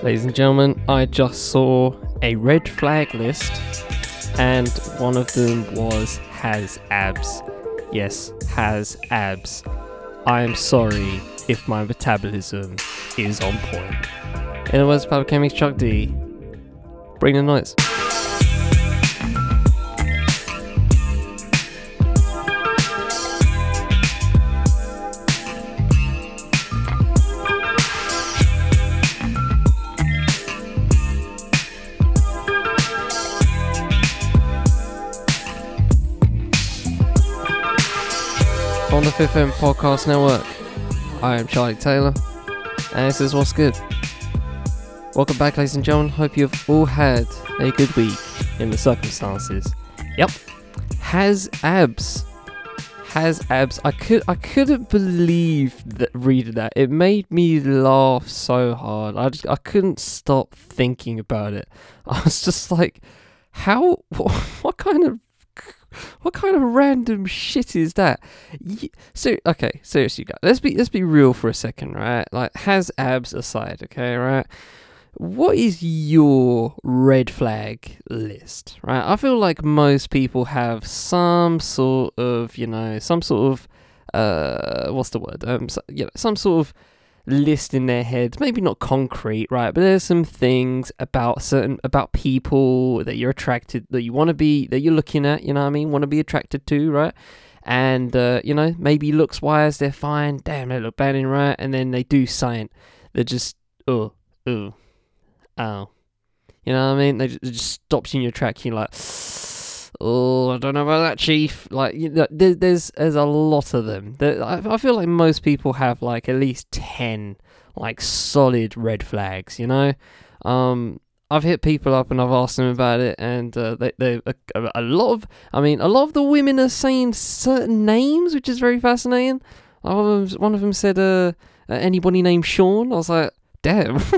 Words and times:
Ladies 0.00 0.24
and 0.24 0.34
gentlemen, 0.34 0.80
I 0.88 1.06
just 1.06 1.50
saw 1.50 1.92
a 2.22 2.36
red 2.36 2.68
flag 2.68 3.12
list, 3.14 3.50
and 4.38 4.68
one 4.98 5.16
of 5.16 5.32
them 5.32 5.74
was 5.74 6.18
has 6.30 6.78
abs. 6.90 7.42
Yes, 7.90 8.32
has 8.48 8.96
abs. 9.10 9.64
I 10.24 10.42
am 10.42 10.54
sorry 10.54 11.20
if 11.48 11.66
my 11.66 11.82
metabolism 11.82 12.76
is 13.18 13.40
on 13.40 13.58
point. 13.58 14.06
In 14.72 14.78
the 14.78 14.86
words 14.86 15.02
of 15.02 15.10
Public 15.10 15.26
Chemist 15.28 15.56
Chuck 15.56 15.76
D, 15.76 16.14
bring 17.18 17.34
the 17.34 17.42
noise. 17.42 17.74
On 38.98 39.04
the 39.04 39.12
Fifth 39.12 39.36
M 39.36 39.52
Podcast 39.52 40.08
Network. 40.08 40.44
I 41.22 41.38
am 41.38 41.46
Charlie 41.46 41.76
Taylor, 41.76 42.12
and 42.92 43.06
this 43.06 43.20
is 43.20 43.32
What's 43.32 43.52
Good. 43.52 43.78
Welcome 45.14 45.38
back, 45.38 45.56
ladies 45.56 45.76
and 45.76 45.84
gentlemen. 45.84 46.10
Hope 46.10 46.36
you've 46.36 46.68
all 46.68 46.84
had 46.84 47.28
a 47.60 47.70
good 47.70 47.94
week 47.94 48.18
in 48.58 48.72
the 48.72 48.76
circumstances. 48.76 49.72
Yep, 50.16 50.32
has 50.98 51.48
abs. 51.62 52.24
Has 53.10 53.40
abs. 53.50 53.78
I 53.84 53.92
could 53.92 54.24
I 54.26 54.34
couldn't 54.34 54.90
believe 54.90 55.80
that 55.86 56.10
reading 56.12 56.54
that. 56.54 56.72
It 56.74 56.90
made 56.90 57.30
me 57.30 57.60
laugh 57.60 58.26
so 58.26 58.74
hard. 58.74 59.14
I 59.14 59.28
just 59.28 59.46
I 59.46 59.56
couldn't 59.62 60.00
stop 60.00 60.56
thinking 60.56 61.20
about 61.20 61.52
it. 61.52 61.68
I 62.04 62.20
was 62.24 62.42
just 62.42 62.72
like, 62.72 63.00
how? 63.52 64.02
What 64.62 64.76
kind 64.76 65.04
of 65.04 65.20
what 66.22 66.34
kind 66.34 66.56
of 66.56 66.62
random 66.62 67.26
shit 67.26 67.74
is 67.74 67.94
that? 67.94 68.20
So 69.14 69.36
okay, 69.46 69.80
seriously, 69.82 70.24
guys, 70.24 70.38
let's 70.42 70.60
be 70.60 70.74
let's 70.74 70.88
be 70.88 71.02
real 71.02 71.32
for 71.32 71.48
a 71.48 71.54
second, 71.54 71.94
right? 71.94 72.26
Like, 72.32 72.54
has 72.56 72.90
abs 72.98 73.32
aside, 73.32 73.80
okay, 73.84 74.16
right? 74.16 74.46
What 75.14 75.56
is 75.56 75.82
your 75.82 76.74
red 76.84 77.28
flag 77.28 77.98
list, 78.08 78.78
right? 78.82 79.02
I 79.04 79.16
feel 79.16 79.36
like 79.38 79.64
most 79.64 80.10
people 80.10 80.44
have 80.46 80.86
some 80.86 81.58
sort 81.58 82.14
of, 82.18 82.56
you 82.56 82.68
know, 82.68 83.00
some 83.00 83.22
sort 83.22 83.52
of, 83.52 83.68
uh, 84.14 84.92
what's 84.92 85.10
the 85.10 85.18
word? 85.18 85.42
Um, 85.44 85.68
so, 85.68 85.80
you 85.88 86.04
know, 86.04 86.10
some 86.14 86.36
sort 86.36 86.60
of 86.60 86.74
list 87.28 87.74
in 87.74 87.86
their 87.86 88.02
head 88.02 88.38
maybe 88.40 88.60
not 88.60 88.78
concrete 88.78 89.46
right 89.50 89.74
but 89.74 89.80
there's 89.80 90.02
some 90.02 90.24
things 90.24 90.90
about 90.98 91.42
certain 91.42 91.78
about 91.84 92.12
people 92.12 93.04
that 93.04 93.16
you're 93.16 93.30
attracted 93.30 93.86
that 93.90 94.02
you 94.02 94.12
want 94.12 94.28
to 94.28 94.34
be 94.34 94.66
that 94.68 94.80
you're 94.80 94.94
looking 94.94 95.26
at 95.26 95.42
you 95.42 95.52
know 95.52 95.60
what 95.60 95.66
i 95.66 95.70
mean 95.70 95.90
want 95.90 96.02
to 96.02 96.06
be 96.06 96.20
attracted 96.20 96.66
to 96.66 96.90
right? 96.90 97.14
And 97.64 98.14
uh, 98.16 98.40
you 98.44 98.54
know 98.54 98.74
maybe 98.78 99.12
looks 99.12 99.42
wise 99.42 99.78
they're 99.78 99.92
fine 99.92 100.40
damn 100.42 100.70
they 100.70 100.80
look 100.80 100.96
bad 100.96 101.14
in 101.14 101.26
right? 101.26 101.56
And 101.58 101.74
then 101.74 101.90
they 101.90 102.02
do 102.02 102.26
something 102.26 102.70
that 103.12 103.24
just 103.24 103.56
oh 103.86 104.12
oh 104.46 104.74
oh 105.58 105.90
you 106.64 106.72
know 106.72 106.92
what 106.92 106.96
i 106.96 106.98
mean? 106.98 107.18
They 107.18 107.28
just, 107.28 107.42
it 107.42 107.50
just 107.50 107.70
stops 107.72 108.14
you 108.14 108.18
in 108.18 108.22
your 108.22 108.32
track 108.32 108.64
you're 108.64 108.74
like 108.74 108.94
oh, 110.00 110.50
I 110.50 110.58
don't 110.58 110.74
know 110.74 110.82
about 110.82 111.00
that, 111.00 111.18
Chief. 111.18 111.68
Like, 111.70 111.94
you 111.94 112.08
know, 112.08 112.26
there, 112.30 112.54
there's 112.54 112.90
there's 112.96 113.14
a 113.14 113.24
lot 113.24 113.74
of 113.74 113.86
them. 113.86 114.14
There, 114.18 114.42
I, 114.42 114.62
I 114.64 114.76
feel 114.76 114.94
like 114.94 115.08
most 115.08 115.42
people 115.42 115.74
have 115.74 116.02
like 116.02 116.28
at 116.28 116.36
least 116.36 116.70
ten 116.70 117.36
like 117.76 118.00
solid 118.00 118.76
red 118.76 119.02
flags. 119.02 119.58
You 119.58 119.66
know, 119.66 119.94
um, 120.44 121.00
I've 121.30 121.44
hit 121.44 121.62
people 121.62 121.94
up 121.94 122.10
and 122.10 122.20
I've 122.20 122.30
asked 122.30 122.56
them 122.56 122.70
about 122.70 123.00
it, 123.00 123.16
and 123.18 123.56
uh, 123.56 123.74
they 123.76 123.92
they 123.98 124.20
a, 124.26 124.34
a 124.74 124.82
lot 124.82 125.12
of 125.12 125.26
I 125.52 125.60
mean 125.60 125.80
a 125.80 125.88
lot 125.88 126.04
of 126.04 126.12
the 126.12 126.22
women 126.22 126.58
are 126.60 126.68
saying 126.68 127.14
certain 127.14 127.84
names, 127.84 128.34
which 128.34 128.48
is 128.48 128.58
very 128.58 128.80
fascinating. 128.80 129.40
One 129.82 129.96
of 129.96 130.30
them, 130.30 130.40
one 130.40 130.54
of 130.54 130.60
them 130.60 130.72
said, 130.72 130.98
uh, 130.98 131.32
anybody 131.68 132.20
named 132.20 132.44
Sean? 132.44 132.92
I 132.92 132.96
was 132.96 133.08
like, 133.08 133.30
damn. 133.62 134.00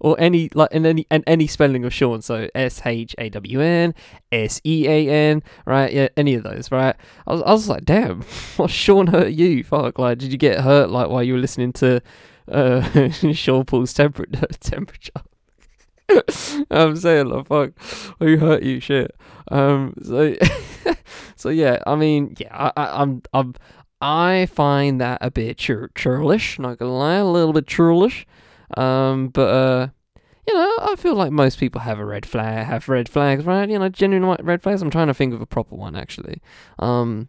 Or 0.00 0.16
any 0.18 0.50
like 0.52 0.72
in 0.72 0.84
any 0.84 1.06
and 1.10 1.22
any 1.28 1.46
spelling 1.46 1.84
of 1.84 1.94
Sean. 1.94 2.20
So 2.20 2.48
S 2.54 2.82
H 2.84 3.14
A 3.18 3.28
W 3.30 3.60
N 3.60 3.94
S 4.32 4.60
E 4.64 4.86
A 4.88 5.08
N 5.08 5.42
right? 5.64 5.92
Yeah 5.92 6.08
any 6.16 6.34
of 6.34 6.42
those 6.42 6.72
right? 6.72 6.96
I 7.26 7.32
was, 7.32 7.42
I 7.42 7.52
was 7.52 7.68
like 7.68 7.84
damn. 7.84 8.22
What 8.56 8.70
Sean 8.70 9.06
hurt 9.06 9.32
you? 9.32 9.62
Fuck 9.62 9.98
like 9.98 10.18
did 10.18 10.32
you 10.32 10.38
get 10.38 10.60
hurt 10.60 10.90
like 10.90 11.08
while 11.08 11.22
you 11.22 11.34
were 11.34 11.38
listening 11.38 11.72
to 11.74 12.02
uh 12.50 13.08
Sean 13.32 13.64
Paul's 13.64 13.92
temper- 13.92 14.26
temperature? 14.60 15.12
I'm 16.70 16.96
saying 16.96 17.28
like 17.28 17.46
fuck 17.46 17.70
who 18.18 18.36
hurt 18.38 18.62
you? 18.64 18.80
Shit. 18.80 19.14
Um 19.52 19.94
so 20.02 20.34
so 21.36 21.48
yeah 21.48 21.78
I 21.86 21.94
mean 21.94 22.34
yeah 22.38 22.54
I, 22.54 22.72
I 22.76 23.02
I'm 23.02 23.22
I'm 23.32 23.54
I 24.00 24.46
find 24.52 25.00
that 25.00 25.18
a 25.20 25.30
bit 25.30 25.56
chur- 25.58 25.90
churlish, 25.94 26.58
not 26.58 26.78
gonna 26.78 26.96
lie, 26.96 27.14
a 27.14 27.24
little 27.24 27.52
bit 27.52 27.66
churlish. 27.66 28.26
Um, 28.76 29.28
but 29.28 29.48
uh, 29.48 29.88
you 30.46 30.54
know, 30.54 30.76
I 30.80 30.94
feel 30.96 31.14
like 31.14 31.32
most 31.32 31.58
people 31.58 31.80
have 31.80 31.98
a 31.98 32.04
red 32.04 32.24
flag, 32.24 32.66
have 32.66 32.88
red 32.88 33.08
flags, 33.08 33.44
right? 33.44 33.68
You 33.68 33.78
know, 33.78 33.88
genuine 33.88 34.36
red 34.44 34.62
flags. 34.62 34.82
I'm 34.82 34.90
trying 34.90 35.08
to 35.08 35.14
think 35.14 35.34
of 35.34 35.40
a 35.40 35.46
proper 35.46 35.74
one 35.74 35.96
actually. 35.96 36.40
Um, 36.78 37.28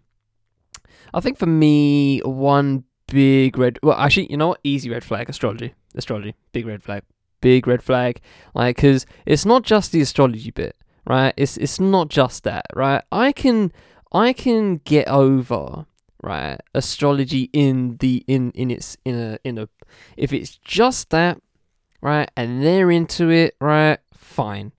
I 1.13 1.19
think 1.19 1.37
for 1.37 1.45
me, 1.45 2.19
one 2.19 2.83
big 3.07 3.57
red. 3.57 3.79
Well, 3.81 3.97
actually, 3.97 4.29
you 4.31 4.37
know 4.37 4.49
what? 4.49 4.59
Easy 4.63 4.89
red 4.89 5.03
flag. 5.03 5.29
Astrology. 5.29 5.73
Astrology. 5.95 6.35
Big 6.51 6.65
red 6.65 6.83
flag. 6.83 7.03
Big 7.41 7.67
red 7.67 7.81
flag. 7.81 8.21
Like, 8.53 8.77
cause 8.77 9.05
it's 9.25 9.45
not 9.45 9.63
just 9.63 9.91
the 9.91 10.01
astrology 10.01 10.51
bit, 10.51 10.75
right? 11.05 11.33
It's 11.37 11.57
it's 11.57 11.79
not 11.79 12.09
just 12.09 12.43
that, 12.43 12.65
right? 12.75 13.03
I 13.11 13.31
can 13.31 13.71
I 14.11 14.33
can 14.33 14.77
get 14.77 15.07
over 15.07 15.85
right 16.23 16.59
astrology 16.73 17.49
in 17.53 17.97
the 17.97 18.23
in 18.27 18.51
in 18.51 18.71
its 18.71 18.97
in 19.05 19.15
a 19.15 19.37
in 19.43 19.57
a 19.57 19.69
if 20.15 20.33
it's 20.33 20.57
just 20.57 21.09
that 21.09 21.41
right 22.01 22.29
and 22.35 22.63
they're 22.63 22.91
into 22.91 23.29
it 23.29 23.55
right 23.59 23.99
fine. 24.13 24.71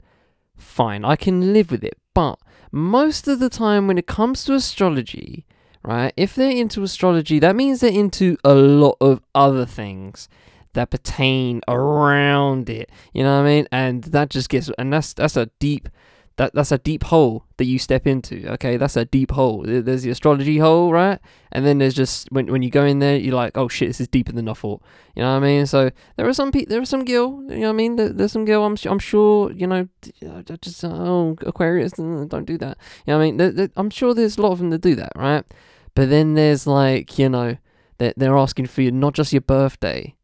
Fine 0.57 1.05
i 1.05 1.17
can 1.17 1.53
live 1.53 1.71
with 1.71 1.85
it. 1.85 1.99
But 2.15 2.39
most 2.73 3.29
of 3.29 3.39
the 3.39 3.49
time 3.49 3.87
when 3.87 3.99
it 3.99 4.07
comes 4.07 4.45
to 4.45 4.55
astrology 4.55 5.47
right 5.83 6.13
if 6.17 6.35
they're 6.35 6.51
into 6.51 6.83
astrology 6.83 7.39
that 7.39 7.57
means 7.57 7.81
they're 7.81 7.91
into 7.91 8.37
a 8.45 8.55
lot 8.55 8.97
of 9.01 9.23
other 9.35 9.65
things 9.65 10.29
that 10.75 10.91
pertain 10.91 11.61
around 11.67 12.71
it. 12.71 12.91
You 13.13 13.25
know 13.25 13.37
what 13.37 13.47
i 13.47 13.51
mean? 13.51 13.69
And 13.73 14.05
that 14.05 14.31
just 14.31 14.49
gets 14.49 14.71
and 14.79 14.93
that's 14.93 15.13
that's 15.15 15.37
a 15.37 15.51
deep 15.59 15.89
that 16.39 16.55
that's 16.55 16.71
a 16.71 16.79
deep 16.79 17.03
hole 17.03 17.45
that 17.57 17.65
you 17.65 17.81
step 17.81 18.07
into. 18.07 18.47
Okay, 18.53 18.77
that's 18.77 18.97
a 18.97 19.05
deep 19.05 19.33
hole. 19.33 19.65
There's 19.67 20.03
the 20.03 20.11
astrology 20.11 20.59
hole, 20.59 20.93
right? 20.93 21.19
And 21.51 21.67
then 21.67 21.79
there's 21.79 21.95
just 21.95 22.31
when 22.31 22.47
when 22.47 22.63
you 22.63 22.71
go 22.71 22.85
in 22.85 23.01
there, 23.01 23.17
you're 23.17 23.35
like, 23.35 23.59
oh 23.59 23.67
shit, 23.67 23.89
this 23.89 24.01
is 24.01 24.07
deeper 24.07 24.31
than 24.31 24.49
I 24.49 24.53
thought. 24.53 24.81
You 25.17 25.23
know 25.23 25.33
what 25.33 25.43
I 25.43 25.47
mean? 25.47 25.67
So 25.67 25.91
there 26.17 26.29
are 26.29 26.33
some 26.33 26.53
people, 26.53 26.71
there 26.71 26.81
are 26.81 26.87
some 26.87 27.05
girl. 27.05 27.43
You 27.49 27.59
know 27.59 27.67
what 27.67 27.69
I 27.71 27.73
mean? 27.73 27.97
There, 27.97 28.09
there's 28.11 28.31
some 28.31 28.45
girl. 28.45 28.65
I'm 28.65 28.77
I'm 28.87 29.01
sure. 29.01 29.51
You 29.51 29.67
know, 29.67 29.89
just 30.63 30.85
oh 30.85 31.37
Aquarius, 31.45 31.99
uh, 31.99 32.25
don't 32.29 32.47
do 32.47 32.57
that. 32.59 32.79
You 33.05 33.13
know 33.13 33.19
what 33.19 33.25
I 33.25 33.27
mean? 33.27 33.37
There, 33.37 33.51
there, 33.51 33.71
I'm 33.77 33.91
sure 33.91 34.15
there's 34.15 34.39
a 34.39 34.43
lot 34.43 34.53
of 34.53 34.59
them 34.59 34.71
that 34.71 34.81
do 34.81 34.95
that, 34.95 35.13
right? 35.17 35.45
But 35.97 36.09
then 36.09 36.35
there's 36.35 36.69
like 36.69 37.19
you 37.19 37.29
know 37.29 37.57
that 37.99 38.15
they're, 38.17 38.29
they're 38.29 38.39
asking 38.39 38.67
for 38.67 38.83
you 38.83 38.93
not 38.93 39.15
just 39.15 39.33
your 39.33 39.41
birthday, 39.41 40.15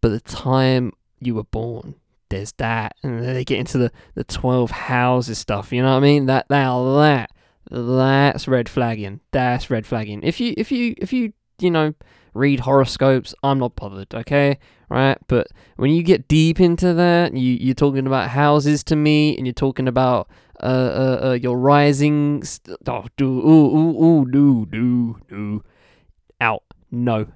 but 0.00 0.08
the 0.08 0.20
time 0.20 0.92
you 1.20 1.34
were 1.34 1.44
born 1.44 1.96
there's 2.32 2.52
that, 2.52 2.96
and 3.02 3.22
then 3.22 3.34
they 3.34 3.44
get 3.44 3.58
into 3.58 3.78
the, 3.78 3.92
the 4.14 4.24
12 4.24 4.70
houses 4.70 5.38
stuff, 5.38 5.72
you 5.72 5.82
know 5.82 5.92
what 5.92 5.98
I 5.98 6.00
mean? 6.00 6.26
That, 6.26 6.48
now 6.50 6.96
that, 6.96 7.30
that's 7.70 8.48
red 8.48 8.68
flagging. 8.68 9.20
That's 9.30 9.70
red 9.70 9.86
flagging. 9.86 10.22
If 10.22 10.40
you, 10.40 10.54
if 10.56 10.72
you, 10.72 10.94
if 10.96 11.12
you, 11.12 11.34
you 11.60 11.70
know, 11.70 11.94
read 12.34 12.60
horoscopes, 12.60 13.34
I'm 13.42 13.58
not 13.58 13.76
bothered, 13.76 14.14
okay? 14.14 14.58
Right? 14.88 15.18
But 15.28 15.48
when 15.76 15.90
you 15.90 16.02
get 16.02 16.26
deep 16.26 16.58
into 16.58 16.94
that, 16.94 17.36
you, 17.36 17.52
you're 17.60 17.74
talking 17.74 18.06
about 18.06 18.30
houses 18.30 18.82
to 18.84 18.96
me, 18.96 19.36
and 19.36 19.46
you're 19.46 19.54
talking 19.54 19.86
about 19.86 20.28
uh, 20.62 20.66
uh, 20.66 21.20
uh 21.28 21.32
your 21.32 21.58
rising. 21.58 22.42
St- 22.44 22.78
oh, 22.86 23.06
do, 23.16 23.26
ooh, 23.26 23.76
ooh, 23.76 24.04
ooh, 24.04 24.30
do, 24.30 24.66
do, 24.66 25.18
do. 25.28 25.64
Out. 26.40 26.64
No. 26.90 27.26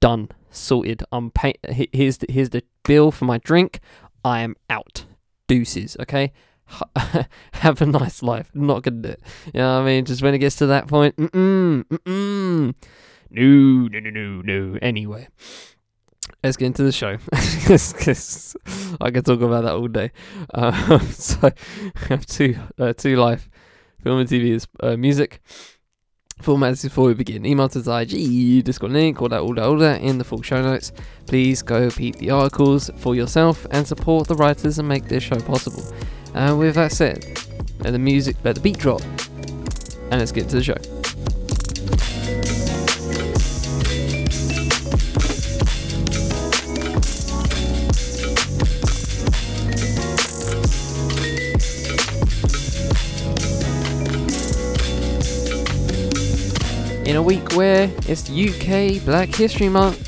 Done. 0.00 0.30
Sorted. 0.50 1.04
I'm 1.12 1.30
pay- 1.30 1.58
here's 1.92 2.18
the, 2.18 2.26
here's 2.28 2.50
the 2.50 2.62
bill 2.84 3.10
for 3.10 3.24
my 3.24 3.38
drink. 3.38 3.80
I 4.24 4.40
am 4.40 4.56
out. 4.68 5.04
Deuces, 5.48 5.96
okay? 6.00 6.32
Have 7.52 7.82
a 7.82 7.86
nice 7.86 8.22
life. 8.22 8.50
not 8.54 8.82
gonna 8.82 9.02
do 9.02 9.08
it. 9.10 9.20
You 9.46 9.60
know 9.60 9.76
what 9.76 9.82
I 9.82 9.86
mean? 9.86 10.04
Just 10.04 10.22
when 10.22 10.34
it 10.34 10.38
gets 10.38 10.56
to 10.56 10.66
that 10.66 10.86
point, 10.86 11.16
mm-mm, 11.16 11.84
mm-mm. 11.84 12.74
No, 13.30 13.88
no, 13.88 14.00
no, 14.00 14.10
no, 14.10 14.40
no. 14.42 14.78
Anyway, 14.82 15.28
let's 16.42 16.56
get 16.56 16.66
into 16.66 16.82
the 16.82 16.92
show. 16.92 17.18
Because 17.70 18.56
I 19.00 19.10
could 19.10 19.24
talk 19.24 19.40
about 19.40 19.62
that 19.62 19.74
all 19.74 19.88
day. 19.88 20.10
Um, 20.54 21.00
so, 21.10 21.38
I 21.42 21.52
have 22.08 22.26
two, 22.26 22.56
uh, 22.78 22.92
two 22.92 23.16
life 23.16 23.48
film 24.02 24.18
and 24.18 24.28
TV 24.28 24.50
is 24.50 24.66
uh, 24.80 24.96
music. 24.96 25.40
Formats 26.42 26.82
before 26.82 27.06
we 27.06 27.14
begin. 27.14 27.46
Email 27.46 27.68
to 27.68 27.80
the 27.80 27.92
IG, 27.92 28.64
Discord 28.64 28.92
link, 28.92 29.20
all 29.20 29.28
that, 29.28 29.40
all 29.40 29.54
that, 29.54 29.64
all 29.64 29.78
that 29.78 30.00
in 30.00 30.18
the 30.18 30.24
full 30.24 30.42
show 30.42 30.62
notes. 30.62 30.92
Please 31.26 31.62
go 31.62 31.90
peep 31.90 32.16
the 32.16 32.30
articles 32.30 32.90
for 32.96 33.14
yourself 33.14 33.66
and 33.70 33.86
support 33.86 34.28
the 34.28 34.34
writers 34.34 34.78
and 34.78 34.88
make 34.88 35.04
this 35.04 35.22
show 35.22 35.38
possible. 35.40 35.82
And 36.34 36.58
with 36.58 36.74
that 36.74 36.92
said, 36.92 37.24
let 37.80 37.92
the 37.92 37.98
music, 37.98 38.36
let 38.44 38.54
the 38.56 38.60
beat 38.60 38.78
drop, 38.78 39.02
and 39.02 40.18
let's 40.18 40.32
get 40.32 40.48
to 40.48 40.56
the 40.56 40.64
show. 40.64 42.59
In 57.10 57.16
a 57.16 57.22
week 57.22 57.56
where 57.56 57.90
it's 58.06 58.30
UK 58.30 59.04
Black 59.04 59.34
History 59.34 59.68
Month. 59.68 59.98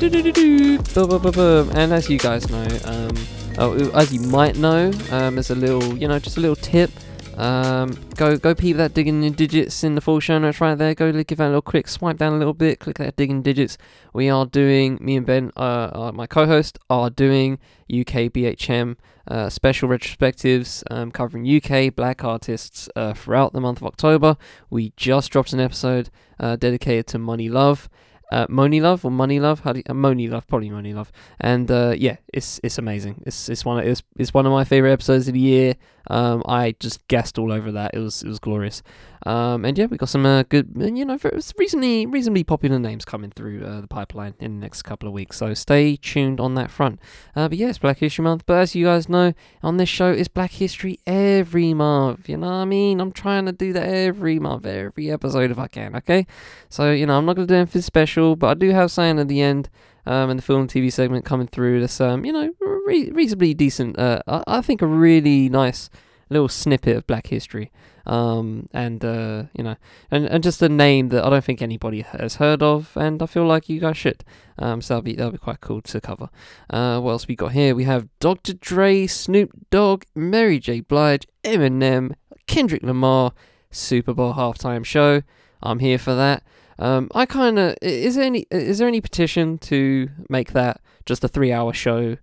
And 0.00 1.92
as 1.92 2.08
you 2.08 2.18
guys 2.18 2.48
know, 2.48 2.68
um, 2.84 3.10
oh, 3.58 3.90
as 3.94 4.12
you 4.12 4.20
might 4.20 4.56
know, 4.56 4.92
um, 5.10 5.38
as 5.38 5.50
a 5.50 5.56
little, 5.56 5.82
you 5.98 6.06
know, 6.06 6.20
just 6.20 6.36
a 6.36 6.40
little 6.40 6.54
tip, 6.54 6.92
um, 7.40 7.92
go 8.16 8.36
go 8.36 8.54
peep 8.54 8.76
that 8.76 8.92
digging 8.92 9.24
in 9.24 9.32
digits 9.32 9.82
in 9.82 9.94
the 9.94 10.02
full 10.02 10.20
show 10.20 10.38
notes 10.38 10.60
right 10.60 10.74
there. 10.74 10.94
Go 10.94 11.10
give 11.10 11.38
that 11.38 11.46
a 11.46 11.46
little 11.46 11.62
quick 11.62 11.88
swipe 11.88 12.18
down 12.18 12.34
a 12.34 12.38
little 12.38 12.52
bit, 12.52 12.80
click 12.80 12.98
that 12.98 13.16
digging 13.16 13.40
digits. 13.40 13.78
We 14.12 14.28
are 14.28 14.44
doing 14.44 14.98
me 15.00 15.16
and 15.16 15.24
Ben, 15.24 15.50
uh, 15.56 15.90
uh 15.92 16.12
my 16.14 16.26
co-host, 16.26 16.78
are 16.90 17.08
doing 17.08 17.58
UK 17.90 18.28
BHM 18.30 18.96
uh, 19.26 19.48
special 19.48 19.88
retrospectives 19.88 20.82
um, 20.90 21.10
covering 21.10 21.48
UK 21.48 21.94
black 21.94 22.22
artists 22.24 22.90
uh, 22.94 23.14
throughout 23.14 23.54
the 23.54 23.60
month 23.60 23.78
of 23.78 23.86
October. 23.86 24.36
We 24.68 24.92
just 24.96 25.30
dropped 25.30 25.54
an 25.54 25.60
episode 25.60 26.10
uh, 26.38 26.56
dedicated 26.56 27.06
to 27.08 27.18
Money 27.18 27.48
Love 27.48 27.88
uh, 28.30 28.46
Love 28.48 29.04
or 29.04 29.10
Money 29.10 29.40
Love, 29.40 29.60
how 29.60 29.72
do 29.72 29.80
you, 29.80 29.84
uh, 29.88 29.94
Love, 30.30 30.46
probably 30.46 30.70
Monie 30.70 30.94
Love, 30.94 31.10
and 31.40 31.70
uh, 31.70 31.94
yeah, 31.96 32.16
it's 32.32 32.60
it's 32.62 32.78
amazing. 32.78 33.22
It's 33.26 33.48
it's 33.48 33.64
one 33.64 33.78
of, 33.78 33.86
it's, 33.86 34.02
it's 34.16 34.32
one 34.32 34.46
of 34.46 34.52
my 34.52 34.64
favorite 34.64 34.92
episodes 34.92 35.28
of 35.28 35.34
the 35.34 35.40
year. 35.40 35.74
Um, 36.08 36.42
I 36.46 36.74
just 36.80 37.06
guessed 37.08 37.38
all 37.38 37.52
over 37.52 37.72
that. 37.72 37.92
It 37.94 37.98
was 37.98 38.22
it 38.22 38.28
was 38.28 38.38
glorious. 38.38 38.82
Um, 39.26 39.64
and 39.64 39.76
yeah, 39.76 39.86
we 39.86 39.98
got 39.98 40.08
some 40.08 40.24
uh, 40.24 40.44
good, 40.44 40.70
you 40.76 41.04
know, 41.04 41.18
reasonably 41.56 42.06
reasonably 42.06 42.44
popular 42.44 42.78
names 42.78 43.04
coming 43.04 43.30
through 43.30 43.64
uh, 43.64 43.80
the 43.82 43.86
pipeline 43.86 44.34
in 44.40 44.54
the 44.54 44.60
next 44.60 44.82
couple 44.82 45.08
of 45.08 45.12
weeks. 45.12 45.36
So 45.36 45.52
stay 45.54 45.96
tuned 45.96 46.40
on 46.40 46.54
that 46.54 46.70
front. 46.70 47.00
Uh, 47.36 47.48
but 47.48 47.58
yeah, 47.58 47.68
it's 47.68 47.78
Black 47.78 47.98
History 47.98 48.22
Month. 48.22 48.46
But 48.46 48.58
as 48.58 48.74
you 48.74 48.86
guys 48.86 49.08
know, 49.08 49.34
on 49.62 49.76
this 49.76 49.88
show, 49.88 50.10
it's 50.10 50.28
Black 50.28 50.52
History 50.52 50.98
every 51.06 51.74
month. 51.74 52.28
You 52.28 52.38
know 52.38 52.46
what 52.46 52.54
I 52.54 52.64
mean? 52.64 53.00
I'm 53.00 53.12
trying 53.12 53.46
to 53.46 53.52
do 53.52 53.72
that 53.74 53.86
every 53.86 54.38
month, 54.38 54.64
every 54.64 55.10
episode 55.10 55.50
if 55.50 55.58
I 55.58 55.66
can. 55.66 55.96
Okay, 55.96 56.26
so 56.68 56.90
you 56.90 57.04
know, 57.06 57.18
I'm 57.18 57.26
not 57.26 57.36
gonna 57.36 57.46
do 57.46 57.54
anything 57.56 57.82
special, 57.82 58.36
but 58.36 58.48
I 58.48 58.54
do 58.54 58.70
have 58.70 58.90
something 58.90 59.18
at 59.18 59.28
the 59.28 59.42
end. 59.42 59.68
Um, 60.06 60.30
and 60.30 60.38
the 60.38 60.42
film 60.42 60.62
and 60.62 60.70
TV 60.70 60.90
segment 60.90 61.26
coming 61.26 61.46
through. 61.46 61.80
That's 61.80 62.00
um, 62.00 62.24
you 62.24 62.32
know, 62.32 62.50
re- 62.86 63.10
reasonably 63.10 63.52
decent. 63.52 63.98
Uh, 63.98 64.22
I, 64.26 64.42
I 64.46 64.60
think 64.62 64.80
a 64.80 64.86
really 64.86 65.50
nice 65.50 65.90
little 66.30 66.48
snippet 66.48 66.96
of 66.96 67.06
Black 67.06 67.26
history. 67.26 67.70
Um, 68.06 68.68
and 68.72 69.04
uh, 69.04 69.44
you 69.56 69.64
know, 69.64 69.76
and, 70.10 70.26
and 70.26 70.42
just 70.42 70.62
a 70.62 70.68
name 70.68 71.08
that 71.10 71.24
I 71.24 71.30
don't 71.30 71.44
think 71.44 71.62
anybody 71.62 72.02
has 72.02 72.36
heard 72.36 72.62
of, 72.62 72.96
and 72.96 73.22
I 73.22 73.26
feel 73.26 73.46
like 73.46 73.68
you 73.68 73.80
guys 73.80 73.96
should. 73.96 74.24
Um, 74.58 74.80
so 74.80 74.94
that'll 74.94 75.02
be 75.02 75.14
that'll 75.14 75.32
be 75.32 75.38
quite 75.38 75.60
cool 75.60 75.80
to 75.82 76.00
cover. 76.00 76.28
Uh, 76.68 77.00
what 77.00 77.12
else 77.12 77.28
we 77.28 77.36
got 77.36 77.52
here? 77.52 77.74
We 77.74 77.84
have 77.84 78.08
Dr. 78.18 78.54
Dre, 78.54 79.06
Snoop 79.06 79.52
Dogg, 79.70 80.04
Mary 80.14 80.58
J. 80.58 80.80
Blige, 80.80 81.26
Eminem, 81.44 82.14
Kendrick 82.46 82.82
Lamar, 82.82 83.32
Super 83.70 84.14
Bowl 84.14 84.34
halftime 84.34 84.84
show. 84.84 85.22
I'm 85.62 85.78
here 85.78 85.98
for 85.98 86.14
that. 86.14 86.42
Um, 86.78 87.10
I 87.14 87.26
kind 87.26 87.58
of 87.58 87.76
is 87.82 88.14
there 88.14 88.24
any 88.24 88.46
is 88.50 88.78
there 88.78 88.88
any 88.88 89.02
petition 89.02 89.58
to 89.58 90.08
make 90.28 90.52
that 90.52 90.80
just 91.04 91.22
a 91.22 91.28
three 91.28 91.52
hour 91.52 91.74
show 91.74 92.16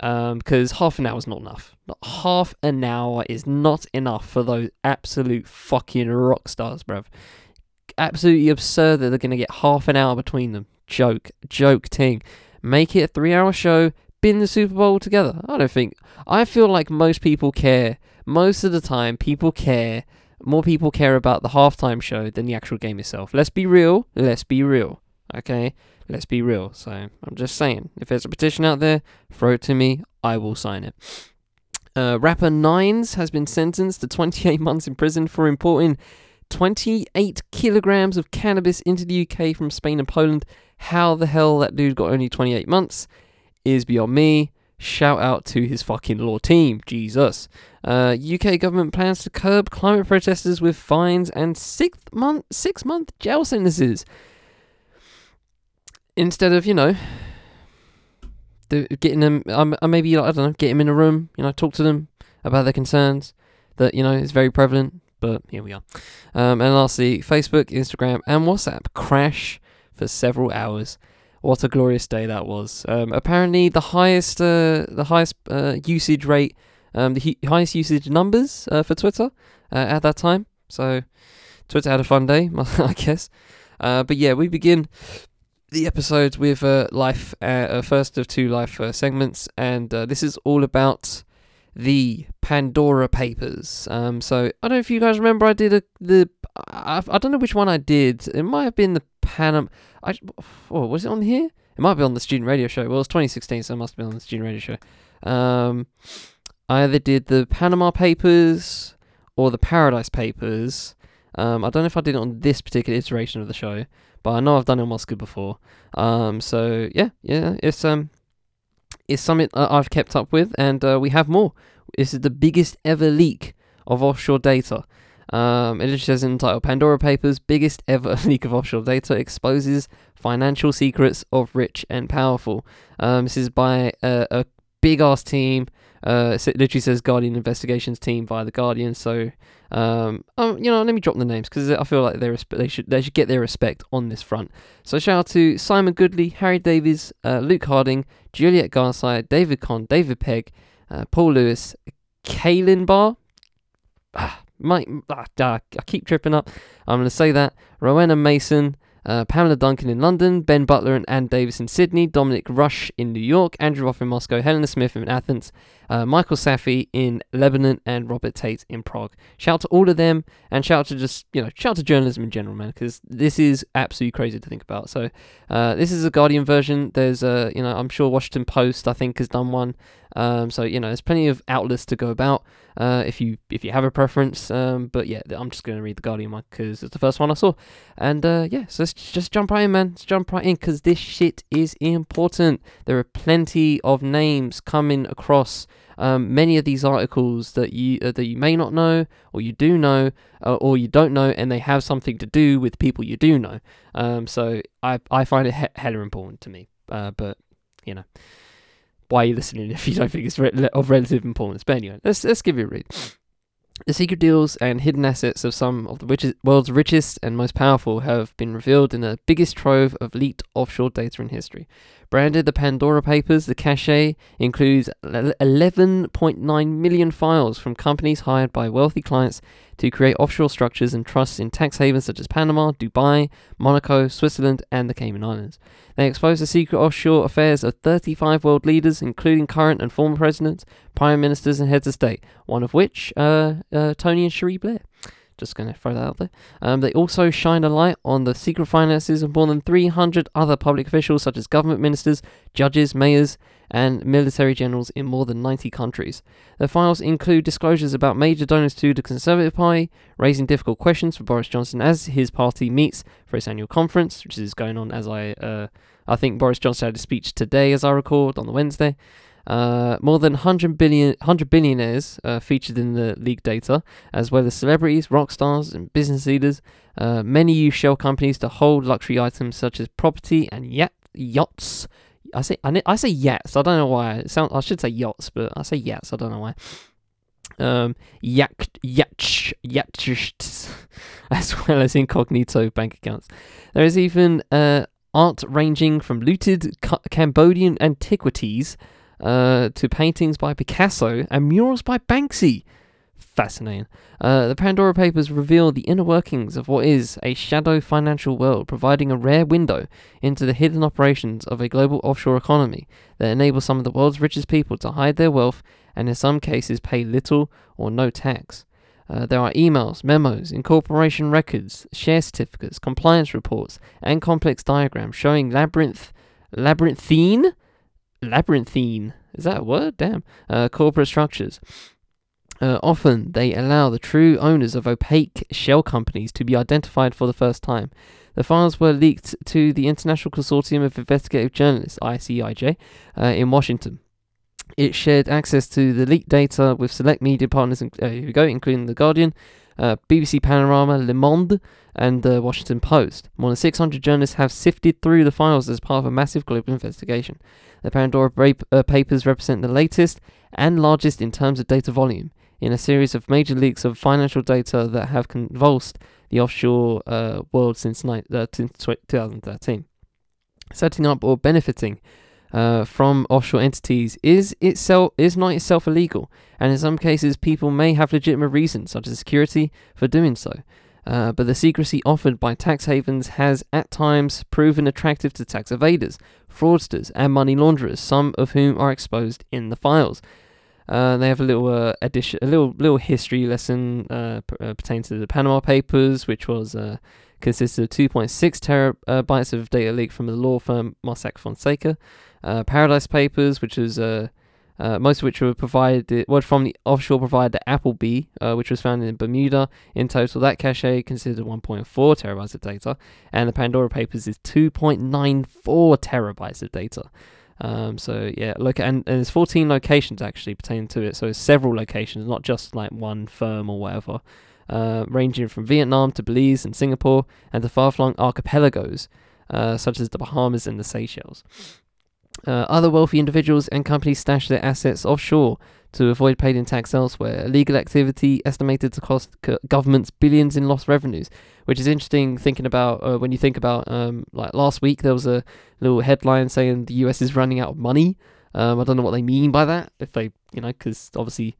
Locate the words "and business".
275.72-276.26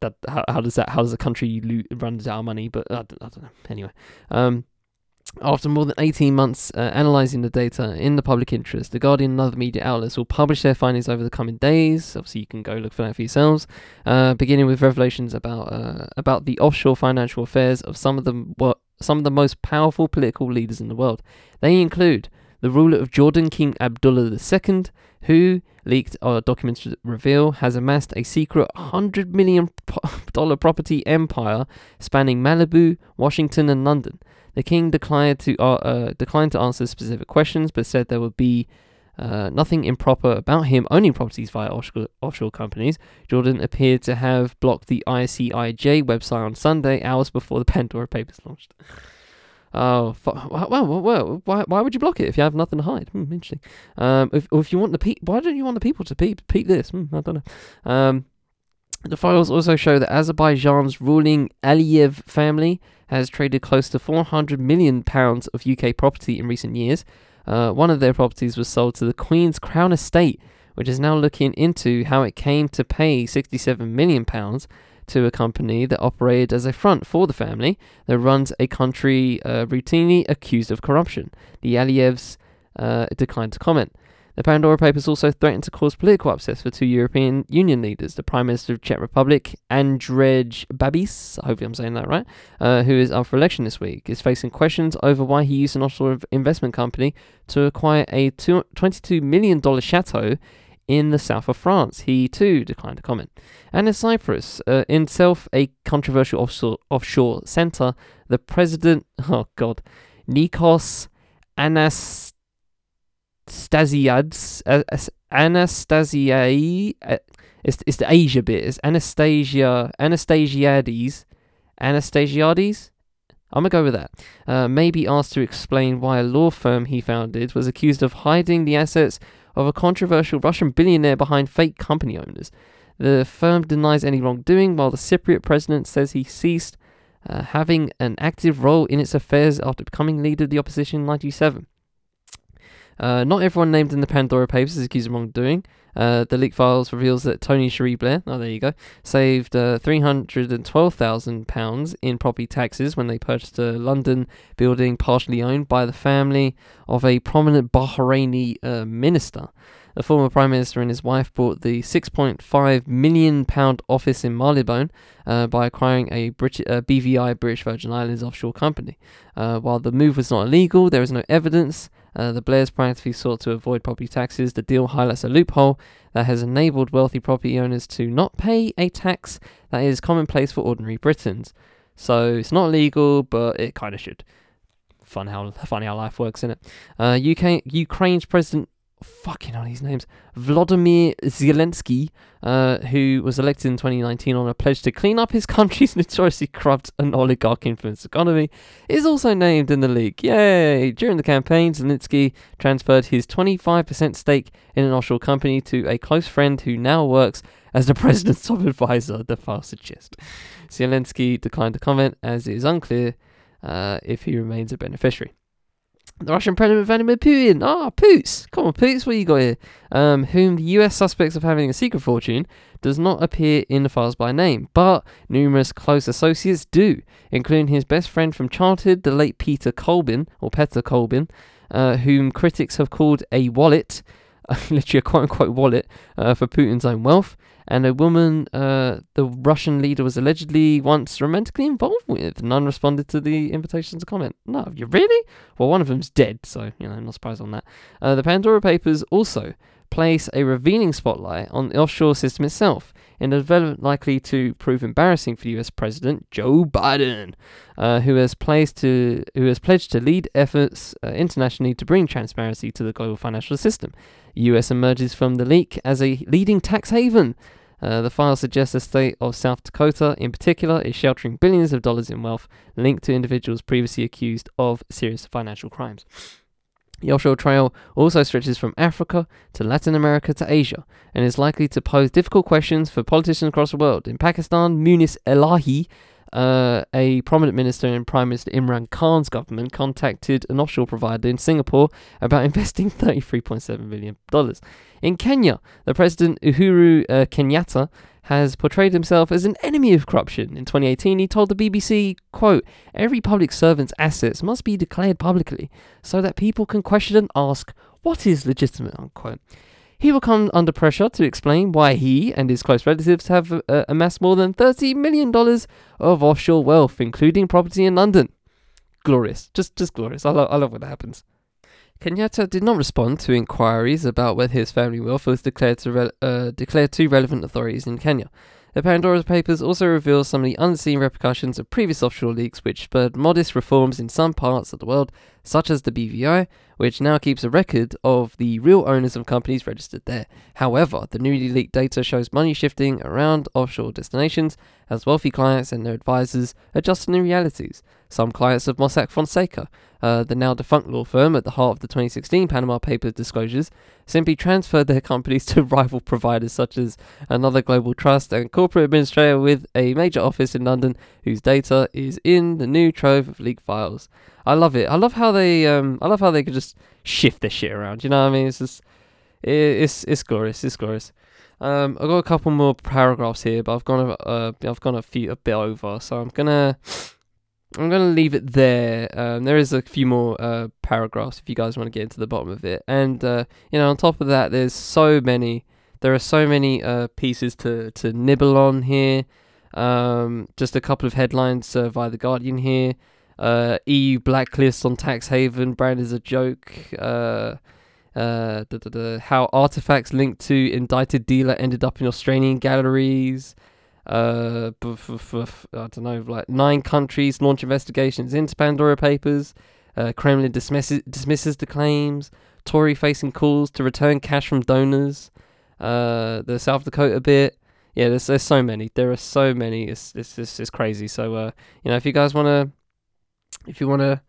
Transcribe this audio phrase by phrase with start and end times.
[0.00, 2.68] that how, how does that how does a country lo- runs out of money?
[2.68, 3.50] But I don't, I don't know.
[3.68, 3.90] Anyway,
[4.30, 4.64] um,
[5.42, 9.32] After more than 18 months uh, analysing the data in the public interest, The Guardian
[9.32, 12.16] and other media outlets will publish their findings over the coming days.
[12.16, 13.66] Obviously, you can go look for that for yourselves.
[14.06, 18.74] Uh, beginning with revelations about uh, about the offshore financial affairs of some of the
[19.00, 21.22] some of the most powerful political leaders in the world.
[21.60, 22.28] They include
[22.60, 24.84] the ruler of Jordan, King Abdullah II,
[25.22, 29.70] who leaked uh, documents reveal has amassed a secret $100 million
[30.58, 31.66] property empire
[31.98, 34.18] spanning Malibu, Washington, and London.
[34.54, 38.36] The king declined to uh, uh, declined to answer specific questions, but said there would
[38.36, 38.66] be
[39.18, 42.98] uh, nothing improper about him owning properties via offshore, offshore companies.
[43.28, 48.38] Jordan appeared to have blocked the ICIJ website on Sunday, hours before the Pandora Papers
[48.44, 48.74] launched.
[49.74, 53.08] Oh, well, well, why, why would you block it if you have nothing to hide?
[53.10, 53.60] Hmm, interesting.
[53.96, 56.46] Um, if, if you want the pe- why don't you want the people to peep,
[56.48, 56.90] peep this?
[56.90, 57.90] Hmm, I don't know.
[57.90, 58.24] Um,
[59.04, 65.02] the files also show that Azerbaijan's ruling Aliyev family has traded close to 400 million
[65.02, 67.04] pounds of UK property in recent years.
[67.46, 70.40] Uh, one of their properties was sold to the Queen's Crown Estate,
[70.74, 74.68] which is now looking into how it came to pay 67 million pounds
[75.08, 79.42] to a company that operated as a front for the family that runs a country
[79.42, 81.30] uh, routinely accused of corruption.
[81.62, 82.36] The Aliyevs
[82.78, 83.92] uh, declined to comment.
[84.38, 88.22] The Pandora Papers also threatened to cause political upsets for two European Union leaders, the
[88.22, 92.24] Prime Minister of Czech Republic, Andrej Babis, I hope I'm saying that right,
[92.60, 95.74] uh, who is up for election this week, is facing questions over why he used
[95.74, 97.16] an offshore investment company
[97.48, 100.36] to acquire a $22 million chateau
[100.88, 102.00] in the south of France.
[102.00, 103.30] He too declined to comment.
[103.72, 107.94] And in Cyprus, uh, itself a controversial offshore, offshore centre,
[108.28, 109.82] the president, oh god,
[110.28, 111.08] Nikos
[111.56, 112.32] Anast
[113.48, 114.82] Anastasiades, uh,
[115.32, 117.18] Anastasiae, uh,
[117.64, 121.24] it's, it's the Asia bit, it's Anastasia, Anastasiades,
[121.80, 122.90] Anastasiades?
[123.50, 124.10] I'm gonna go with that.
[124.46, 128.12] Uh, may be asked to explain why a law firm he founded was accused of
[128.12, 129.18] hiding the assets
[129.58, 132.52] of a controversial Russian billionaire behind fake company owners.
[132.98, 136.76] The firm denies any wrongdoing, while the Cypriot president says he ceased
[137.28, 141.06] uh, having an active role in its affairs after becoming leader of the opposition in
[141.06, 141.66] 1997.
[142.98, 145.64] Uh, not everyone named in the Pandora Papers is accused of wrongdoing.
[145.96, 149.80] Uh, the leak files reveals that Tony Cherie Blair, oh there you go, saved uh,
[149.80, 156.54] £312,000 in property taxes when they purchased a London building partially owned by the family
[156.86, 159.48] of a prominent Bahraini uh, minister.
[159.96, 163.44] The former Prime Minister and his wife bought the £6.5 million
[163.88, 164.92] office in Marylebone
[165.26, 168.96] uh, by acquiring a Brit- uh, BVI British Virgin Islands offshore company.
[169.34, 173.40] While the move was not illegal, there is no evidence uh, the Blairs proactively sought
[173.40, 174.52] to avoid property taxes.
[174.52, 175.78] The deal highlights a loophole
[176.12, 179.38] that has enabled wealthy property owners to not pay a tax
[179.70, 181.52] that is commonplace for ordinary Britons.
[181.96, 184.24] So it's not legal, but it kind of should.
[185.04, 186.60] Fun how funny how life works, isn't it?
[186.98, 188.68] Uh, UK Ukraine's President
[189.02, 190.06] fucking on these names.
[190.34, 192.08] Vladimir Zelensky,
[192.42, 196.46] uh, who was elected in 2019 on a pledge to clean up his country's notoriously
[196.46, 198.50] corrupt and oligarch influenced economy,
[198.88, 200.22] is also named in the league.
[200.22, 200.92] Yay!
[200.92, 206.26] During the campaign, Zelensky transferred his 25% stake in an offshore company to a close
[206.26, 207.42] friend who now works
[207.74, 210.16] as the president's top advisor, the file suggests.
[210.68, 213.14] Zelensky declined to comment as it is unclear
[213.62, 215.32] uh, if he remains a beneficiary
[216.18, 217.62] the Russian President Vladimir Putin.
[217.62, 218.46] Ah, oh, Poots.
[218.50, 219.56] Come on, Poots, what you got here?
[219.92, 222.46] Um, whom the US suspects of having a secret fortune
[222.80, 227.84] does not appear in the files by name, but numerous close associates do, including his
[227.84, 231.28] best friend from childhood, the late Peter Kolbin, or Peter Kolbin,
[231.70, 234.02] uh, whom critics have called a wallet,
[234.70, 237.36] literally a quote unquote wallet, uh, for Putin's own wealth
[237.68, 242.42] and a woman uh, the Russian leader was allegedly once romantically involved with.
[242.42, 244.34] None responded to the invitation to comment.
[244.46, 245.26] No, you really?
[245.58, 247.64] Well, one of them's dead, so, you know, I'm not surprised on that.
[248.00, 249.54] Uh, the Pandora Papers also
[249.90, 254.82] place a revealing spotlight on the offshore system itself in a development likely to prove
[254.82, 257.34] embarrassing for US President Joe Biden,
[257.76, 262.06] uh, who has placed to who has pledged to lead efforts uh, internationally to bring
[262.06, 263.92] transparency to the global financial system.
[264.34, 267.34] US emerges from the leak as a leading tax haven
[267.80, 271.82] uh, the file suggests the state of South Dakota, in particular, is sheltering billions of
[271.82, 276.04] dollars in wealth linked to individuals previously accused of serious financial crimes.
[277.00, 280.84] The offshore trail also stretches from Africa to Latin America to Asia
[281.14, 284.08] and is likely to pose difficult questions for politicians across the world.
[284.08, 285.86] In Pakistan, Moonis Elahi,
[286.32, 291.38] uh, a prominent minister in Prime Minister Imran Khan's government contacted an offshore provider in
[291.38, 291.88] Singapore
[292.20, 294.16] about investing $33.7 million.
[295.02, 297.88] In Kenya, the president Uhuru uh, Kenyatta
[298.22, 300.54] has portrayed himself as an enemy of corruption.
[300.56, 302.62] In 2018, he told the BBC, quote,
[302.94, 305.70] every public servant's assets must be declared publicly
[306.02, 309.40] so that people can question and ask what is legitimate, unquote.
[309.98, 313.84] He will come under pressure to explain why he and his close relatives have uh,
[313.88, 315.34] amassed more than $30 million
[315.98, 318.28] of offshore wealth, including property in London.
[319.02, 319.50] Glorious.
[319.54, 320.24] Just just glorious.
[320.24, 321.24] I, lo- I love when that happens.
[322.00, 326.10] Kenyatta did not respond to inquiries about whether his family wealth was declared to, re-
[326.22, 328.30] uh, declared to relevant authorities in Kenya.
[328.74, 332.84] The Pandora Papers also reveal some of the unseen repercussions of previous offshore leaks, which
[332.84, 335.10] spurred modest reforms in some parts of the world,
[335.48, 339.66] such as the BVI, which now keeps a record of the real owners of companies
[339.66, 340.26] registered there.
[340.54, 344.56] However, the newly leaked data shows money shifting around offshore destinations
[344.88, 347.82] as wealthy clients and their advisors adjust to new realities.
[348.08, 349.68] Some clients of Mossack Fonseca,
[350.00, 353.70] uh, the now defunct law firm at the heart of the 2016 Panama Papers disclosures,
[354.06, 356.96] simply transferred their companies to rival providers such as
[357.28, 362.20] another global trust and corporate administrator with a major office in London whose data is
[362.24, 364.08] in the new trove of leaked files.
[364.48, 364.88] I love it.
[364.88, 368.02] I love how they um I love how they could just shift their shit around.
[368.02, 368.46] You know what I mean?
[368.46, 368.80] It's just
[369.42, 370.64] it, it's it's glorious.
[370.64, 371.12] It's glorious.
[371.60, 374.94] Um, I've got a couple more paragraphs here, but I've gone a, uh, I've gone
[374.94, 376.78] a few a bit over, so I'm gonna
[377.76, 379.08] I'm gonna leave it there.
[379.18, 382.20] Um, there is a few more uh, paragraphs if you guys want to get into
[382.20, 385.66] the bottom of it, and uh, you know, on top of that, there's so many.
[386.00, 389.24] There are so many uh, pieces to to nibble on here.
[389.74, 392.94] Um, just a couple of headlines uh, via the Guardian here.
[393.38, 396.72] Uh, EU blacklist on tax haven brand is a joke.
[396.98, 397.56] Uh,
[398.16, 403.54] uh, da, da, da, how artifacts linked to indicted dealer ended up in Australian galleries
[404.08, 409.54] uh, I don't know, like nine countries launch investigations into Pandora Papers.
[409.96, 412.30] Uh, Kremlin dismisses dismisses the claims.
[412.64, 415.30] Tory facing calls to return cash from donors.
[415.78, 417.56] Uh, the South Dakota bit.
[417.94, 418.90] Yeah, there's there's so many.
[418.94, 419.88] There are so many.
[419.88, 421.08] It's it's it's, it's crazy.
[421.08, 421.50] So uh,
[421.84, 422.70] you know, if you guys wanna,
[423.66, 424.22] if you wanna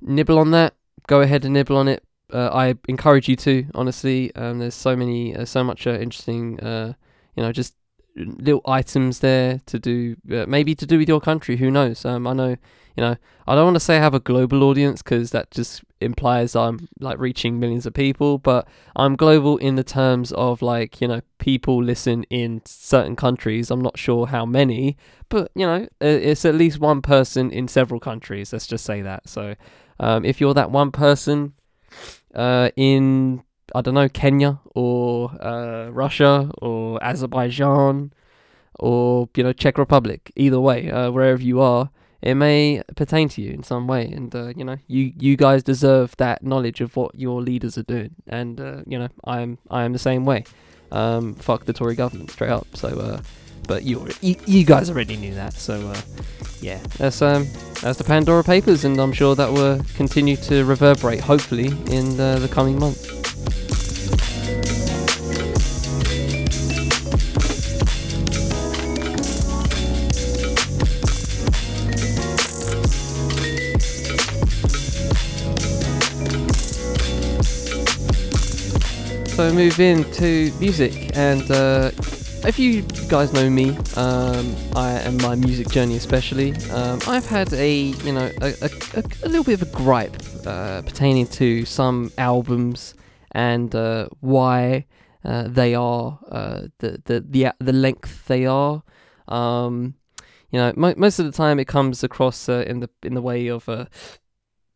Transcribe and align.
nibble 0.00 0.38
on 0.38 0.50
that, 0.52 0.74
go 1.06 1.20
ahead 1.20 1.44
and 1.44 1.54
nibble 1.54 1.76
on 1.76 1.88
it. 1.88 2.02
Uh, 2.32 2.50
I 2.52 2.74
encourage 2.88 3.28
you 3.28 3.36
to. 3.36 3.66
Honestly, 3.74 4.34
um, 4.34 4.58
there's 4.58 4.74
so 4.74 4.96
many, 4.96 5.36
uh, 5.36 5.44
so 5.44 5.62
much 5.62 5.86
uh, 5.86 5.92
interesting. 5.98 6.58
Uh, 6.60 6.94
you 7.36 7.42
know, 7.42 7.52
just 7.52 7.74
little 8.16 8.62
items 8.66 9.20
there 9.20 9.60
to 9.66 9.78
do, 9.78 10.16
uh, 10.32 10.46
maybe 10.48 10.74
to 10.74 10.86
do 10.86 10.98
with 10.98 11.08
your 11.08 11.20
country. 11.20 11.56
Who 11.56 11.70
knows? 11.70 12.04
Um, 12.04 12.26
I 12.26 12.32
know, 12.32 12.56
you 12.96 13.02
know, 13.02 13.16
I 13.46 13.54
don't 13.54 13.64
want 13.64 13.76
to 13.76 13.80
say 13.80 13.96
I 13.96 14.00
have 14.00 14.14
a 14.14 14.20
global 14.20 14.62
audience 14.64 15.02
because 15.02 15.30
that 15.30 15.50
just 15.50 15.84
implies 16.00 16.56
I'm 16.56 16.88
like 16.98 17.18
reaching 17.18 17.60
millions 17.60 17.86
of 17.86 17.94
people, 17.94 18.38
but 18.38 18.66
I'm 18.96 19.16
global 19.16 19.58
in 19.58 19.76
the 19.76 19.84
terms 19.84 20.32
of 20.32 20.62
like, 20.62 21.00
you 21.00 21.08
know, 21.08 21.20
people 21.38 21.82
listen 21.82 22.24
in 22.24 22.62
certain 22.64 23.14
countries. 23.14 23.70
I'm 23.70 23.82
not 23.82 23.98
sure 23.98 24.26
how 24.26 24.46
many, 24.46 24.96
but 25.28 25.50
you 25.54 25.66
know, 25.66 25.88
it's 26.00 26.44
at 26.44 26.54
least 26.54 26.80
one 26.80 27.02
person 27.02 27.50
in 27.50 27.68
several 27.68 28.00
countries. 28.00 28.52
Let's 28.52 28.66
just 28.66 28.84
say 28.84 29.02
that. 29.02 29.28
So, 29.28 29.54
um, 30.00 30.24
if 30.24 30.40
you're 30.40 30.54
that 30.54 30.70
one 30.70 30.90
person, 30.90 31.52
uh, 32.34 32.70
in 32.76 33.42
I 33.74 33.80
don't 33.80 33.94
know, 33.94 34.08
Kenya 34.08 34.60
or 34.74 35.30
uh, 35.42 35.88
Russia 35.90 36.50
or 36.62 37.02
Azerbaijan 37.02 38.12
or, 38.78 39.28
you 39.36 39.42
know, 39.42 39.52
Czech 39.52 39.78
Republic. 39.78 40.30
Either 40.36 40.60
way, 40.60 40.90
uh, 40.90 41.10
wherever 41.10 41.42
you 41.42 41.60
are, 41.60 41.90
it 42.22 42.34
may 42.34 42.82
pertain 42.96 43.28
to 43.30 43.42
you 43.42 43.52
in 43.52 43.62
some 43.62 43.86
way. 43.86 44.06
And, 44.06 44.34
uh, 44.34 44.52
you 44.56 44.64
know, 44.64 44.78
you, 44.86 45.12
you 45.18 45.36
guys 45.36 45.62
deserve 45.62 46.16
that 46.16 46.42
knowledge 46.42 46.80
of 46.80 46.96
what 46.96 47.14
your 47.14 47.40
leaders 47.42 47.76
are 47.78 47.82
doing. 47.82 48.14
And, 48.26 48.60
uh, 48.60 48.82
you 48.86 48.98
know, 48.98 49.08
I 49.24 49.40
am, 49.40 49.58
I 49.70 49.84
am 49.84 49.92
the 49.92 49.98
same 49.98 50.24
way. 50.24 50.44
Um, 50.92 51.34
fuck 51.34 51.64
the 51.64 51.72
Tory 51.72 51.94
government 51.94 52.30
straight 52.30 52.50
up. 52.50 52.66
So, 52.74 52.88
uh, 52.88 53.20
but 53.66 53.82
you, 53.82 54.08
you, 54.20 54.36
you 54.46 54.64
guys 54.64 54.88
already 54.90 55.16
knew 55.16 55.34
that. 55.34 55.52
So, 55.54 55.74
uh, 55.88 56.00
yeah, 56.60 56.78
that's 56.98 57.20
um, 57.20 57.46
that's 57.82 57.98
the 57.98 58.04
Pandora 58.04 58.42
Papers, 58.42 58.84
and 58.84 58.98
I'm 58.98 59.12
sure 59.12 59.34
that 59.34 59.52
will 59.52 59.80
continue 59.94 60.36
to 60.36 60.64
reverberate, 60.64 61.20
hopefully, 61.20 61.66
in 61.90 62.18
uh, 62.18 62.38
the 62.38 62.48
coming 62.48 62.78
months. 62.78 63.15
So 79.36 79.52
move 79.52 79.80
into 79.80 80.50
music, 80.58 81.14
and 81.14 81.50
uh, 81.50 81.90
if 82.46 82.58
you 82.58 82.80
guys 83.10 83.34
know 83.34 83.50
me, 83.50 83.76
um, 83.94 84.56
I 84.74 84.92
and 85.04 85.20
my 85.20 85.34
music 85.34 85.68
journey 85.68 85.96
especially, 85.96 86.54
um, 86.70 87.00
I've 87.06 87.26
had 87.26 87.52
a 87.52 87.78
you 87.78 88.12
know 88.12 88.30
a, 88.40 88.54
a, 88.62 89.02
a, 89.24 89.28
little 89.28 89.44
bit 89.44 89.60
of 89.60 89.68
a 89.68 89.70
gripe 89.72 90.16
uh, 90.46 90.80
pertaining 90.80 91.26
to 91.26 91.66
some 91.66 92.10
albums 92.16 92.94
and 93.32 93.74
uh, 93.74 94.08
why 94.20 94.86
uh, 95.22 95.48
they 95.48 95.74
are 95.74 96.18
uh, 96.30 96.62
the 96.78 97.02
the 97.04 97.20
the 97.20 97.52
the 97.60 97.74
length 97.74 98.26
they 98.28 98.46
are. 98.46 98.82
Um, 99.28 99.96
you 100.50 100.58
know, 100.58 100.72
mo- 100.74 100.94
most 100.96 101.18
of 101.18 101.26
the 101.26 101.32
time 101.32 101.58
it 101.58 101.66
comes 101.66 102.02
across 102.02 102.48
uh, 102.48 102.64
in 102.66 102.80
the 102.80 102.88
in 103.02 103.12
the 103.12 103.20
way 103.20 103.48
of 103.48 103.68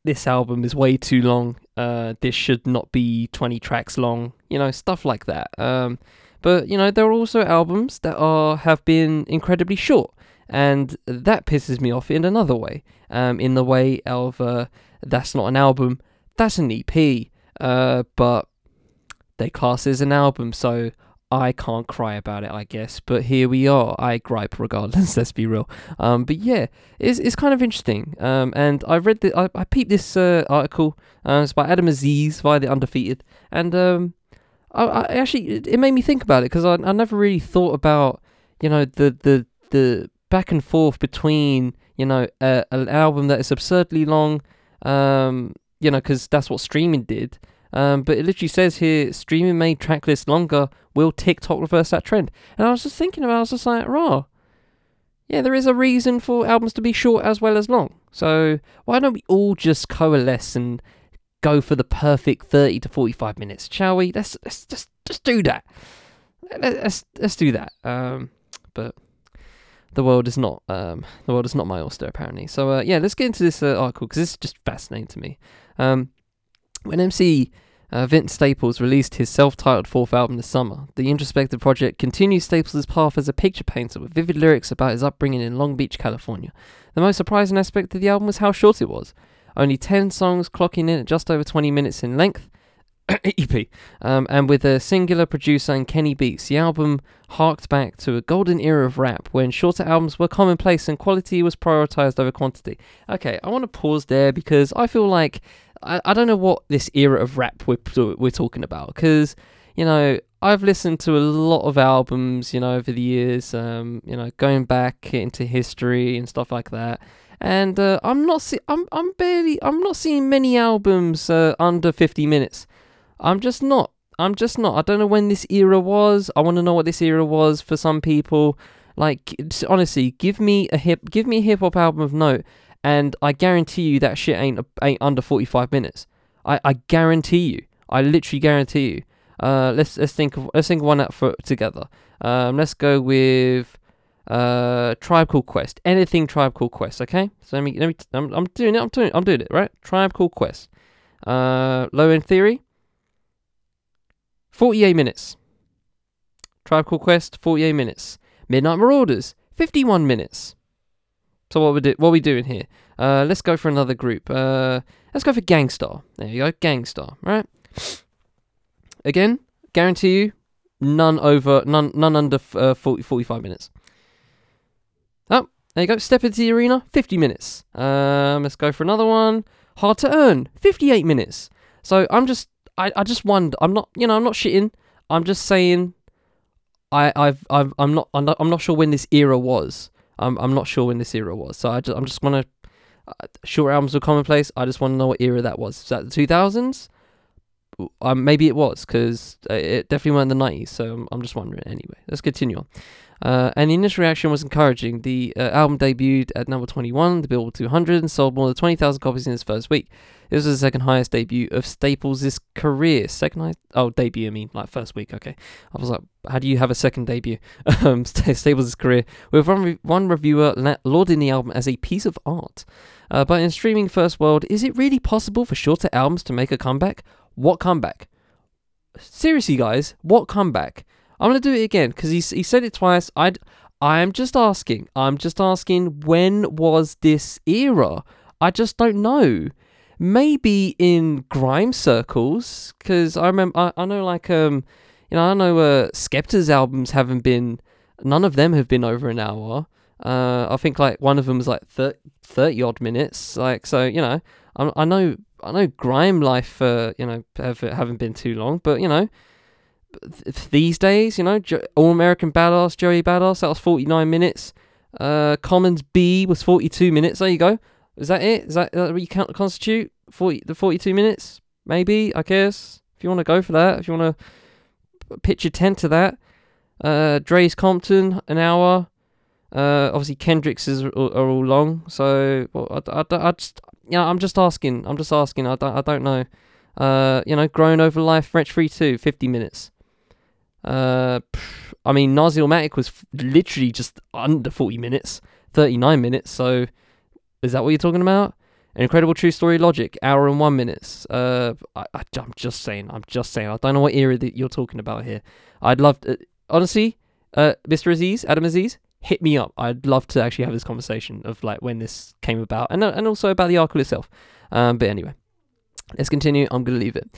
this 0.04 0.26
album 0.26 0.64
is 0.64 0.74
way 0.74 0.98
too 0.98 1.22
long. 1.22 1.56
Uh, 1.80 2.14
this 2.20 2.34
should 2.34 2.66
not 2.66 2.92
be 2.92 3.28
20 3.28 3.58
tracks 3.58 3.96
long. 3.96 4.34
You 4.50 4.58
know, 4.58 4.70
stuff 4.70 5.06
like 5.06 5.24
that. 5.24 5.48
Um, 5.58 5.98
but 6.42 6.68
you 6.68 6.76
know, 6.76 6.90
there 6.90 7.06
are 7.06 7.12
also 7.12 7.42
albums 7.42 8.00
that 8.00 8.16
are 8.16 8.58
have 8.58 8.84
been 8.84 9.24
incredibly 9.28 9.76
short, 9.76 10.12
and 10.48 10.96
that 11.06 11.46
pisses 11.46 11.80
me 11.80 11.90
off 11.90 12.10
in 12.10 12.24
another 12.26 12.54
way. 12.54 12.82
Um, 13.08 13.40
in 13.40 13.54
the 13.54 13.64
way 13.64 14.00
of 14.04 14.40
uh, 14.40 14.66
that's 15.02 15.34
not 15.34 15.46
an 15.46 15.56
album, 15.56 16.00
that's 16.36 16.58
an 16.58 16.70
EP. 16.70 17.28
Uh, 17.58 18.02
but 18.14 18.46
they 19.38 19.48
class 19.48 19.86
as 19.86 20.02
an 20.02 20.12
album, 20.12 20.52
so 20.52 20.90
I 21.30 21.52
can't 21.52 21.86
cry 21.86 22.14
about 22.14 22.42
it, 22.42 22.50
I 22.50 22.64
guess. 22.64 22.98
But 22.98 23.24
here 23.24 23.48
we 23.48 23.68
are. 23.68 23.94
I 23.98 24.18
gripe 24.18 24.58
regardless. 24.58 25.16
let's 25.16 25.32
be 25.32 25.46
real. 25.46 25.68
Um, 25.98 26.24
but 26.24 26.36
yeah, 26.36 26.66
it's 26.98 27.18
it's 27.18 27.36
kind 27.36 27.54
of 27.54 27.62
interesting. 27.62 28.14
Um, 28.18 28.52
and 28.56 28.84
I 28.88 28.96
read 28.96 29.20
the 29.20 29.36
I, 29.38 29.48
I 29.54 29.64
peeped 29.64 29.90
this 29.90 30.16
uh, 30.16 30.44
article. 30.50 30.98
Uh, 31.24 31.40
it's 31.44 31.52
by 31.52 31.68
Adam 31.68 31.88
Aziz 31.88 32.40
via 32.40 32.58
the 32.58 32.70
Undefeated, 32.70 33.22
and 33.52 33.74
um, 33.74 34.14
I, 34.72 34.84
I 34.84 35.02
actually 35.14 35.48
it, 35.48 35.66
it 35.66 35.78
made 35.78 35.92
me 35.92 36.02
think 36.02 36.22
about 36.22 36.42
it 36.42 36.46
because 36.46 36.64
I 36.64 36.74
I 36.74 36.92
never 36.92 37.16
really 37.16 37.40
thought 37.40 37.74
about 37.74 38.22
you 38.60 38.68
know 38.68 38.84
the 38.84 39.16
the 39.22 39.46
the 39.70 40.10
back 40.30 40.50
and 40.50 40.64
forth 40.64 40.98
between 40.98 41.76
you 41.96 42.06
know 42.06 42.26
uh, 42.40 42.64
an 42.72 42.88
album 42.88 43.28
that 43.28 43.38
is 43.40 43.52
absurdly 43.52 44.04
long. 44.04 44.42
Um, 44.82 45.54
you 45.80 45.90
know, 45.90 45.98
because 45.98 46.28
that's 46.28 46.50
what 46.50 46.60
streaming 46.60 47.04
did. 47.04 47.38
Um, 47.72 48.02
but 48.02 48.18
it 48.18 48.26
literally 48.26 48.48
says 48.48 48.78
here, 48.78 49.12
streaming 49.12 49.58
made 49.58 49.80
track 49.80 50.02
tracklist 50.02 50.28
longer. 50.28 50.68
Will 50.94 51.12
TikTok 51.12 51.60
reverse 51.60 51.90
that 51.90 52.04
trend? 52.04 52.30
And 52.58 52.66
I 52.66 52.70
was 52.70 52.82
just 52.82 52.96
thinking 52.96 53.24
about, 53.24 53.34
it, 53.34 53.36
I 53.36 53.40
was 53.40 53.50
just 53.50 53.66
like, 53.66 53.86
raw. 53.86 54.24
yeah, 55.28 55.40
there 55.42 55.54
is 55.54 55.66
a 55.66 55.74
reason 55.74 56.20
for 56.20 56.46
albums 56.46 56.72
to 56.74 56.80
be 56.80 56.92
short 56.92 57.24
as 57.24 57.40
well 57.40 57.56
as 57.56 57.68
long. 57.68 57.94
So 58.10 58.58
why 58.84 58.98
don't 58.98 59.12
we 59.12 59.22
all 59.28 59.54
just 59.54 59.88
coalesce 59.88 60.56
and 60.56 60.82
go 61.42 61.60
for 61.60 61.76
the 61.76 61.84
perfect 61.84 62.46
30 62.46 62.80
to 62.80 62.88
45 62.88 63.38
minutes, 63.38 63.68
shall 63.70 63.96
we? 63.96 64.12
Let's, 64.12 64.36
let's 64.44 64.66
just 64.66 64.88
just 65.10 65.24
do 65.24 65.42
that. 65.42 65.64
Let's 66.58 67.04
let's 67.18 67.36
do 67.36 67.52
that. 67.52 67.72
Um, 67.84 68.30
but 68.74 68.94
the 69.94 70.04
world 70.04 70.28
is 70.28 70.38
not 70.38 70.62
um, 70.68 71.04
the 71.26 71.32
world 71.32 71.46
is 71.46 71.54
not 71.54 71.66
my 71.66 71.80
oyster 71.80 72.06
apparently. 72.06 72.46
So 72.46 72.70
uh, 72.70 72.82
yeah, 72.82 72.98
let's 72.98 73.14
get 73.14 73.26
into 73.26 73.42
this 73.42 73.62
uh, 73.62 73.78
article 73.78 74.06
because 74.06 74.22
this 74.22 74.30
is 74.30 74.36
just 74.36 74.56
fascinating 74.64 75.08
to 75.08 75.18
me. 75.20 75.38
Um, 75.78 76.10
when 76.84 77.00
MC 77.00 77.50
uh, 77.92 78.06
Vince 78.06 78.32
Staples 78.32 78.80
released 78.80 79.16
his 79.16 79.28
self-titled 79.28 79.88
fourth 79.88 80.14
album 80.14 80.36
this 80.36 80.46
summer, 80.46 80.86
the 80.94 81.10
introspective 81.10 81.60
project 81.60 81.98
continues 81.98 82.44
Staples' 82.44 82.86
path 82.86 83.18
as 83.18 83.28
a 83.28 83.32
picture 83.32 83.64
painter 83.64 83.98
with 83.98 84.14
vivid 84.14 84.36
lyrics 84.36 84.70
about 84.70 84.92
his 84.92 85.02
upbringing 85.02 85.40
in 85.40 85.58
Long 85.58 85.76
Beach, 85.76 85.98
California. 85.98 86.52
The 86.94 87.00
most 87.00 87.16
surprising 87.16 87.58
aspect 87.58 87.94
of 87.94 88.00
the 88.00 88.08
album 88.08 88.26
was 88.26 88.38
how 88.38 88.52
short 88.52 88.80
it 88.80 88.88
was. 88.88 89.14
Only 89.56 89.76
10 89.76 90.10
songs 90.10 90.48
clocking 90.48 90.88
in 90.88 91.00
at 91.00 91.06
just 91.06 91.30
over 91.30 91.42
20 91.42 91.70
minutes 91.70 92.02
in 92.02 92.16
length, 92.16 92.48
EP. 93.24 93.66
Um, 94.02 94.26
and 94.30 94.48
with 94.48 94.64
a 94.64 94.80
singular 94.80 95.26
producer 95.26 95.72
and 95.72 95.86
Kenny 95.86 96.14
Beats, 96.14 96.46
the 96.46 96.56
album 96.56 97.00
harked 97.30 97.68
back 97.68 97.96
to 97.98 98.16
a 98.16 98.22
golden 98.22 98.60
era 98.60 98.86
of 98.86 98.98
rap 98.98 99.28
when 99.32 99.50
shorter 99.50 99.82
albums 99.82 100.18
were 100.18 100.28
commonplace 100.28 100.88
and 100.88 100.98
quality 100.98 101.42
was 101.42 101.56
prioritized 101.56 102.18
over 102.18 102.32
quantity. 102.32 102.78
Okay, 103.08 103.38
I 103.42 103.48
want 103.48 103.62
to 103.62 103.68
pause 103.68 104.06
there 104.06 104.32
because 104.32 104.72
I 104.74 104.86
feel 104.86 105.08
like 105.08 105.40
I, 105.82 106.00
I 106.04 106.14
don't 106.14 106.26
know 106.26 106.36
what 106.36 106.62
this 106.68 106.90
era 106.94 107.20
of 107.20 107.38
rap 107.38 107.62
we're, 107.66 107.78
we're 108.16 108.30
talking 108.30 108.64
about 108.64 108.94
because, 108.94 109.36
you 109.76 109.84
know, 109.84 110.18
I've 110.42 110.62
listened 110.62 111.00
to 111.00 111.16
a 111.16 111.20
lot 111.20 111.62
of 111.62 111.76
albums, 111.78 112.54
you 112.54 112.60
know, 112.60 112.76
over 112.76 112.92
the 112.92 113.00
years, 113.00 113.54
um, 113.54 114.02
you 114.04 114.16
know, 114.16 114.30
going 114.36 114.64
back 114.64 115.12
into 115.12 115.44
history 115.44 116.16
and 116.16 116.28
stuff 116.28 116.50
like 116.50 116.70
that 116.70 117.00
and 117.40 117.80
uh, 117.80 117.98
I'm 118.02 118.26
not 118.26 118.42
see- 118.42 118.60
I'm 118.68 118.86
I'm 118.92 119.12
barely 119.12 119.58
I'm 119.62 119.80
not 119.80 119.96
seeing 119.96 120.28
many 120.28 120.56
albums 120.56 121.30
uh, 121.30 121.54
under 121.58 121.92
50 121.92 122.26
minutes. 122.26 122.66
I'm 123.18 123.40
just 123.40 123.62
not. 123.62 123.92
I'm 124.18 124.34
just 124.34 124.58
not. 124.58 124.76
I 124.76 124.82
don't 124.82 124.98
know 124.98 125.06
when 125.06 125.28
this 125.28 125.46
era 125.48 125.80
was. 125.80 126.30
I 126.36 126.40
want 126.40 126.56
to 126.58 126.62
know 126.62 126.74
what 126.74 126.84
this 126.84 127.00
era 127.00 127.24
was 127.24 127.60
for 127.62 127.76
some 127.76 128.00
people. 128.00 128.58
Like 128.96 129.34
honestly, 129.68 130.10
give 130.12 130.38
me 130.38 130.68
a 130.70 130.76
hip, 130.76 131.10
give 131.10 131.26
me 131.26 131.38
a 131.38 131.42
hip 131.42 131.60
hop 131.60 131.76
album 131.76 132.02
of 132.02 132.12
note, 132.12 132.44
and 132.82 133.16
I 133.20 133.32
guarantee 133.32 133.82
you 133.82 134.00
that 134.00 134.18
shit 134.18 134.38
ain't 134.38 134.60
ain't 134.82 134.98
under 135.00 135.22
forty 135.22 135.44
five 135.44 135.72
minutes. 135.72 136.06
I, 136.44 136.60
I 136.64 136.72
guarantee 136.88 137.48
you. 137.48 137.64
I 137.88 138.02
literally 138.02 138.40
guarantee 138.40 138.88
you. 138.90 139.02
Uh, 139.40 139.72
let's 139.74 139.98
let's 139.98 140.12
think 140.12 140.36
of 140.36 140.50
let's 140.54 140.68
think 140.68 140.82
of 140.82 140.86
one 140.86 141.00
out 141.00 141.14
for 141.14 141.34
together. 141.44 141.88
Um, 142.20 142.56
let's 142.56 142.74
go 142.74 143.00
with 143.00 143.76
uh 144.26 144.94
Tribe 145.00 145.28
Called 145.28 145.46
Quest. 145.46 145.80
Anything 145.84 146.26
Tribe 146.26 146.54
Called 146.54 146.72
Quest. 146.72 147.00
Okay. 147.02 147.30
So 147.42 147.56
let 147.56 147.62
me 147.62 147.78
let 147.78 147.86
me. 147.86 147.94
T- 147.94 148.06
I'm 148.12 148.32
I'm 148.32 148.44
doing 148.54 148.74
it. 148.74 148.80
I'm 148.80 148.88
doing 148.88 149.10
I'm 149.14 149.24
doing 149.24 149.40
it 149.40 149.48
right. 149.50 149.70
Tribe 149.82 150.12
Called 150.12 150.32
Quest. 150.32 150.68
Uh, 151.26 151.88
Low 151.92 152.10
End 152.10 152.24
Theory. 152.24 152.62
48 154.50 154.94
minutes. 154.94 155.36
Tribe 156.64 156.86
Called 156.86 157.02
Quest, 157.02 157.38
48 157.40 157.72
minutes. 157.72 158.18
Midnight 158.48 158.78
Marauders, 158.78 159.34
51 159.56 160.06
minutes. 160.06 160.54
So 161.52 161.60
what 161.60 161.74
we 161.74 161.80
do? 161.80 161.94
What 161.98 162.12
we 162.12 162.20
doing 162.20 162.44
here? 162.44 162.64
Uh, 162.98 163.24
let's 163.26 163.42
go 163.42 163.56
for 163.56 163.68
another 163.68 163.94
group. 163.94 164.30
Uh, 164.30 164.80
let's 165.12 165.24
go 165.24 165.32
for 165.32 165.40
Gang 165.40 165.68
Starr. 165.68 166.02
There 166.16 166.28
you 166.28 166.44
go, 166.44 166.52
Gang 166.60 166.84
Starr. 166.84 167.16
Right. 167.22 167.46
Again, 169.04 169.40
guarantee 169.72 170.18
you, 170.18 170.32
none 170.80 171.18
over, 171.18 171.62
none, 171.66 171.90
none 171.94 172.14
under 172.14 172.38
uh, 172.54 172.74
40, 172.74 173.02
45 173.02 173.42
minutes. 173.42 173.70
Oh, 175.30 175.48
there 175.74 175.82
you 175.82 175.88
go. 175.88 175.98
Step 175.98 176.22
into 176.22 176.38
the 176.38 176.52
arena, 176.52 176.84
50 176.92 177.16
minutes. 177.16 177.64
Um, 177.74 178.42
let's 178.42 178.56
go 178.56 178.70
for 178.70 178.82
another 178.82 179.06
one. 179.06 179.44
Hard 179.78 179.98
to 179.98 180.14
earn, 180.14 180.48
58 180.60 181.04
minutes. 181.06 181.48
So 181.82 182.06
I'm 182.10 182.26
just 182.26 182.48
I, 182.80 182.90
I 182.96 183.04
just 183.04 183.24
wonder. 183.24 183.56
I'm 183.60 183.72
not, 183.72 183.88
you 183.94 184.06
know, 184.06 184.16
I'm 184.16 184.24
not 184.24 184.32
shitting. 184.32 184.72
I'm 185.10 185.24
just 185.24 185.44
saying. 185.44 185.94
I, 186.92 187.12
I've, 187.14 187.46
I've, 187.50 187.72
I'm 187.78 187.94
not, 187.94 188.08
I'm 188.12 188.24
not, 188.24 188.36
I'm 188.40 188.50
not 188.50 188.60
sure 188.60 188.74
when 188.74 188.90
this 188.90 189.06
era 189.12 189.38
was. 189.38 189.90
I'm, 190.20 190.38
I'm 190.38 190.54
not 190.54 190.68
sure 190.68 190.84
when 190.84 190.98
this 190.98 191.14
era 191.14 191.34
was. 191.34 191.56
So 191.56 191.70
I 191.70 191.80
just, 191.80 191.96
I'm 191.96 192.04
just 192.04 192.20
gonna. 192.20 192.44
Uh, 193.08 193.26
short 193.44 193.72
albums 193.72 193.94
were 193.94 194.00
commonplace. 194.00 194.52
I 194.56 194.66
just 194.66 194.80
want 194.80 194.92
to 194.92 194.96
know 194.96 195.08
what 195.08 195.20
era 195.20 195.42
that 195.42 195.58
was. 195.58 195.78
Is 195.82 195.88
that 195.88 196.08
the 196.08 196.26
2000s? 196.26 196.88
Um, 198.02 198.24
maybe 198.24 198.46
it 198.46 198.54
was 198.54 198.84
because 198.84 199.38
uh, 199.48 199.54
it 199.54 199.88
definitely 199.88 200.20
in 200.22 200.28
the 200.28 200.34
90s. 200.34 200.68
So 200.68 200.92
I'm, 200.92 201.08
I'm 201.10 201.22
just 201.22 201.34
wondering. 201.34 201.62
Anyway, 201.66 201.98
let's 202.08 202.20
continue 202.20 202.58
on. 202.58 202.66
Uh, 203.22 203.50
and 203.54 203.70
the 203.70 203.74
initial 203.74 204.02
reaction 204.02 204.30
was 204.30 204.42
encouraging. 204.42 205.02
The 205.02 205.32
uh, 205.36 205.50
album 205.50 205.78
debuted 205.78 206.30
at 206.34 206.48
number 206.48 206.66
21, 206.66 207.22
the 207.22 207.28
Billboard 207.28 207.54
200, 207.54 208.00
and 208.00 208.10
sold 208.10 208.34
more 208.34 208.46
than 208.46 208.54
20,000 208.54 209.00
copies 209.00 209.26
in 209.26 209.32
its 209.32 209.42
first 209.42 209.68
week. 209.68 209.88
This 210.30 210.46
was 210.46 210.54
the 210.54 210.66
second 210.66 210.82
highest 210.82 211.10
debut 211.10 211.48
of 211.50 211.66
Staples' 211.66 212.38
career. 212.54 213.08
Second 213.08 213.42
highest? 213.42 213.58
Oh, 213.74 213.90
debut, 213.90 214.28
I 214.28 214.30
mean, 214.30 214.48
like 214.54 214.70
first 214.70 214.94
week, 214.94 215.12
okay. 215.12 215.36
I 215.74 215.80
was 215.80 215.90
like, 215.90 216.00
how 216.28 216.38
do 216.38 216.48
you 216.48 216.56
have 216.58 216.70
a 216.70 216.74
second 216.74 217.06
debut? 217.06 217.38
um, 217.84 218.04
Staples' 218.04 218.74
career. 218.74 219.04
With 219.32 219.48
one, 219.48 219.62
re- 219.62 219.78
one 219.82 220.08
reviewer 220.08 220.76
lauding 220.84 221.18
the 221.18 221.30
album 221.30 221.52
as 221.52 221.68
a 221.68 221.76
piece 221.78 222.06
of 222.06 222.18
art. 222.24 222.64
Uh, 223.10 223.24
but 223.24 223.40
in 223.40 223.50
streaming 223.50 223.88
first 223.88 224.20
world, 224.20 224.44
is 224.48 224.62
it 224.62 224.76
really 224.76 225.00
possible 225.00 225.44
for 225.44 225.56
shorter 225.56 225.88
albums 225.92 226.22
to 226.22 226.32
make 226.32 226.52
a 226.52 226.58
comeback? 226.58 227.02
What 227.34 227.58
comeback? 227.58 228.08
Seriously, 228.98 229.56
guys, 229.56 229.94
what 230.02 230.26
comeback? 230.26 230.84
I'm 231.20 231.28
gonna 231.28 231.40
do 231.40 231.52
it 231.52 231.62
again 231.62 231.90
because 231.90 232.10
he 232.10 232.20
he 232.20 232.42
said 232.42 232.64
it 232.64 232.72
twice. 232.72 233.10
I 233.14 233.32
I'm 233.82 234.12
just 234.12 234.36
asking. 234.36 234.88
I'm 234.96 235.18
just 235.18 235.40
asking. 235.40 236.00
When 236.00 236.56
was 236.56 236.96
this 237.02 237.38
era? 237.46 238.04
I 238.40 238.50
just 238.50 238.78
don't 238.78 239.02
know. 239.02 239.48
Maybe 239.98 240.76
in 240.78 241.26
grime 241.28 241.74
circles, 241.74 242.72
because 242.78 243.18
I 243.18 243.26
remember. 243.26 243.58
I, 243.58 243.72
I 243.76 243.84
know 243.84 244.02
like 244.04 244.30
um, 244.30 244.64
you 245.10 245.16
know 245.16 245.30
I 245.30 245.34
know 245.34 245.58
uh 245.58 245.88
Skepta's 245.90 246.48
albums 246.48 246.92
haven't 246.92 247.20
been. 247.20 247.60
None 248.02 248.24
of 248.24 248.34
them 248.34 248.54
have 248.54 248.66
been 248.66 248.82
over 248.82 249.10
an 249.10 249.18
hour. 249.18 249.66
Uh, 250.02 250.46
I 250.50 250.56
think 250.56 250.78
like 250.78 250.98
one 251.02 251.18
of 251.18 251.26
them 251.26 251.36
was 251.36 251.46
like 251.46 251.66
30, 251.66 251.98
30 252.22 252.62
odd 252.62 252.80
minutes. 252.80 253.36
Like 253.36 253.66
so, 253.66 253.84
you 253.84 254.00
know, 254.00 254.22
I, 254.56 254.72
I 254.74 254.84
know 254.86 255.16
I 255.42 255.52
know 255.52 255.66
grime 255.66 256.22
life. 256.22 256.62
Uh, 256.62 256.94
you 256.96 257.04
know, 257.04 257.24
have, 257.36 257.60
haven't 257.60 257.98
been 257.98 258.14
too 258.14 258.34
long, 258.36 258.58
but 258.62 258.80
you 258.80 258.88
know, 258.88 259.08
these 260.50 260.78
days, 260.78 261.18
you 261.18 261.24
know, 261.24 261.40
All 261.74 261.90
American 261.90 262.32
Badass, 262.32 262.76
Joey 262.76 263.02
Badass, 263.02 263.40
that 263.40 263.48
was 263.48 263.58
49 263.58 264.08
minutes. 264.08 264.52
Uh, 264.98 265.36
Common's 265.42 265.82
Be 265.82 266.26
was 266.26 266.42
42 266.42 266.92
minutes. 266.92 267.18
There 267.18 267.28
you 267.28 267.38
go. 267.38 267.58
Is 267.96 268.08
that 268.08 268.22
it? 268.22 268.44
Is 268.44 268.54
that, 268.54 268.74
what 268.74 269.00
you 269.00 269.06
count 269.06 269.34
constitute? 269.34 269.92
40, 270.10 270.42
the 270.46 270.54
42 270.54 270.94
minutes? 270.94 271.40
Maybe, 271.66 272.14
I 272.14 272.22
guess. 272.22 272.80
If 272.96 273.04
you 273.04 273.10
want 273.10 273.18
to 273.18 273.24
go 273.24 273.42
for 273.42 273.52
that, 273.52 273.78
if 273.78 273.88
you 273.88 273.94
want 273.94 274.18
to 274.18 275.18
pitch 275.22 275.44
a 275.44 275.50
tent 275.50 275.78
to 275.78 275.88
that. 275.88 276.18
Uh, 276.82 277.18
Dre's 277.22 277.54
Compton, 277.54 278.20
an 278.28 278.38
hour. 278.38 278.88
Uh, 279.54 279.90
obviously 279.92 280.14
Kendrick's 280.14 280.68
is, 280.68 280.84
are, 280.84 280.90
all 280.90 281.44
long. 281.44 281.82
So, 281.88 282.46
well, 282.52 282.68
I, 282.70 283.00
I, 283.00 283.28
I 283.28 283.32
just, 283.32 283.60
yeah, 283.88 284.04
I'm 284.04 284.18
just 284.18 284.38
asking. 284.38 284.86
I'm 284.86 284.96
just 284.96 285.12
asking. 285.12 285.46
I 285.46 285.56
don't, 285.56 285.76
I 285.76 285.80
don't 285.80 286.02
know. 286.02 286.24
Uh, 286.76 287.22
you 287.26 287.36
know, 287.36 287.48
Growing 287.48 287.80
Over 287.80 288.00
Life, 288.00 288.34
Wretch 288.34 288.52
32, 288.52 288.98
50 288.98 289.28
minutes. 289.28 289.70
Uh, 290.64 291.20
I 291.84 291.92
mean, 291.92 292.14
Nazi 292.14 292.42
was 292.42 292.88
f- 292.88 293.04
literally 293.12 293.72
just 293.72 294.00
under 294.12 294.50
40 294.50 294.78
minutes, 294.78 295.20
39 295.52 296.00
minutes. 296.00 296.30
So, 296.30 296.66
is 297.42 297.52
that 297.52 297.62
what 297.62 297.70
you're 297.70 297.78
talking 297.78 298.02
about? 298.02 298.34
An 298.74 298.82
incredible 298.82 299.14
true 299.14 299.30
story 299.30 299.58
logic, 299.58 299.98
hour 300.02 300.28
and 300.28 300.38
one 300.38 300.56
minutes. 300.56 301.06
Uh, 301.10 301.54
I, 301.74 301.86
I, 301.94 302.02
am 302.16 302.32
just 302.36 302.60
saying. 302.60 302.88
I'm 302.90 303.02
just 303.06 303.32
saying. 303.32 303.48
I 303.48 303.56
don't 303.56 303.74
know 303.74 303.80
what 303.80 303.94
era 303.94 304.16
that 304.18 304.36
you're 304.36 304.48
talking 304.48 304.78
about 304.78 305.04
here. 305.04 305.22
I'd 305.60 305.80
love, 305.80 306.00
to, 306.02 306.18
honestly, 306.48 306.96
uh, 307.34 307.54
Mr. 307.68 307.90
Aziz, 307.90 308.24
Adam 308.26 308.44
Aziz, 308.44 308.78
hit 309.00 309.22
me 309.22 309.36
up. 309.36 309.52
I'd 309.56 309.86
love 309.86 310.06
to 310.08 310.22
actually 310.22 310.44
have 310.44 310.54
this 310.54 310.64
conversation 310.64 311.22
of 311.24 311.42
like 311.42 311.60
when 311.62 311.78
this 311.78 312.14
came 312.22 312.40
about, 312.40 312.68
and 312.70 312.84
uh, 312.84 312.92
and 312.94 313.06
also 313.06 313.30
about 313.30 313.48
the 313.48 313.56
article 313.56 313.80
itself. 313.80 314.08
Um, 314.52 314.78
but 314.78 314.88
anyway, 314.88 315.14
let's 315.96 316.08
continue. 316.08 316.46
I'm 316.50 316.64
gonna 316.64 316.78
leave 316.78 316.96
it. 316.96 317.10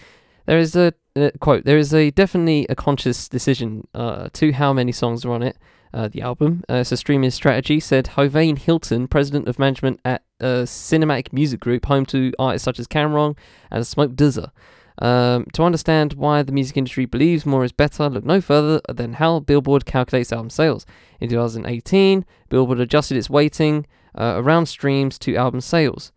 There 0.47 0.59
is 0.59 0.75
a 0.75 0.95
uh, 1.17 1.31
quote. 1.41 1.65
There 1.65 1.79
is 1.79 1.93
a 1.93 2.11
definitely 2.11 2.67
a 2.69 2.75
conscious 2.75 3.29
decision 3.29 3.87
uh, 3.95 4.29
to 4.35 4.53
how 4.53 4.73
many 4.73 4.93
songs 4.93 5.25
are 5.25 5.33
on 5.33 5.43
it. 5.43 5.57
Uh, 5.95 6.09
the 6.09 6.23
album. 6.23 6.65
Uh, 6.71 6.77
a 6.91 6.97
streaming 6.97 7.31
strategy, 7.31 7.79
said 7.79 8.07
Hovane 8.17 8.57
Hilton, 8.57 9.07
president 9.09 9.47
of 9.47 9.59
management 9.59 10.01
at 10.07 10.23
Cinematic 10.41 11.35
Music 11.35 11.61
Group, 11.61 11.85
home 11.85 12.07
to 12.07 12.33
artists 12.39 12.65
such 12.65 12.79
as 12.79 12.89
Cam'ron 12.89 13.37
and 13.71 13.87
Smoke 13.87 14.13
DZA. 14.13 14.51
Um, 15.03 15.47
to 15.53 15.65
understand 15.65 16.15
why 16.15 16.43
the 16.43 16.53
music 16.53 16.77
industry 16.77 17.07
believes 17.07 17.45
more 17.45 17.65
is 17.65 17.73
better, 17.73 18.09
look 18.09 18.25
no 18.25 18.41
further 18.41 18.81
than 18.89 19.15
how 19.15 19.41
Billboard 19.41 19.85
calculates 19.85 20.33
album 20.33 20.49
sales. 20.49 20.87
In 21.21 21.29
2018, 21.29 22.25
Billboard 22.49 22.81
adjusted 22.81 23.17
its 23.17 23.31
weighting 23.31 23.87
uh, 24.15 24.35
around 24.37 24.67
streams 24.67 25.19
to 25.21 25.37
album 25.37 25.61
sales. 25.61 26.13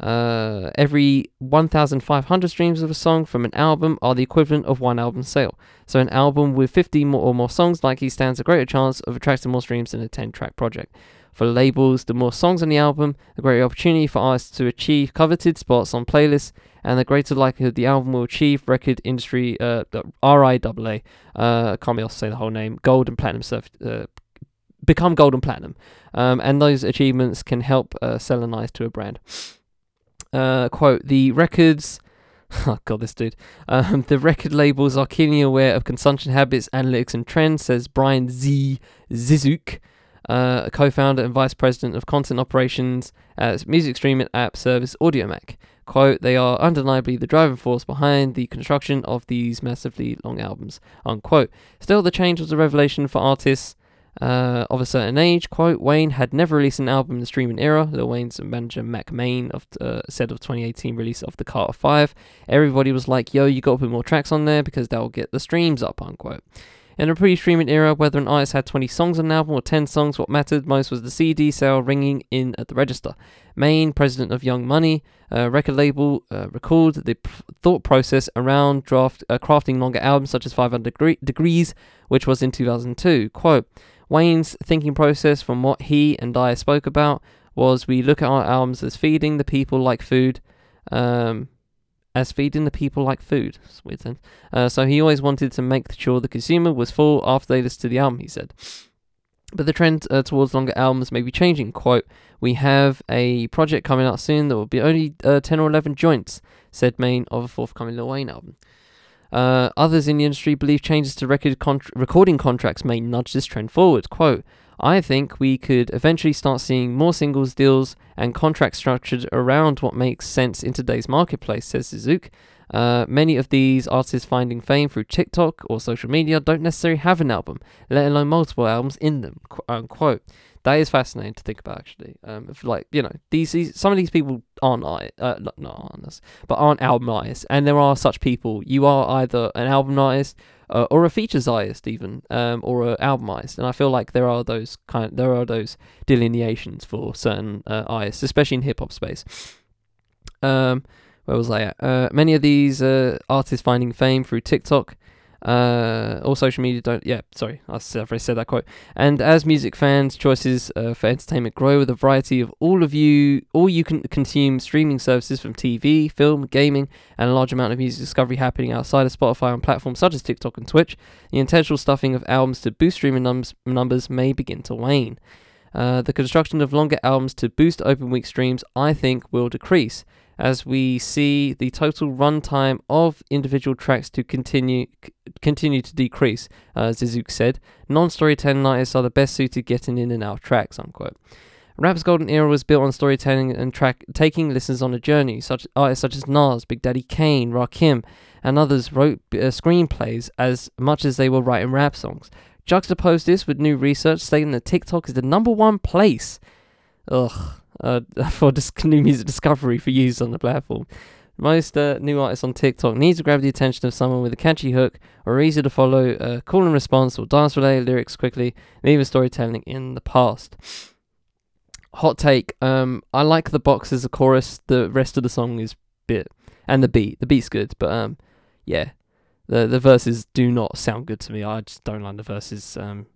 Uh, 0.00 0.70
every 0.76 1.30
1,500 1.38 2.48
streams 2.48 2.80
of 2.80 2.90
a 2.90 2.94
song 2.94 3.26
from 3.26 3.44
an 3.44 3.54
album 3.54 3.98
are 4.00 4.14
the 4.14 4.22
equivalent 4.22 4.64
of 4.64 4.80
one 4.80 4.98
album 4.98 5.22
sale. 5.22 5.58
So, 5.86 6.00
an 6.00 6.08
album 6.08 6.54
with 6.54 6.70
50 6.70 7.04
more 7.04 7.20
or 7.20 7.34
more 7.34 7.50
songs 7.50 7.84
likely 7.84 8.08
stands 8.08 8.40
a 8.40 8.44
greater 8.44 8.64
chance 8.64 9.00
of 9.00 9.14
attracting 9.16 9.52
more 9.52 9.60
streams 9.60 9.90
than 9.90 10.00
a 10.00 10.08
10 10.08 10.32
track 10.32 10.56
project. 10.56 10.96
For 11.32 11.46
labels, 11.46 12.04
the 12.04 12.14
more 12.14 12.32
songs 12.32 12.62
on 12.62 12.70
the 12.70 12.78
album, 12.78 13.14
the 13.36 13.42
greater 13.42 13.62
opportunity 13.62 14.06
for 14.06 14.20
artists 14.20 14.56
to 14.56 14.66
achieve 14.66 15.14
coveted 15.14 15.58
spots 15.58 15.92
on 15.92 16.04
playlists, 16.06 16.52
and 16.82 16.98
the 16.98 17.04
greater 17.04 17.34
likelihood 17.34 17.74
the 17.74 17.86
album 17.86 18.14
will 18.14 18.22
achieve 18.22 18.62
record 18.66 19.02
industry 19.04 19.60
uh, 19.60 19.84
RIAA. 20.22 21.02
Uh, 21.36 21.76
can't 21.76 21.96
be 21.96 22.02
able 22.02 22.08
to 22.08 22.14
say 22.14 22.30
the 22.30 22.36
whole 22.36 22.50
name. 22.50 22.78
Gold 22.82 23.08
and 23.08 23.18
platinum 23.18 23.42
surf, 23.42 23.68
uh, 23.84 24.06
become 24.84 25.14
gold 25.14 25.34
and 25.34 25.42
platinum, 25.42 25.76
um, 26.14 26.40
and 26.40 26.60
those 26.60 26.84
achievements 26.84 27.42
can 27.42 27.60
help 27.60 27.94
uh, 28.00 28.18
sell 28.18 28.42
an 28.42 28.54
eyes 28.54 28.70
to 28.72 28.84
a 28.84 28.90
brand. 28.90 29.20
Uh, 30.32 30.68
quote: 30.68 31.06
The 31.06 31.32
records. 31.32 32.00
Oh 32.66 32.78
god, 32.84 32.98
this 33.00 33.14
dude. 33.14 33.36
Um, 33.68 34.02
the 34.08 34.18
record 34.18 34.52
labels 34.52 34.96
are 34.96 35.06
keenly 35.06 35.40
aware 35.40 35.76
of 35.76 35.84
consumption 35.84 36.32
habits, 36.32 36.68
analytics, 36.72 37.14
and 37.14 37.24
trends, 37.24 37.64
says 37.64 37.86
Brian 37.86 38.28
Z. 38.28 38.80
Zisook, 39.12 39.78
uh, 40.28 40.68
co-founder 40.70 41.22
and 41.22 41.32
vice 41.32 41.54
president 41.54 41.94
of 41.94 42.06
content 42.06 42.40
operations 42.40 43.12
at 43.38 43.68
music 43.68 43.96
streaming 43.96 44.26
app 44.34 44.56
service 44.56 44.96
Audiomack. 45.00 45.56
Quote, 45.86 46.22
they 46.22 46.36
are 46.36 46.56
undeniably 46.60 47.16
the 47.16 47.26
driving 47.26 47.56
force 47.56 47.84
behind 47.84 48.36
the 48.36 48.46
construction 48.46 49.04
of 49.06 49.26
these 49.26 49.60
massively 49.60 50.16
long 50.22 50.40
albums. 50.40 50.80
Unquote. 51.04 51.50
Still, 51.80 52.00
the 52.02 52.12
change 52.12 52.38
was 52.38 52.52
a 52.52 52.56
revelation 52.56 53.08
for 53.08 53.18
artists 53.20 53.74
uh, 54.20 54.66
of 54.70 54.80
a 54.80 54.86
certain 54.86 55.18
age. 55.18 55.50
Quote, 55.50 55.80
Wayne 55.80 56.10
had 56.10 56.32
never 56.32 56.56
released 56.56 56.78
an 56.78 56.88
album 56.88 57.16
in 57.16 57.20
the 57.20 57.26
streaming 57.26 57.58
era. 57.58 57.84
Lil 57.84 58.08
Wayne's 58.08 58.40
manager 58.40 58.82
Mack 58.82 59.12
Maine 59.12 59.50
of, 59.50 59.66
uh, 59.80 60.02
said 60.08 60.30
of 60.30 60.40
2018 60.40 60.96
release 60.96 61.22
of 61.22 61.36
the 61.36 61.44
Carter 61.44 61.72
5. 61.72 62.14
Everybody 62.48 62.92
was 62.92 63.08
like, 63.08 63.34
yo, 63.34 63.46
you 63.46 63.60
gotta 63.60 63.78
put 63.78 63.90
more 63.90 64.04
tracks 64.04 64.32
on 64.32 64.44
there 64.44 64.62
because 64.62 64.88
that'll 64.88 65.08
get 65.08 65.32
the 65.32 65.40
streams 65.40 65.82
up, 65.82 66.02
unquote. 66.02 66.42
In 66.98 67.08
a 67.08 67.14
pre-streaming 67.14 67.70
era, 67.70 67.94
whether 67.94 68.18
an 68.18 68.28
artist 68.28 68.52
had 68.52 68.66
20 68.66 68.86
songs 68.86 69.18
on 69.18 69.24
an 69.24 69.32
album 69.32 69.54
or 69.54 69.62
10 69.62 69.86
songs, 69.86 70.18
what 70.18 70.28
mattered 70.28 70.66
most 70.66 70.90
was 70.90 71.00
the 71.00 71.10
CD 71.10 71.50
sale 71.50 71.82
ringing 71.82 72.22
in 72.30 72.54
at 72.58 72.68
the 72.68 72.74
register. 72.74 73.14
Main, 73.56 73.94
president 73.94 74.32
of 74.32 74.44
Young 74.44 74.66
Money, 74.66 75.02
uh, 75.32 75.50
record 75.50 75.76
label, 75.76 76.24
uh, 76.30 76.48
recalled 76.50 76.96
the 77.06 77.14
p- 77.14 77.30
thought 77.62 77.84
process 77.84 78.28
around 78.36 78.84
draft 78.84 79.24
uh, 79.30 79.38
crafting 79.38 79.78
longer 79.78 79.98
albums 80.00 80.28
such 80.28 80.44
as 80.44 80.52
500 80.52 80.92
Degreez, 80.94 81.72
which 82.08 82.26
was 82.26 82.42
in 82.42 82.52
2002. 82.52 83.30
Quote, 83.30 83.66
Wayne's 84.10 84.56
thinking 84.62 84.92
process 84.92 85.40
from 85.40 85.62
what 85.62 85.82
he 85.82 86.18
and 86.18 86.36
I 86.36 86.54
spoke 86.54 86.84
about 86.84 87.22
was 87.54 87.86
we 87.88 88.02
look 88.02 88.20
at 88.20 88.28
our 88.28 88.44
albums 88.44 88.82
as 88.82 88.96
feeding 88.96 89.38
the 89.38 89.44
people 89.44 89.80
like 89.80 90.02
food. 90.02 90.40
Um, 90.92 91.48
as 92.14 92.32
feeding 92.32 92.64
the 92.64 92.70
people 92.72 93.04
like 93.04 93.22
food. 93.22 93.58
Weird 93.84 94.00
sense. 94.00 94.18
Uh, 94.52 94.68
so 94.68 94.84
he 94.84 95.00
always 95.00 95.22
wanted 95.22 95.52
to 95.52 95.62
make 95.62 95.92
sure 95.92 96.20
the 96.20 96.28
consumer 96.28 96.72
was 96.72 96.90
full 96.90 97.22
after 97.24 97.54
they 97.54 97.62
listened 97.62 97.82
to 97.82 97.88
the 97.88 97.98
album, 97.98 98.18
he 98.18 98.26
said. 98.26 98.52
But 99.52 99.66
the 99.66 99.72
trend 99.72 100.06
uh, 100.10 100.22
towards 100.22 100.54
longer 100.54 100.72
albums 100.76 101.12
may 101.12 101.22
be 101.22 101.30
changing. 101.30 101.72
Quote, 101.72 102.06
We 102.40 102.54
have 102.54 103.02
a 103.08 103.46
project 103.48 103.86
coming 103.86 104.06
out 104.06 104.20
soon 104.20 104.48
that 104.48 104.56
will 104.56 104.66
be 104.66 104.80
only 104.80 105.14
uh, 105.22 105.40
10 105.40 105.60
or 105.60 105.68
11 105.68 105.94
joints, 105.94 106.40
said 106.72 106.98
Maine 106.98 107.26
of 107.30 107.44
a 107.44 107.48
forthcoming 107.48 107.96
Lil 107.96 108.08
Wayne 108.08 108.28
album. 108.28 108.56
Uh, 109.32 109.70
others 109.76 110.08
in 110.08 110.16
the 110.18 110.24
industry 110.24 110.54
believe 110.54 110.82
changes 110.82 111.14
to 111.14 111.26
record 111.26 111.58
contr- 111.58 111.90
recording 111.94 112.38
contracts 112.38 112.84
may 112.84 113.00
nudge 113.00 113.32
this 113.32 113.46
trend 113.46 113.70
forward. 113.70 114.10
Quote, 114.10 114.44
I 114.80 115.00
think 115.00 115.38
we 115.38 115.58
could 115.58 115.90
eventually 115.92 116.32
start 116.32 116.60
seeing 116.60 116.94
more 116.94 117.12
singles 117.12 117.54
deals 117.54 117.96
and 118.16 118.34
contracts 118.34 118.78
structured 118.78 119.28
around 119.30 119.80
what 119.80 119.94
makes 119.94 120.26
sense 120.26 120.62
in 120.62 120.72
today's 120.72 121.08
marketplace, 121.08 121.66
says 121.66 121.92
Zisook. 121.92 122.30
Uh, 122.72 123.04
many 123.08 123.36
of 123.36 123.48
these 123.48 123.88
artists 123.88 124.26
finding 124.26 124.60
fame 124.60 124.88
through 124.88 125.04
TikTok 125.04 125.62
or 125.68 125.80
social 125.80 126.08
media 126.08 126.40
don't 126.40 126.62
necessarily 126.62 126.98
have 126.98 127.20
an 127.20 127.30
album, 127.30 127.58
let 127.90 128.06
alone 128.06 128.28
multiple 128.28 128.66
albums 128.66 128.96
in 128.96 129.20
them. 129.20 129.40
unquote. 129.68 130.22
That 130.64 130.74
is 130.74 130.90
fascinating 130.90 131.34
to 131.34 131.42
think 131.42 131.60
about, 131.60 131.78
actually. 131.78 132.16
Um, 132.22 132.48
if 132.50 132.64
like 132.64 132.86
you 132.92 133.02
know, 133.02 133.12
these, 133.30 133.74
some 133.78 133.92
of 133.92 133.96
these 133.96 134.10
people 134.10 134.42
aren't 134.60 134.84
I 134.84 135.10
uh, 135.18 135.36
not, 135.40 135.58
not 135.58 135.90
honest, 135.94 136.22
but 136.48 136.56
aren't 136.56 136.82
album 136.82 137.08
artists, 137.08 137.46
and 137.48 137.66
there 137.66 137.78
are 137.78 137.96
such 137.96 138.20
people. 138.20 138.62
You 138.66 138.84
are 138.84 139.22
either 139.22 139.50
an 139.54 139.66
album 139.66 139.98
artist 139.98 140.36
uh, 140.68 140.86
or 140.90 141.04
a 141.04 141.10
features 141.10 141.48
artist, 141.48 141.88
even, 141.88 142.22
um, 142.28 142.60
or 142.62 142.90
an 142.90 142.96
album 143.00 143.30
artist, 143.30 143.58
and 143.58 143.66
I 143.66 143.72
feel 143.72 143.90
like 143.90 144.12
there 144.12 144.28
are 144.28 144.44
those 144.44 144.76
kind, 144.86 145.16
there 145.16 145.34
are 145.34 145.46
those 145.46 145.78
delineations 146.06 146.84
for 146.84 147.14
certain 147.14 147.62
uh, 147.66 147.84
artists, 147.86 148.22
especially 148.22 148.56
in 148.56 148.62
hip 148.62 148.80
hop 148.80 148.92
space. 148.92 149.24
Um, 150.42 150.84
where 151.24 151.36
was 151.36 151.50
I 151.50 151.62
at? 151.62 151.76
Uh, 151.82 152.08
many 152.12 152.34
of 152.34 152.42
these 152.42 152.82
uh, 152.82 153.18
artists 153.28 153.62
finding 153.62 153.92
fame 153.92 154.24
through 154.24 154.40
TikTok 154.42 154.96
uh, 155.42 156.20
all 156.24 156.34
social 156.34 156.62
media 156.62 156.80
don't. 156.80 157.04
Yeah, 157.06 157.22
sorry, 157.34 157.62
I 157.68 157.74
have 157.74 157.96
already 157.96 158.18
said 158.18 158.36
that 158.36 158.46
quote. 158.46 158.64
And 158.94 159.20
as 159.20 159.46
music 159.46 159.74
fans, 159.74 160.16
choices 160.16 160.70
uh, 160.76 160.94
for 160.94 161.06
entertainment 161.06 161.54
grow 161.54 161.78
with 161.78 161.90
a 161.90 161.94
variety 161.94 162.40
of 162.40 162.52
all 162.60 162.82
of 162.82 162.92
you, 162.92 163.42
all 163.52 163.68
you 163.68 163.84
can 163.84 164.02
consume 164.02 164.60
streaming 164.60 164.98
services 164.98 165.40
from 165.40 165.54
TV, 165.54 166.12
film, 166.12 166.46
gaming, 166.46 166.88
and 167.16 167.30
a 167.30 167.34
large 167.34 167.52
amount 167.52 167.72
of 167.72 167.78
music 167.78 168.00
discovery 168.00 168.36
happening 168.36 168.72
outside 168.72 169.06
of 169.06 169.16
Spotify 169.16 169.52
on 169.52 169.60
platforms 169.60 169.98
such 169.98 170.14
as 170.14 170.22
TikTok 170.22 170.58
and 170.58 170.68
Twitch. 170.68 170.96
The 171.30 171.38
intentional 171.38 171.78
stuffing 171.78 172.14
of 172.14 172.24
albums 172.28 172.60
to 172.62 172.70
boost 172.70 172.96
streaming 172.96 173.22
nums- 173.22 173.54
numbers 173.64 174.10
may 174.10 174.32
begin 174.32 174.62
to 174.64 174.74
wane. 174.74 175.18
Uh, 175.72 176.02
the 176.02 176.12
construction 176.12 176.60
of 176.60 176.72
longer 176.72 176.98
albums 177.02 177.32
to 177.34 177.48
boost 177.48 177.80
open 177.82 178.10
week 178.10 178.26
streams, 178.26 178.64
I 178.74 178.92
think, 178.92 179.32
will 179.32 179.48
decrease 179.48 180.04
as 180.40 180.64
we 180.64 180.98
see 180.98 181.52
the 181.52 181.70
total 181.70 182.10
runtime 182.10 182.80
of 182.88 183.22
individual 183.30 183.74
tracks 183.74 184.08
to 184.10 184.24
continue 184.24 184.86
c- 185.04 185.12
continue 185.42 185.82
to 185.82 185.94
decrease. 185.94 186.48
Uh, 186.74 186.88
Zisook 186.88 187.30
said, 187.30 187.60
"Non-storytelling 187.88 188.64
artists 188.66 188.94
are 188.94 189.02
the 189.02 189.10
best 189.10 189.34
suited 189.34 189.66
getting 189.66 189.98
in 189.98 190.10
and 190.10 190.24
out 190.24 190.34
of 190.34 190.40
tracks." 190.40 190.78
Unquote. 190.78 191.16
Rap's 191.76 192.02
golden 192.02 192.28
era 192.28 192.46
was 192.46 192.62
built 192.62 192.82
on 192.82 192.92
storytelling 192.92 193.52
and 193.52 193.72
track 193.72 194.04
taking 194.12 194.50
listeners 194.52 194.82
on 194.82 194.92
a 194.92 195.00
journey. 195.00 195.40
Such 195.40 195.66
artists 195.76 196.00
such 196.00 196.14
as 196.14 196.26
Nas, 196.26 196.66
Big 196.66 196.82
Daddy 196.82 197.02
Kane, 197.02 197.52
Rakim, 197.52 198.04
and 198.42 198.58
others 198.58 198.92
wrote 198.92 199.20
uh, 199.32 199.48
screenplays 199.48 200.28
as 200.38 200.70
much 200.78 201.04
as 201.04 201.16
they 201.16 201.28
were 201.28 201.40
writing 201.40 201.70
rap 201.70 201.96
songs. 201.96 202.30
Juxtapose 202.66 203.24
this 203.24 203.46
with 203.46 203.58
new 203.58 203.76
research 203.76 204.20
stating 204.20 204.50
that 204.50 204.64
TikTok 204.64 205.08
is 205.08 205.14
the 205.14 205.22
number 205.22 205.50
one 205.50 205.78
place. 205.78 206.38
Ugh, 207.08 207.59
uh, 207.82 208.00
for 208.30 208.52
dis- 208.52 208.72
new 208.84 209.02
music 209.02 209.26
discovery 209.26 209.78
for 209.78 209.90
use 209.90 210.20
on 210.20 210.30
the 210.30 210.38
platform. 210.38 210.86
Most 211.36 211.76
uh, 211.78 211.98
new 212.00 212.20
artists 212.20 212.44
on 212.44 212.52
TikTok 212.52 212.96
need 212.96 213.16
to 213.16 213.22
grab 213.22 213.40
the 213.40 213.48
attention 213.48 213.86
of 213.86 213.94
someone 213.94 214.20
with 214.20 214.32
a 214.32 214.36
catchy 214.36 214.72
hook 214.72 214.98
or 215.24 215.40
easy 215.40 215.62
to 215.62 215.70
follow, 215.70 216.12
uh, 216.16 216.40
call 216.42 216.64
and 216.64 216.72
response 216.74 217.18
or 217.18 217.24
dance 217.24 217.56
related 217.56 217.86
lyrics 217.86 218.14
quickly, 218.14 218.54
and 218.82 218.90
even 218.90 219.06
storytelling 219.06 219.62
in 219.62 219.94
the 219.94 220.02
past. 220.02 220.56
Hot 221.94 222.18
take. 222.18 222.54
Um, 222.60 223.02
I 223.14 223.22
like 223.22 223.50
the 223.50 223.58
box 223.58 223.90
as 223.90 224.04
a 224.04 224.10
chorus. 224.10 224.60
The 224.66 224.90
rest 224.90 225.16
of 225.16 225.22
the 225.22 225.30
song 225.30 225.60
is 225.60 225.76
bit, 226.06 226.28
and 226.68 226.82
the 226.82 226.88
beat. 226.88 227.20
The 227.20 227.26
beat's 227.26 227.48
good, 227.48 227.72
but 227.78 227.90
um, 227.90 228.18
yeah, 228.66 228.90
the 229.48 229.66
the 229.66 229.80
verses 229.80 230.26
do 230.26 230.52
not 230.52 230.76
sound 230.76 231.06
good 231.06 231.20
to 231.20 231.32
me. 231.32 231.42
I 231.42 231.62
just 231.62 231.84
don't 231.84 232.02
like 232.02 232.18
the 232.18 232.22
verses. 232.22 232.76
Um, 232.76 233.06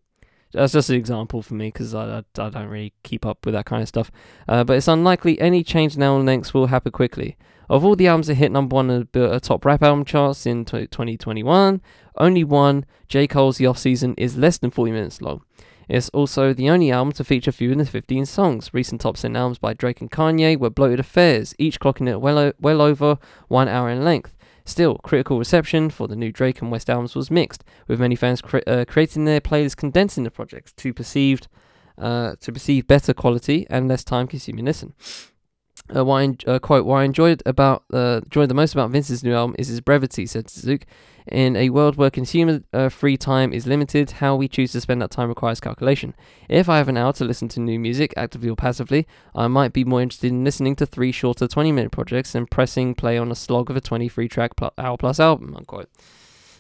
that's 0.55 0.73
just 0.73 0.91
an 0.91 0.97
example 0.97 1.43
for 1.43 1.55
me 1.55 1.69
because 1.69 1.95
I, 1.95 2.19
I, 2.19 2.43
I, 2.43 2.51
don't 2.51 2.69
really 2.69 2.93
keep 3.03 3.27
up 3.27 3.45
with 3.45 3.55
that 3.55 3.67
kind 3.67 3.83
of 3.83 3.89
stuff. 3.89 4.11
Uh, 4.49 4.65
but 4.65 4.77
it's 4.77 4.89
unlikely 4.89 5.41
any 5.41 5.63
change 5.63 5.97
in 5.97 6.03
album 6.03 6.27
lengths 6.27 6.55
will 6.55 6.69
happen 6.69 6.93
quickly. 6.93 7.37
Of 7.69 7.85
all 7.85 7.97
the 7.97 8.07
albums 8.07 8.27
that 8.29 8.35
hit 8.35 8.53
number 8.53 8.75
one 8.75 8.91
in 8.91 9.09
the 9.13 9.41
top 9.41 9.65
rap 9.65 9.83
album 9.83 10.05
charts 10.05 10.47
in 10.47 10.65
2021, 10.65 11.81
only 12.17 12.45
one, 12.45 12.85
J. 13.09 13.27
Cole's 13.27 13.59
The 13.59 13.67
Off 13.67 13.79
Season, 13.79 14.15
is 14.17 14.37
less 14.37 14.59
than 14.59 14.71
40 14.71 14.93
minutes 14.93 15.23
long. 15.23 15.43
It's 15.89 16.09
also 16.11 16.53
the 16.53 16.71
only 16.71 16.91
album 16.91 17.13
to 17.15 17.25
feature 17.25 17.53
fewer 17.53 17.75
than 17.75 17.85
15 17.85 18.27
songs. 18.27 18.73
Recent 18.73 19.01
top 19.01 19.17
10 19.17 19.37
albums 19.37 19.59
by 19.59 19.75
Drake 19.75 20.01
and 20.01 20.11
Kanye 20.11 20.59
were 20.59 20.71
bloated 20.71 21.01
affairs, 21.01 21.55
each 21.59 21.81
clocking 21.81 22.09
it 22.09 22.21
well, 22.21 22.39
o- 22.39 22.53
well 22.61 22.81
over 22.81 23.19
one 23.49 23.69
hour 23.69 23.91
in 23.91 24.05
length. 24.05 24.34
Still, 24.67 24.97
critical 24.99 25.39
reception 25.39 25.91
for 25.91 26.09
the 26.09 26.17
new 26.17 26.33
Drake 26.33 26.63
and 26.63 26.71
West 26.71 26.89
albums 26.89 27.15
was 27.15 27.31
mixed, 27.31 27.65
with 27.87 28.01
many 28.01 28.17
fans 28.17 28.41
cre- 28.41 28.67
uh, 28.67 28.85
creating 28.89 29.27
their 29.27 29.41
playlists 29.41 29.77
condensing 29.77 30.25
the 30.25 30.31
projects 30.31 30.73
to 30.73 30.95
perceived 30.95 31.49
uh, 31.99 32.35
to 32.41 32.53
perceive 32.53 32.87
better 32.87 33.15
quality 33.15 33.67
and 33.71 33.89
less 33.89 34.03
time-consuming 34.03 34.65
listen. 34.65 34.95
Uh, 35.95 36.05
what 36.05 36.23
I, 36.47 36.51
uh, 36.51 36.59
quote, 36.59 36.87
what 36.87 36.97
I 36.97 37.05
enjoyed 37.05 37.43
about 37.45 37.85
uh, 37.93 38.21
enjoyed 38.25 38.49
the 38.49 38.55
most 38.55 38.73
about 38.73 38.91
Vince's 38.91 39.23
new 39.23 39.35
album 39.35 39.55
is 39.59 39.69
his 39.69 39.81
brevity, 39.81 40.27
said 40.27 40.49
Zook. 40.49 40.87
In 41.31 41.57
a 41.57 41.71
world 41.71 41.97
where 41.97 42.11
consumer 42.11 42.63
uh, 42.73 42.91
free 42.91 43.17
time 43.17 43.53
is 43.53 43.67
limited, 43.67 44.13
how 44.13 44.37
we 44.37 44.47
choose 44.47 44.73
to 44.73 44.81
spend 44.81 45.01
that 45.01 45.11
time 45.11 45.29
requires 45.29 45.59
calculation. 45.59 46.15
If 46.51 46.69
I 46.69 46.77
have 46.77 46.89
an 46.89 46.99
hour 46.99 47.15
to 47.15 47.25
listen 47.25 47.49
to 47.49 47.61
new 47.61 47.79
music, 47.79 48.13
actively 48.17 48.51
or 48.51 48.57
passively, 48.57 49.07
I 49.35 49.49
might 49.49 49.73
be 49.73 49.85
more 49.85 50.03
interested 50.03 50.31
in 50.31 50.45
listening 50.45 50.77
to 50.77 50.87
three 50.87 51.13
shorter 51.13 51.49
20 51.49 51.73
minute 51.73 51.93
projects 51.93 52.33
than 52.33 52.47
pressing 52.47 52.95
play 52.95 53.17
on 53.17 53.33
a 53.33 53.35
slog 53.35 53.71
of 53.71 53.77
a 53.77 53.81
23 53.81 54.29
track 54.29 54.57
pl- 54.57 54.75
hour 54.77 54.99
plus 54.99 55.19
album. 55.19 55.55
Unquote. 55.57 55.89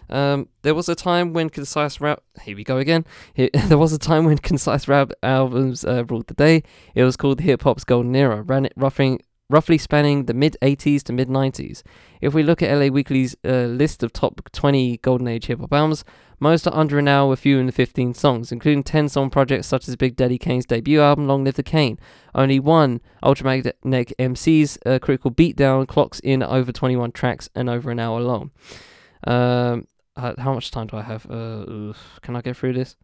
Um, 0.08 0.48
there 0.62 0.74
was 0.74 0.88
a 0.88 0.94
time 0.94 1.32
when 1.32 1.50
concise 1.50 2.00
rap. 2.00 2.22
Here 2.42 2.56
we 2.56 2.64
go 2.64 2.78
again. 2.78 3.04
Here, 3.34 3.50
there 3.52 3.78
was 3.78 3.92
a 3.92 3.98
time 3.98 4.24
when 4.24 4.38
concise 4.38 4.88
rap 4.88 5.12
albums 5.22 5.84
uh, 5.84 6.04
ruled 6.08 6.28
the 6.28 6.34
day. 6.34 6.62
It 6.94 7.04
was 7.04 7.16
called 7.16 7.40
hip 7.40 7.62
hop's 7.62 7.84
golden 7.84 8.14
era, 8.16 8.42
ran 8.42 8.66
it 8.66 8.72
roughing, 8.76 9.20
roughly 9.50 9.78
spanning 9.78 10.24
the 10.24 10.34
mid 10.34 10.56
80s 10.62 11.02
to 11.04 11.12
mid 11.12 11.28
90s. 11.28 11.82
If 12.20 12.34
we 12.34 12.42
look 12.42 12.62
at 12.62 12.76
LA 12.76 12.86
Weekly's 12.86 13.36
uh, 13.44 13.66
list 13.66 14.02
of 14.02 14.12
top 14.12 14.40
20 14.52 14.98
golden 14.98 15.28
age 15.28 15.46
hip 15.46 15.60
hop 15.60 15.72
albums, 15.72 16.04
Most 16.40 16.66
are 16.66 16.74
under 16.74 16.98
an 16.98 17.08
hour 17.08 17.28
with 17.28 17.40
fewer 17.40 17.58
than 17.58 17.70
15 17.70 18.14
songs, 18.14 18.50
including 18.50 18.82
10 18.82 19.08
song 19.08 19.30
projects 19.30 19.66
such 19.66 19.88
as 19.88 19.96
Big 19.96 20.16
Daddy 20.16 20.38
Kane's 20.38 20.66
debut 20.66 21.00
album, 21.00 21.26
Long 21.26 21.44
Live 21.44 21.54
the 21.54 21.62
Kane. 21.62 21.98
Only 22.34 22.58
one 22.58 23.00
Ultramagnetic 23.22 24.12
MC's 24.18 24.78
uh, 24.86 24.98
Critical 25.00 25.30
Beatdown 25.30 25.86
clocks 25.86 26.20
in 26.20 26.42
over 26.42 26.72
21 26.72 27.12
tracks 27.12 27.48
and 27.54 27.68
over 27.68 27.90
an 27.90 28.00
hour 28.00 28.20
long. 28.20 28.50
Um, 29.26 29.86
uh, 30.16 30.34
how 30.38 30.54
much 30.54 30.70
time 30.70 30.86
do 30.86 30.96
I 30.96 31.02
have? 31.02 31.26
Uh, 31.30 31.92
can 32.22 32.36
I 32.36 32.40
get 32.40 32.56
through 32.56 32.74
this? 32.74 32.96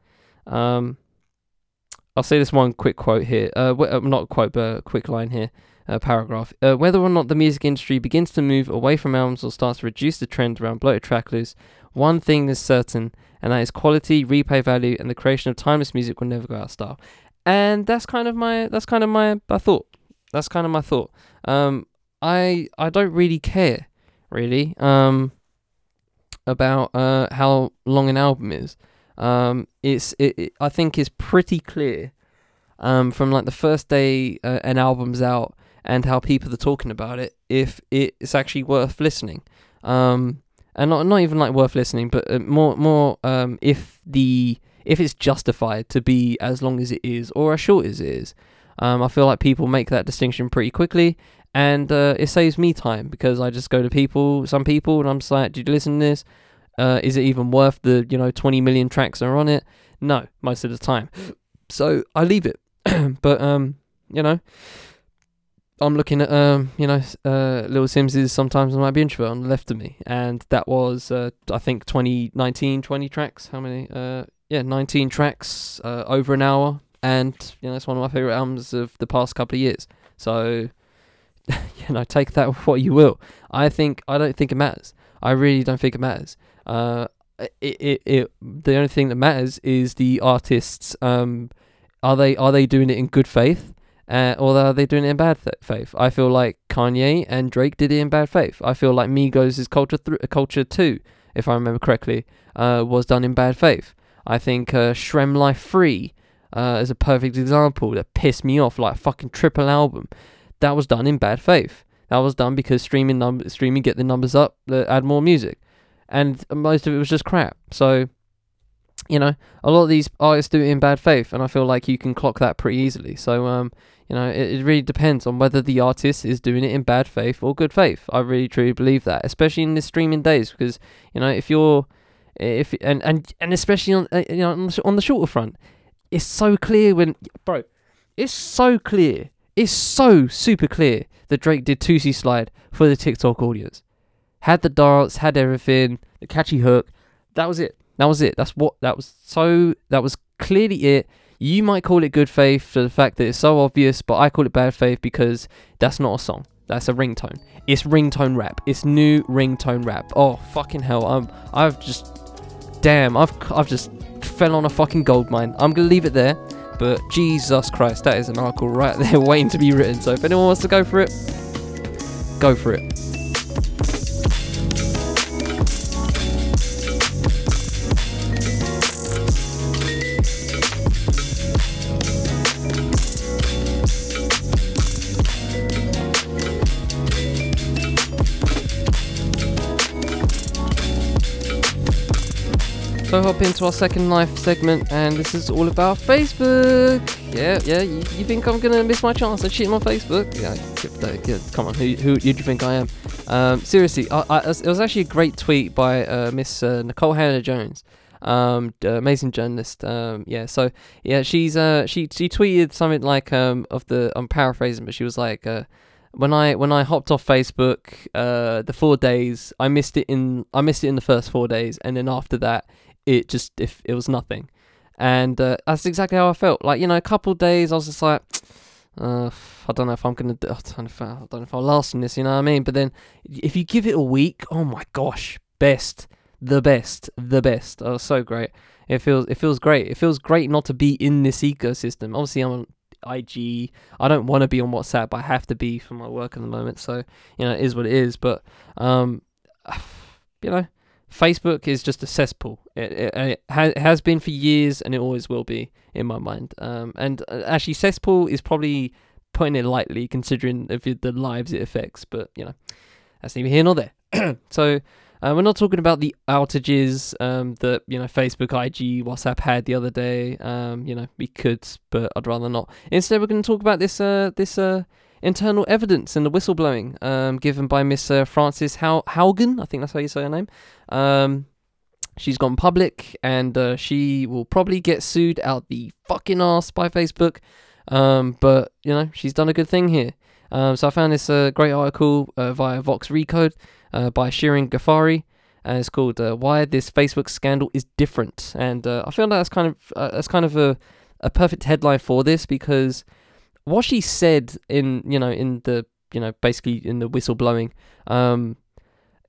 Um, 0.46 0.96
I'll 2.16 2.22
say 2.22 2.38
this 2.38 2.52
one 2.52 2.72
quick 2.72 2.96
quote 2.96 3.24
here. 3.24 3.50
Uh, 3.54 3.68
w- 3.68 3.90
uh 3.90 4.00
not 4.00 4.28
quote, 4.28 4.52
but 4.52 4.78
a 4.78 4.82
quick 4.82 5.08
line 5.08 5.30
here. 5.30 5.50
Uh, 5.88 5.98
paragraph. 5.98 6.52
Uh, 6.62 6.76
whether 6.76 7.00
or 7.00 7.08
not 7.08 7.26
the 7.26 7.34
music 7.34 7.64
industry 7.64 7.98
begins 7.98 8.30
to 8.30 8.42
move 8.42 8.68
away 8.68 8.96
from 8.96 9.14
albums 9.14 9.42
or 9.42 9.50
starts 9.50 9.80
to 9.80 9.86
reduce 9.86 10.18
the 10.18 10.26
trend 10.26 10.60
around 10.60 10.78
bloated 10.78 11.02
track 11.02 11.32
lists, 11.32 11.56
one 11.92 12.20
thing 12.20 12.48
is 12.48 12.60
certain, 12.60 13.12
and 13.42 13.52
that 13.52 13.58
is 13.58 13.72
quality, 13.72 14.24
replay 14.24 14.62
value, 14.62 14.96
and 15.00 15.10
the 15.10 15.14
creation 15.14 15.50
of 15.50 15.56
timeless 15.56 15.92
music 15.92 16.20
will 16.20 16.28
never 16.28 16.46
go 16.46 16.54
out 16.56 16.64
of 16.64 16.70
style. 16.70 17.00
And 17.44 17.86
that's 17.86 18.06
kind 18.06 18.28
of 18.28 18.36
my 18.36 18.68
that's 18.68 18.86
kind 18.86 19.02
of 19.02 19.10
my, 19.10 19.40
my 19.48 19.58
thought. 19.58 19.86
That's 20.32 20.48
kind 20.48 20.64
of 20.64 20.70
my 20.70 20.82
thought. 20.82 21.10
Um, 21.46 21.86
I 22.22 22.68
I 22.78 22.90
don't 22.90 23.12
really 23.12 23.40
care, 23.40 23.88
really, 24.30 24.74
um, 24.78 25.32
about 26.46 26.94
uh 26.94 27.26
how 27.32 27.72
long 27.84 28.08
an 28.08 28.16
album 28.16 28.52
is. 28.52 28.76
Um, 29.18 29.66
it's 29.82 30.14
it, 30.18 30.38
it 30.38 30.52
I 30.60 30.68
think 30.68 30.98
it's 30.98 31.10
pretty 31.18 31.58
clear, 31.58 32.12
um, 32.78 33.10
from 33.10 33.32
like 33.32 33.46
the 33.46 33.50
first 33.50 33.88
day 33.88 34.38
uh, 34.44 34.60
an 34.62 34.78
album's 34.78 35.22
out 35.22 35.56
and 35.84 36.04
how 36.04 36.20
people 36.20 36.52
are 36.52 36.58
talking 36.58 36.90
about 36.90 37.18
it 37.18 37.34
if 37.48 37.80
it's 37.90 38.34
actually 38.34 38.62
worth 38.62 39.00
listening. 39.00 39.42
Um, 39.82 40.42
and 40.76 40.90
not 40.90 41.06
not 41.06 41.20
even 41.20 41.38
like 41.38 41.52
worth 41.52 41.74
listening, 41.74 42.08
but 42.08 42.30
uh, 42.30 42.38
more 42.38 42.76
more 42.76 43.18
um, 43.24 43.58
if 43.60 44.00
the 44.06 44.58
if 44.84 45.00
it's 45.00 45.14
justified 45.14 45.88
to 45.90 46.00
be 46.00 46.38
as 46.40 46.62
long 46.62 46.80
as 46.80 46.92
it 46.92 47.00
is 47.02 47.30
or 47.32 47.54
as 47.54 47.60
short 47.60 47.86
as 47.86 48.00
it 48.00 48.08
is. 48.08 48.34
Um, 48.78 49.02
I 49.02 49.08
feel 49.08 49.26
like 49.26 49.40
people 49.40 49.66
make 49.66 49.90
that 49.90 50.06
distinction 50.06 50.48
pretty 50.48 50.70
quickly, 50.70 51.18
and 51.54 51.90
uh, 51.92 52.14
it 52.18 52.28
saves 52.28 52.56
me 52.56 52.72
time 52.72 53.08
because 53.08 53.40
I 53.40 53.50
just 53.50 53.68
go 53.68 53.82
to 53.82 53.90
people, 53.90 54.46
some 54.46 54.64
people, 54.64 55.00
and 55.00 55.08
I'm 55.08 55.18
just 55.18 55.30
like, 55.30 55.52
"Did 55.52 55.68
you 55.68 55.74
listen 55.74 55.98
to 55.98 56.06
this? 56.06 56.24
Uh, 56.78 57.00
is 57.02 57.16
it 57.16 57.22
even 57.22 57.50
worth 57.50 57.80
the 57.82 58.06
you 58.08 58.16
know 58.16 58.30
20 58.30 58.60
million 58.60 58.88
tracks 58.88 59.18
that 59.18 59.26
are 59.26 59.36
on 59.36 59.48
it?" 59.48 59.64
No, 60.00 60.26
most 60.40 60.64
of 60.64 60.70
the 60.70 60.78
time. 60.78 61.10
So 61.68 62.04
I 62.14 62.24
leave 62.24 62.46
it. 62.46 62.58
but 63.22 63.40
um, 63.40 63.76
you 64.10 64.22
know, 64.22 64.40
I'm 65.80 65.96
looking 65.96 66.20
at 66.20 66.30
um, 66.30 66.72
you 66.76 66.86
know, 66.86 67.00
uh, 67.24 67.62
Little 67.62 67.88
Simz's 67.88 68.32
sometimes 68.32 68.76
I 68.76 68.78
might 68.78 68.90
be 68.90 69.00
introvert 69.00 69.30
on 69.30 69.42
the 69.42 69.48
left 69.48 69.70
of 69.70 69.78
me, 69.78 69.96
and 70.06 70.44
that 70.50 70.68
was 70.68 71.10
uh, 71.10 71.30
I 71.50 71.58
think 71.58 71.86
2019, 71.86 72.82
20 72.82 73.08
tracks. 73.08 73.48
How 73.48 73.60
many? 73.60 73.88
Uh, 73.90 74.24
yeah, 74.50 74.62
19 74.62 75.08
tracks, 75.08 75.80
uh, 75.84 76.04
over 76.06 76.34
an 76.34 76.42
hour, 76.42 76.80
and 77.02 77.34
you 77.60 77.70
know, 77.70 77.76
it's 77.76 77.86
one 77.86 77.96
of 77.96 78.02
my 78.02 78.08
favorite 78.08 78.34
albums 78.34 78.74
of 78.74 78.96
the 78.98 79.06
past 79.06 79.34
couple 79.34 79.56
of 79.56 79.60
years. 79.60 79.88
So, 80.16 80.68
you 81.48 81.94
know, 81.94 82.04
take 82.04 82.32
that 82.32 82.54
what 82.66 82.82
you 82.82 82.92
will. 82.92 83.20
I 83.50 83.68
think 83.68 84.02
I 84.06 84.18
don't 84.18 84.36
think 84.36 84.52
it 84.52 84.56
matters. 84.56 84.92
I 85.22 85.30
really 85.30 85.64
don't 85.64 85.80
think 85.80 85.94
it 85.94 86.00
matters. 86.00 86.36
Uh, 86.66 87.06
it, 87.38 87.76
it, 87.80 88.02
it 88.04 88.30
the 88.42 88.74
only 88.74 88.88
thing 88.88 89.08
that 89.08 89.16
matters 89.16 89.58
is 89.60 89.94
the 89.94 90.20
artists. 90.20 90.94
Um, 91.00 91.50
are 92.02 92.16
they 92.16 92.36
are 92.36 92.52
they 92.52 92.66
doing 92.66 92.90
it 92.90 92.98
in 92.98 93.06
good 93.06 93.26
faith? 93.28 93.72
Uh, 94.10 94.34
or 94.38 94.58
are 94.58 94.72
they 94.72 94.86
doing 94.86 95.04
it 95.04 95.08
in 95.08 95.16
bad 95.16 95.38
th- 95.42 95.54
faith? 95.62 95.94
I 95.96 96.10
feel 96.10 96.28
like 96.28 96.58
Kanye 96.68 97.24
and 97.28 97.50
Drake 97.50 97.76
did 97.76 97.92
it 97.92 97.98
in 97.98 98.08
bad 98.08 98.28
faith. 98.28 98.60
I 98.64 98.74
feel 98.74 98.92
like 98.92 99.08
Migos' 99.08 99.70
Culture 99.70 99.98
th- 99.98 100.18
Culture 100.30 100.64
Two, 100.64 100.98
if 101.36 101.46
I 101.46 101.54
remember 101.54 101.78
correctly, 101.78 102.26
uh, 102.56 102.84
was 102.86 103.06
done 103.06 103.22
in 103.22 103.34
bad 103.34 103.56
faith. 103.56 103.94
I 104.26 104.38
think 104.38 104.74
uh, 104.74 104.94
Shrem 104.94 105.36
Life 105.36 105.60
Free 105.60 106.12
uh, 106.52 106.80
is 106.82 106.90
a 106.90 106.96
perfect 106.96 107.36
example 107.36 107.92
that 107.92 108.12
pissed 108.12 108.44
me 108.44 108.58
off, 108.58 108.80
like 108.80 108.96
a 108.96 108.98
fucking 108.98 109.30
triple 109.30 109.70
album. 109.70 110.08
That 110.58 110.74
was 110.74 110.88
done 110.88 111.06
in 111.06 111.16
bad 111.16 111.40
faith. 111.40 111.84
That 112.08 112.18
was 112.18 112.34
done 112.34 112.56
because 112.56 112.82
streaming 112.82 113.18
num- 113.18 113.48
streaming 113.48 113.82
get 113.82 113.96
the 113.96 114.02
numbers 114.02 114.34
up, 114.34 114.56
add 114.68 115.04
more 115.04 115.22
music, 115.22 115.60
and 116.08 116.44
most 116.52 116.88
of 116.88 116.94
it 116.94 116.98
was 116.98 117.08
just 117.08 117.24
crap. 117.24 117.56
So 117.70 118.08
you 119.08 119.18
know, 119.18 119.34
a 119.64 119.70
lot 119.70 119.82
of 119.82 119.88
these 119.88 120.08
artists 120.20 120.48
do 120.48 120.60
it 120.60 120.68
in 120.68 120.78
bad 120.78 121.00
faith, 121.00 121.32
and 121.32 121.42
I 121.42 121.48
feel 121.48 121.66
like 121.66 121.88
you 121.88 121.98
can 121.98 122.14
clock 122.14 122.38
that 122.38 122.56
pretty 122.56 122.78
easily. 122.78 123.16
So, 123.16 123.46
um, 123.46 123.72
you 124.10 124.16
know, 124.16 124.28
it, 124.28 124.52
it 124.60 124.64
really 124.64 124.82
depends 124.82 125.24
on 125.24 125.38
whether 125.38 125.62
the 125.62 125.78
artist 125.78 126.24
is 126.24 126.40
doing 126.40 126.64
it 126.64 126.72
in 126.72 126.82
bad 126.82 127.06
faith 127.06 127.42
or 127.44 127.54
good 127.54 127.72
faith. 127.72 128.02
I 128.10 128.18
really 128.18 128.48
truly 128.48 128.72
believe 128.72 129.04
that, 129.04 129.22
especially 129.24 129.62
in 129.62 129.74
the 129.74 129.82
streaming 129.82 130.20
days, 130.20 130.50
because 130.50 130.80
you 131.14 131.20
know, 131.20 131.30
if 131.30 131.48
you're, 131.48 131.86
if 132.34 132.74
and 132.80 133.00
and 133.04 133.32
and 133.40 133.52
especially 133.52 133.94
on 133.94 134.08
uh, 134.10 134.24
you 134.28 134.38
know 134.38 134.50
on 134.50 134.66
the, 134.66 134.82
on 134.84 134.96
the 134.96 135.02
shorter 135.02 135.30
front, 135.30 135.56
it's 136.10 136.24
so 136.24 136.56
clear 136.56 136.92
when, 136.92 137.14
bro, 137.44 137.62
it's 138.16 138.32
so 138.32 138.80
clear, 138.80 139.30
it's 139.54 139.70
so 139.70 140.26
super 140.26 140.66
clear 140.66 141.04
that 141.28 141.40
Drake 141.40 141.64
did 141.64 141.78
Toosie 141.78 142.14
Slide 142.14 142.50
for 142.72 142.88
the 142.88 142.96
TikTok 142.96 143.40
audience, 143.40 143.84
had 144.40 144.62
the 144.62 144.68
dance, 144.68 145.18
had 145.18 145.36
everything, 145.36 146.00
the 146.18 146.26
catchy 146.26 146.58
hook, 146.58 146.88
that 147.34 147.46
was 147.46 147.60
it 147.60 147.76
that 148.00 148.06
was 148.06 148.22
it. 148.22 148.34
That's 148.36 148.56
what 148.56 148.74
that 148.80 148.96
was 148.96 149.14
so 149.22 149.74
that 149.90 150.02
was 150.02 150.16
clearly 150.38 150.96
it. 150.96 151.08
You 151.42 151.62
might 151.62 151.84
call 151.84 152.04
it 152.04 152.10
good 152.12 152.28
faith 152.28 152.62
for 152.62 152.82
the 152.82 152.90
fact 152.90 153.16
that 153.16 153.26
it's 153.26 153.38
so 153.38 153.60
obvious, 153.60 154.02
but 154.02 154.18
I 154.18 154.28
call 154.28 154.44
it 154.44 154.52
bad 154.52 154.74
faith 154.74 155.00
because 155.00 155.48
that's 155.78 155.98
not 155.98 156.20
a 156.20 156.22
song. 156.22 156.44
That's 156.66 156.86
a 156.86 156.92
ringtone. 156.92 157.40
It's 157.66 157.84
ringtone 157.84 158.36
rap. 158.36 158.60
It's 158.66 158.84
new 158.84 159.22
ringtone 159.22 159.86
rap. 159.86 160.12
Oh 160.14 160.36
fucking 160.52 160.82
hell! 160.82 161.06
I'm 161.06 161.30
I've 161.54 161.80
just 161.80 162.14
damn 162.82 163.16
I've 163.16 163.32
I've 163.50 163.66
just 163.66 163.90
fell 164.20 164.54
on 164.54 164.66
a 164.66 164.68
fucking 164.68 165.04
gold 165.04 165.30
mine. 165.30 165.54
I'm 165.58 165.72
gonna 165.72 165.88
leave 165.88 166.04
it 166.04 166.12
there. 166.12 166.34
But 166.78 167.00
Jesus 167.10 167.70
Christ, 167.70 168.04
that 168.04 168.18
is 168.18 168.28
an 168.28 168.36
article 168.38 168.68
right 168.68 168.98
there 168.98 169.18
waiting 169.18 169.48
to 169.48 169.58
be 169.58 169.72
written. 169.72 169.94
So 169.94 170.12
if 170.12 170.22
anyone 170.22 170.44
wants 170.44 170.60
to 170.60 170.68
go 170.68 170.84
for 170.84 171.00
it, 171.00 171.10
go 172.38 172.54
for 172.54 172.74
it. 172.74 173.19
So 193.10 193.20
hop 193.20 193.42
into 193.42 193.64
our 193.64 193.72
second 193.72 194.08
life 194.08 194.38
segment, 194.38 194.92
and 194.92 195.16
this 195.16 195.34
is 195.34 195.50
all 195.50 195.66
about 195.66 195.98
Facebook. 195.98 197.00
Yeah, 197.34 197.58
yeah. 197.64 197.82
You, 197.82 197.96
you 197.96 198.24
think 198.24 198.46
I'm 198.46 198.60
gonna 198.60 198.84
miss 198.84 199.02
my 199.02 199.12
chance 199.12 199.42
of 199.42 199.50
cheating 199.50 199.72
on 199.72 199.80
Facebook? 199.80 200.32
Yeah, 200.40 200.54
come 201.52 201.66
on. 201.66 201.74
Who, 201.74 201.96
who, 201.96 202.12
who 202.12 202.18
do 202.20 202.28
you 202.28 202.34
think 202.34 202.62
I 202.62 202.74
am? 202.74 202.88
Um, 203.26 203.60
seriously, 203.62 204.08
I, 204.12 204.24
I, 204.30 204.38
it 204.50 204.64
was 204.64 204.78
actually 204.78 205.02
a 205.02 205.06
great 205.06 205.36
tweet 205.36 205.74
by 205.74 206.06
uh, 206.06 206.30
Miss 206.30 206.62
uh, 206.62 206.84
Nikole 206.84 207.16
Hannah 207.16 207.42
Jones, 207.42 207.82
um, 208.22 208.74
amazing 208.84 209.32
journalist. 209.32 209.84
Um, 209.84 210.22
yeah. 210.28 210.46
So 210.46 210.70
yeah, 211.02 211.22
she's 211.22 211.56
uh, 211.56 211.88
she 211.88 212.06
she 212.12 212.28
tweeted 212.28 212.72
something 212.72 213.02
like 213.02 213.32
um 213.32 213.66
of 213.72 213.84
the 213.86 214.12
I'm 214.14 214.28
paraphrasing, 214.28 214.84
but 214.84 214.94
she 214.94 215.02
was 215.02 215.18
like 215.18 215.48
uh 215.48 215.64
when 216.12 216.32
I 216.32 216.54
when 216.54 216.70
I 216.70 216.84
hopped 216.84 217.10
off 217.10 217.26
Facebook, 217.26 218.06
uh, 218.14 218.62
the 218.62 218.72
four 218.72 218.96
days 218.96 219.52
I 219.58 219.66
missed 219.66 219.96
it 219.96 220.06
in 220.06 220.46
I 220.54 220.60
missed 220.60 220.84
it 220.84 220.88
in 220.88 220.94
the 220.94 221.00
first 221.00 221.28
four 221.30 221.48
days, 221.48 221.76
and 221.78 221.96
then 221.96 222.08
after 222.08 222.36
that, 222.38 222.66
it 223.10 223.28
just 223.28 223.60
if 223.60 223.82
it 223.84 223.94
was 223.94 224.08
nothing, 224.08 224.48
and 224.98 225.40
uh, 225.40 225.56
that's 225.66 225.86
exactly 225.86 226.16
how 226.16 226.28
I 226.28 226.32
felt. 226.32 226.64
Like 226.64 226.80
you 226.80 226.86
know, 226.86 226.96
a 226.96 227.00
couple 227.00 227.34
days 227.34 227.72
I 227.72 227.74
was 227.76 227.86
just 227.86 228.02
like, 228.02 228.22
uh, 228.98 229.30
I 229.68 229.72
don't 229.72 229.86
know 229.86 229.92
if 229.92 230.04
I'm 230.04 230.14
gonna, 230.14 230.36
I 230.42 230.58
don't 230.76 230.86
if 230.86 231.02
I, 231.02 231.06
I 231.06 231.26
don't 231.30 231.34
know 231.34 231.42
if 231.42 231.54
I'll 231.54 231.62
last 231.62 231.94
in 231.94 232.00
this. 232.00 232.16
You 232.16 232.24
know 232.24 232.30
what 232.30 232.36
I 232.38 232.42
mean? 232.42 232.62
But 232.62 232.74
then 232.74 232.92
if 233.24 233.56
you 233.56 233.64
give 233.64 233.86
it 233.86 233.94
a 233.94 234.00
week, 234.00 234.44
oh 234.50 234.64
my 234.64 234.84
gosh, 234.92 235.38
best, 235.58 236.06
the 236.40 236.62
best, 236.62 237.10
the 237.16 237.42
best. 237.42 237.82
Oh, 237.82 237.98
so 237.98 238.22
great. 238.22 238.50
It 238.88 239.00
feels 239.00 239.26
it 239.26 239.36
feels 239.36 239.58
great. 239.58 239.88
It 239.88 239.96
feels 239.96 240.18
great 240.18 240.50
not 240.50 240.64
to 240.66 240.74
be 240.74 240.94
in 240.94 241.22
this 241.22 241.42
ecosystem. 241.42 242.14
Obviously, 242.14 242.42
I'm 242.42 242.52
on 242.52 242.66
IG. 243.06 243.70
I 243.98 244.08
don't 244.08 244.26
want 244.26 244.42
to 244.42 244.48
be 244.48 244.60
on 244.60 244.70
WhatsApp. 244.70 245.14
I 245.14 245.22
have 245.22 245.46
to 245.46 245.54
be 245.54 245.78
for 245.78 245.94
my 245.94 246.08
work 246.08 246.36
at 246.36 246.42
the 246.42 246.48
moment. 246.48 246.78
So 246.78 247.04
you 247.38 247.44
know, 247.44 247.52
it 247.52 247.60
is 247.60 247.74
what 247.74 247.86
it 247.86 247.92
is. 247.92 248.16
But 248.16 248.42
um, 248.76 249.22
you 250.42 250.50
know, 250.50 250.66
Facebook 251.10 251.66
is 251.66 251.82
just 251.82 252.02
a 252.02 252.06
cesspool. 252.06 252.60
It, 252.80 252.92
it, 252.92 253.14
it, 253.14 253.42
ha- 253.50 253.72
has 253.76 254.00
been 254.00 254.20
for 254.20 254.30
years, 254.30 254.80
and 254.80 254.94
it 254.94 254.98
always 254.98 255.28
will 255.28 255.44
be 255.44 255.70
in 255.94 256.06
my 256.06 256.18
mind. 256.18 256.54
Um, 256.58 256.92
and 256.96 257.22
uh, 257.28 257.42
actually, 257.46 257.74
cesspool 257.74 258.26
is 258.26 258.40
probably 258.40 258.92
putting 259.32 259.56
it 259.56 259.64
lightly, 259.64 260.08
considering 260.08 260.66
if 260.70 260.82
the 260.82 261.12
lives 261.12 261.52
it 261.52 261.62
affects. 261.62 262.04
But 262.04 262.30
you 262.36 262.44
know, 262.44 262.54
that's 263.22 263.36
neither 263.36 263.48
here 263.48 263.64
nor 263.64 263.74
there. 263.74 263.92
so 264.50 264.80
uh, 265.22 265.32
we're 265.34 265.42
not 265.42 265.56
talking 265.56 265.78
about 265.78 266.00
the 266.00 266.14
outages 266.28 267.14
um, 267.20 267.54
that 267.56 267.82
you 267.86 267.98
know 267.98 268.06
Facebook, 268.06 268.52
IG, 268.66 269.04
WhatsApp 269.04 269.40
had 269.40 269.66
the 269.66 269.74
other 269.74 269.90
day. 269.90 270.36
Um, 270.38 270.86
you 270.86 270.94
know, 270.94 271.06
we 271.18 271.26
could, 271.26 271.66
but 271.90 272.10
I'd 272.16 272.26
rather 272.26 272.48
not. 272.48 272.70
Instead, 272.90 273.20
we're 273.20 273.26
going 273.26 273.42
to 273.42 273.46
talk 273.46 273.60
about 273.60 273.78
this 273.78 274.00
uh, 274.00 274.30
this 274.36 274.56
uh, 274.56 274.84
internal 275.22 275.66
evidence 275.68 276.16
and 276.16 276.24
the 276.24 276.30
whistleblowing 276.30 277.02
um, 277.02 277.36
given 277.36 277.66
by 277.66 277.82
Miss 277.82 278.10
uh, 278.10 278.24
Frances 278.24 278.78
Haugen. 278.78 279.60
I 279.60 279.66
think 279.66 279.82
that's 279.82 279.92
how 279.92 280.00
you 280.00 280.08
say 280.08 280.22
her 280.22 280.28
name. 280.28 280.48
She's 282.20 282.36
gone 282.36 282.54
public 282.54 283.16
and 283.22 283.56
uh, 283.56 283.76
she 283.76 284.26
will 284.26 284.44
probably 284.44 284.78
get 284.80 285.02
sued 285.02 285.40
out 285.42 285.68
the 285.68 285.90
fucking 286.06 286.42
ass 286.42 286.70
by 286.70 286.90
Facebook. 286.90 287.38
Um, 287.88 288.36
but 288.40 288.72
you 288.84 288.92
know 288.92 289.10
she's 289.14 289.32
done 289.32 289.48
a 289.48 289.54
good 289.54 289.68
thing 289.68 289.88
here. 289.88 290.12
Um, 290.52 290.76
so 290.76 290.88
I 290.88 290.90
found 290.90 291.14
this 291.14 291.30
uh, 291.30 291.50
great 291.50 291.72
article 291.72 292.32
uh, 292.36 292.52
via 292.52 292.82
Vox 292.82 293.08
Recode 293.08 293.54
uh, 293.94 294.10
by 294.10 294.28
Shirin 294.28 294.68
Ghaffary, 294.68 295.24
and 295.64 295.78
it's 295.78 295.88
called 295.88 296.20
uh, 296.20 296.36
"Why 296.36 296.66
This 296.66 296.90
Facebook 296.90 297.30
Scandal 297.30 297.70
Is 297.72 297.86
Different." 297.96 298.52
And 298.54 298.86
uh, 298.86 299.04
I 299.06 299.10
feel 299.12 299.26
that's 299.26 299.48
kind 299.48 299.68
of 299.68 300.12
that's 300.12 300.28
kind 300.28 300.44
of 300.44 300.56
a 300.58 300.76
a 301.20 301.30
perfect 301.30 301.64
headline 301.64 302.00
for 302.00 302.22
this 302.22 302.44
because 302.44 303.04
what 303.64 303.84
she 303.84 304.02
said 304.02 304.56
in 304.68 305.02
you 305.06 305.18
know 305.18 305.30
in 305.30 305.62
the 305.64 305.86
you 306.12 306.20
know 306.20 306.32
basically 306.42 306.86
in 306.86 306.98
the 306.98 307.08
whistleblowing 307.08 307.70
um, 308.08 308.56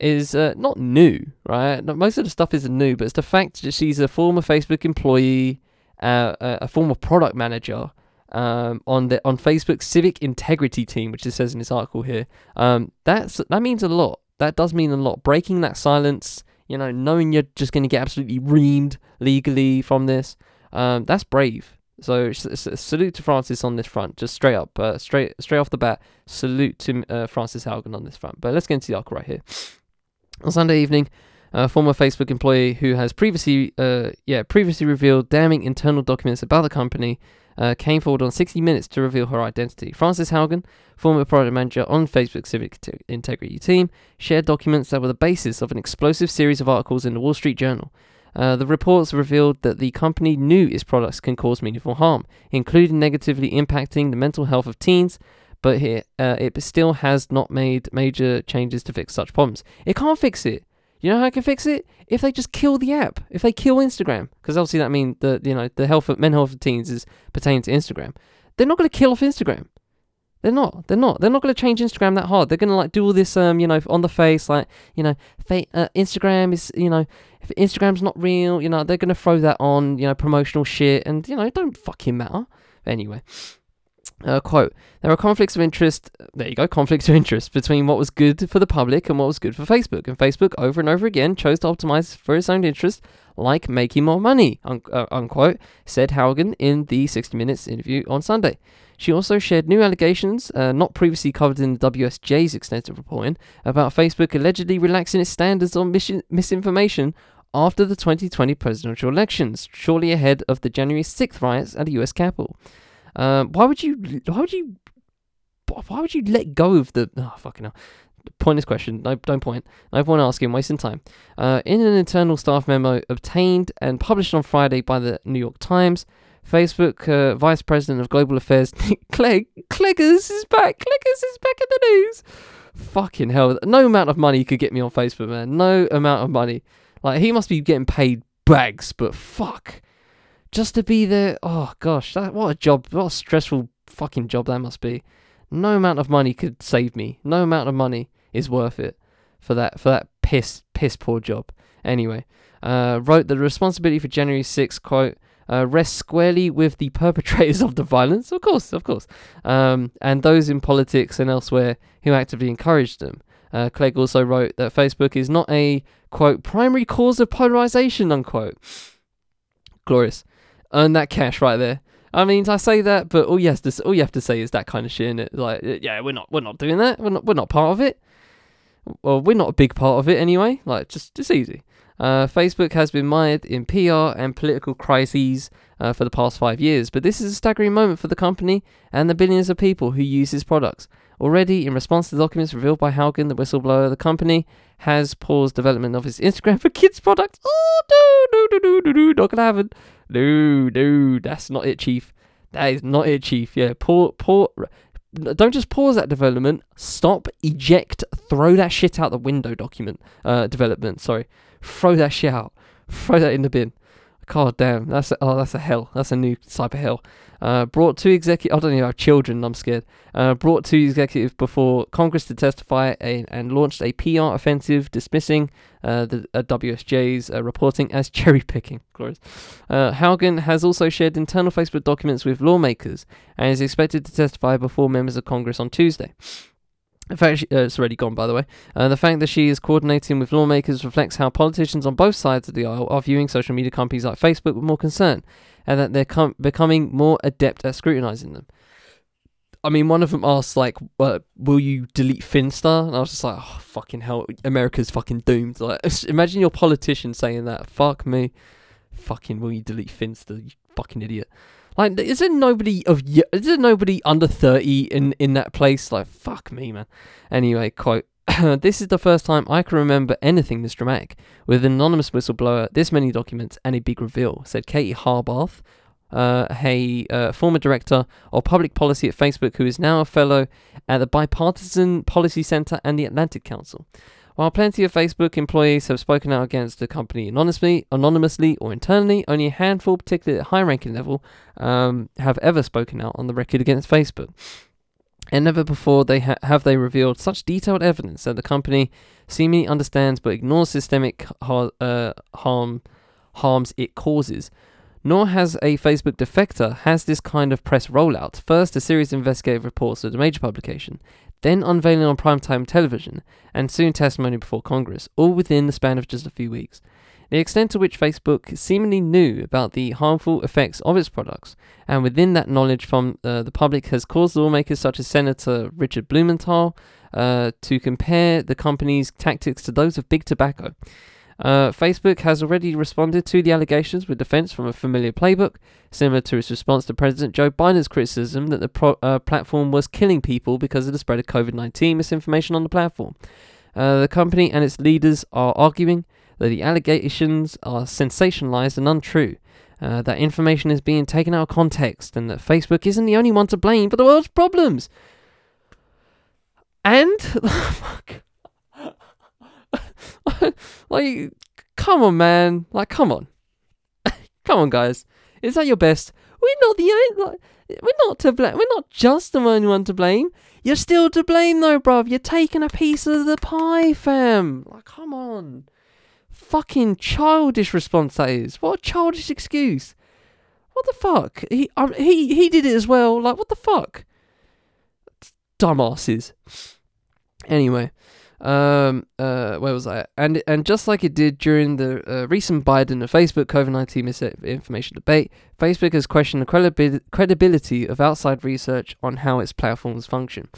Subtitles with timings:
[0.01, 1.81] is uh, not new, right?
[1.83, 4.83] Most of the stuff isn't new, but it's the fact that she's a former Facebook
[4.83, 5.61] employee,
[6.01, 7.91] uh, a former product manager
[8.31, 12.27] um, on the on Facebook's civic integrity team, which it says in this article here.
[12.55, 14.19] Um, that's that means a lot.
[14.39, 15.23] That does mean a lot.
[15.23, 20.07] Breaking that silence, you know, knowing you're just going to get absolutely reamed legally from
[20.07, 20.35] this,
[20.73, 21.77] um, that's brave.
[22.01, 25.77] So salute to Frances on this front, just straight up, uh, straight straight off the
[25.77, 26.01] bat.
[26.25, 28.41] Salute to uh, Frances Haugen on this front.
[28.41, 29.41] But let's get into the article right here.
[30.43, 31.07] On Sunday evening,
[31.53, 36.63] a former Facebook employee who has previously, uh, yeah, previously revealed damning internal documents about
[36.63, 37.19] the company,
[37.57, 39.91] uh, came forward on 60 Minutes to reveal her identity.
[39.91, 40.63] Frances Haugen,
[40.95, 45.71] former product manager on Facebook's Civic Integrity team, shared documents that were the basis of
[45.71, 47.91] an explosive series of articles in the Wall Street Journal.
[48.35, 52.97] Uh, the reports revealed that the company knew its products can cause meaningful harm, including
[52.97, 55.19] negatively impacting the mental health of teens,
[55.61, 59.63] but it, uh, it still has not made major changes to fix such problems.
[59.85, 60.63] It can't fix it.
[61.01, 61.87] You know how I can fix it?
[62.07, 65.41] If they just kill the app, if they kill Instagram, because obviously that means the
[65.43, 68.15] you know the health of men health of teens is pertaining to Instagram.
[68.57, 69.67] They're not going to kill off Instagram.
[70.41, 70.87] They're not.
[70.87, 71.21] They're not.
[71.21, 72.49] They're not going to change Instagram that hard.
[72.49, 75.03] They're going to like do all this, um, you know, on the face, like, you
[75.03, 77.05] know, fa- uh, Instagram is, you know,
[77.41, 80.63] if Instagram's not real, you know, they're going to throw that on, you know, promotional
[80.63, 82.47] shit, and you know, it don't fucking matter.
[82.85, 83.21] Anyway,
[84.25, 86.11] uh, quote: There are conflicts of interest.
[86.33, 89.27] There you go, conflicts of interest between what was good for the public and what
[89.27, 90.07] was good for Facebook.
[90.07, 93.01] And Facebook, over and over again, chose to optimize for its own interest,
[93.37, 94.59] like making more money.
[94.63, 98.57] Un- uh, unquote, said Haugen in the 60 Minutes interview on Sunday.
[98.97, 103.95] She also shared new allegations, uh, not previously covered in the WSJ's extensive reporting, about
[103.95, 107.15] Facebook allegedly relaxing its standards on mis- misinformation
[107.51, 112.11] after the 2020 presidential elections, shortly ahead of the January 6th riots at the U.S.
[112.11, 112.55] Capitol.
[113.15, 114.21] Um, why would you?
[114.25, 114.75] Why would you?
[115.87, 117.09] Why would you let go of the?
[117.17, 117.75] Oh fucking hell!
[118.39, 119.01] Pointless question.
[119.01, 119.65] No, don't point.
[119.93, 120.51] No point asking.
[120.51, 121.01] Wasting time.
[121.37, 125.57] Uh, in an internal staff memo obtained and published on Friday by the New York
[125.59, 126.05] Times,
[126.49, 130.79] Facebook uh, Vice President of Global Affairs Nick Clegg Cleggers is back.
[130.79, 132.23] Cleggers is back in the news.
[132.75, 133.59] Fucking hell!
[133.63, 135.57] No amount of money could get me on Facebook, man.
[135.57, 136.63] No amount of money.
[137.03, 139.81] Like he must be getting paid bags, but fuck,
[140.51, 141.37] just to be there.
[141.41, 142.87] Oh gosh, that what a job!
[142.91, 145.03] What a stressful fucking job that must be.
[145.49, 147.19] No amount of money could save me.
[147.23, 148.97] No amount of money is worth it
[149.39, 151.51] for that for that piss piss poor job.
[151.83, 152.25] Anyway,
[152.63, 155.17] uh, wrote that the responsibility for January 6th quote
[155.51, 159.07] uh, rests squarely with the perpetrators of the violence, of course, of course,
[159.43, 163.21] um, and those in politics and elsewhere who actively encouraged them.
[163.51, 168.57] Uh, Clegg also wrote that Facebook is not a quote primary cause of polarization unquote.
[169.85, 170.23] Glorious,
[170.73, 171.81] earn that cash right there.
[172.13, 174.41] I mean, I say that, but all you have to all you have to say
[174.41, 175.19] is that kind of shit.
[175.19, 176.99] it like, yeah, we're not we're not doing that.
[176.99, 177.99] We're not we're not part of it.
[179.01, 180.61] Well, we're not a big part of it anyway.
[180.65, 181.63] Like, just just easy.
[181.99, 186.59] Uh, Facebook has been mired in PR and political crises uh, for the past five
[186.59, 189.91] years, but this is a staggering moment for the company and the billions of people
[189.91, 190.87] who use its products.
[191.19, 194.47] Already, in response to the documents revealed by Haugen, the whistleblower, the company
[194.79, 197.39] has paused development of its Instagram for kids products.
[197.45, 197.81] Oh,
[198.31, 199.69] no, no, no, no, no, not gonna happen.
[200.11, 202.13] No, no, that's not it, Chief.
[202.51, 203.55] That is not it, Chief.
[203.55, 204.49] Yeah, poor, poor.
[205.13, 206.63] Don't just pause that development.
[206.75, 209.55] Stop, eject, throw that shit out the window.
[209.55, 210.99] Document uh, development.
[211.01, 211.27] Sorry.
[211.61, 212.53] Throw that shit out.
[212.89, 213.71] Throw that in the bin.
[214.25, 215.89] God damn, that's a, oh that's a hell.
[215.93, 217.03] That's a new cyber hell.
[217.41, 218.55] Uh, brought two executive.
[218.55, 219.43] I don't even have children.
[219.43, 219.83] I'm scared.
[220.13, 225.49] Uh, brought two executives before Congress to testify a, and launched a PR offensive dismissing
[225.83, 228.81] uh, the uh, WSJ's uh, reporting as cherry picking.
[228.93, 229.19] Glorious.
[229.69, 233.07] Uh, Haugen has also shared internal Facebook documents with lawmakers
[233.37, 236.13] and is expected to testify before members of Congress on Tuesday.
[237.11, 238.45] In fact, uh, it's already gone, by the way.
[238.73, 242.47] Uh, the fact that she is coordinating with lawmakers reflects how politicians on both sides
[242.47, 245.21] of the aisle are viewing social media companies like Facebook with more concern,
[245.67, 248.47] and that they're com- becoming more adept at scrutinizing them.
[249.61, 252.87] I mean, one of them asked, like, uh, will you delete Finsta?
[252.87, 255.59] And I was just like, oh, fucking hell, America's fucking doomed.
[255.59, 257.69] Like, imagine your politician saying that.
[257.69, 258.31] Fuck me.
[258.93, 261.29] Fucking, will you delete Finsta, you fucking idiot.
[261.77, 265.91] Like, is there nobody of is there nobody under thirty in in that place?
[265.91, 266.85] Like, fuck me, man.
[267.29, 268.05] Anyway, quote.
[268.61, 271.17] this is the first time I can remember anything this dramatic,
[271.47, 275.61] with an anonymous whistleblower, this many documents, and a big reveal, said Katie Harbath,
[276.11, 280.47] uh, a uh, former director of public policy at Facebook, who is now a fellow
[280.87, 283.85] at the Bipartisan Policy Center and the Atlantic Council.
[284.41, 289.23] While plenty of Facebook employees have spoken out against the company anonymously, anonymously or internally,
[289.27, 291.23] only a handful, particularly at high ranking level,
[291.57, 294.29] um, have ever spoken out on the record against Facebook.
[295.31, 298.89] And never before they ha- have they revealed such detailed evidence that the company
[299.27, 302.81] seemingly understands but ignores systemic uh, harm
[303.35, 304.49] harms it causes.
[305.03, 308.41] Nor has a Facebook defector has this kind of press rollout.
[308.47, 310.99] First, a series of investigative reports at a major publication,
[311.41, 313.21] then unveiling on primetime television,
[313.53, 316.81] and soon testimony before Congress, all within the span of just a few weeks.
[317.31, 321.55] The extent to which Facebook seemingly knew about the harmful effects of its products,
[321.87, 326.09] and within that knowledge from uh, the public, has caused lawmakers such as Senator Richard
[326.09, 326.75] Blumenthal
[327.13, 330.75] uh, to compare the company's tactics to those of big tobacco.
[331.41, 335.55] Uh, Facebook has already responded to the allegations with defense from a familiar playbook,
[335.89, 339.87] similar to its response to President Joe Biden's criticism that the pro- uh, platform was
[339.87, 343.15] killing people because of the spread of COVID 19 misinformation on the platform.
[343.75, 346.05] Uh, the company and its leaders are arguing
[346.37, 349.35] that the allegations are sensationalized and untrue.
[349.81, 353.31] Uh, that information is being taken out of context, and that Facebook isn't the only
[353.31, 354.89] one to blame for the world's problems.
[356.85, 358.21] And, fuck.
[360.89, 361.31] like,
[361.75, 362.65] come on, man.
[362.71, 363.27] Like, come on.
[364.45, 365.05] come on, guys.
[365.41, 366.11] Is that your best?
[366.41, 367.31] We're not the only.
[367.31, 367.39] Like,
[367.81, 368.53] we're not to blame.
[368.55, 370.29] We're not just the only one to blame.
[370.63, 372.09] You're still to blame, though, bruv.
[372.09, 374.65] You're taking a piece of the pie, fam.
[374.67, 375.65] Like, come on
[376.51, 378.61] fucking childish response that is.
[378.61, 379.95] What a childish excuse.
[380.73, 381.43] What the fuck?
[381.49, 383.21] He um, he he did it as well.
[383.21, 384.03] Like what the fuck?
[385.59, 386.33] Dumbasses.
[387.45, 387.91] Anyway,
[388.41, 390.05] um, uh, where was I?
[390.17, 394.05] And and just like it did during the uh, recent Biden and Facebook COVID nineteen
[394.05, 400.07] misinformation debate, Facebook has questioned the credibi- credibility of outside research on how its platforms
[400.07, 400.49] function.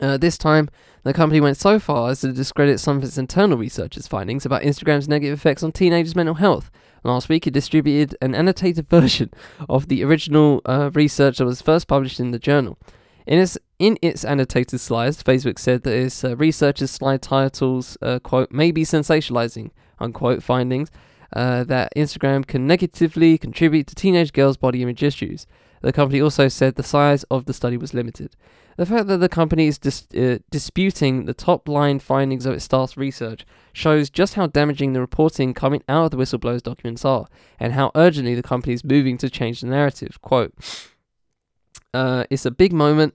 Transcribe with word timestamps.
Uh, 0.00 0.16
this 0.16 0.38
time, 0.38 0.68
the 1.02 1.12
company 1.12 1.40
went 1.40 1.56
so 1.56 1.78
far 1.78 2.10
as 2.10 2.20
to 2.20 2.32
discredit 2.32 2.78
some 2.78 2.98
of 2.98 3.04
its 3.04 3.18
internal 3.18 3.58
researchers' 3.58 4.06
findings 4.06 4.46
about 4.46 4.62
Instagram's 4.62 5.08
negative 5.08 5.38
effects 5.38 5.62
on 5.62 5.72
teenagers' 5.72 6.14
mental 6.14 6.36
health. 6.36 6.70
Last 7.04 7.28
week, 7.28 7.46
it 7.46 7.52
distributed 7.52 8.16
an 8.20 8.34
annotated 8.34 8.88
version 8.90 9.30
of 9.68 9.88
the 9.88 10.04
original 10.04 10.60
uh, 10.66 10.90
research 10.92 11.38
that 11.38 11.46
was 11.46 11.62
first 11.62 11.88
published 11.88 12.20
in 12.20 12.32
the 12.32 12.38
journal. 12.38 12.78
In 13.28 13.38
its, 13.38 13.58
in 13.78 13.98
its 14.00 14.24
annotated 14.24 14.80
slides, 14.80 15.22
Facebook 15.22 15.58
said 15.58 15.82
that 15.82 15.94
its 15.94 16.24
uh, 16.24 16.34
researchers' 16.36 16.90
slide 16.90 17.20
titles, 17.20 17.98
uh, 18.00 18.20
quote, 18.20 18.50
may 18.50 18.70
be 18.70 18.84
sensationalizing, 18.84 19.70
unquote, 19.98 20.42
findings 20.42 20.90
uh, 21.36 21.62
that 21.64 21.92
Instagram 21.94 22.46
can 22.46 22.66
negatively 22.66 23.36
contribute 23.36 23.86
to 23.88 23.94
teenage 23.94 24.32
girls' 24.32 24.56
body 24.56 24.82
image 24.82 25.02
issues. 25.02 25.46
The 25.82 25.92
company 25.92 26.22
also 26.22 26.48
said 26.48 26.76
the 26.76 26.82
size 26.82 27.24
of 27.24 27.44
the 27.44 27.52
study 27.52 27.76
was 27.76 27.92
limited. 27.92 28.34
The 28.78 28.86
fact 28.86 29.08
that 29.08 29.18
the 29.18 29.28
company 29.28 29.66
is 29.66 29.76
dis- 29.76 30.06
uh, 30.16 30.38
disputing 30.50 31.26
the 31.26 31.34
top 31.34 31.68
line 31.68 31.98
findings 31.98 32.46
of 32.46 32.54
its 32.54 32.64
staff's 32.64 32.96
research 32.96 33.44
shows 33.74 34.08
just 34.08 34.34
how 34.34 34.46
damaging 34.46 34.94
the 34.94 35.02
reporting 35.02 35.52
coming 35.52 35.82
out 35.86 36.06
of 36.06 36.10
the 36.12 36.16
whistleblowers' 36.16 36.62
documents 36.62 37.04
are, 37.04 37.26
and 37.60 37.74
how 37.74 37.90
urgently 37.94 38.34
the 38.34 38.42
company 38.42 38.72
is 38.72 38.84
moving 38.84 39.18
to 39.18 39.28
change 39.28 39.60
the 39.60 39.66
narrative. 39.66 40.18
Quote, 40.22 40.54
uh, 41.92 42.24
it's 42.30 42.46
a 42.46 42.50
big 42.50 42.72
moment. 42.72 43.14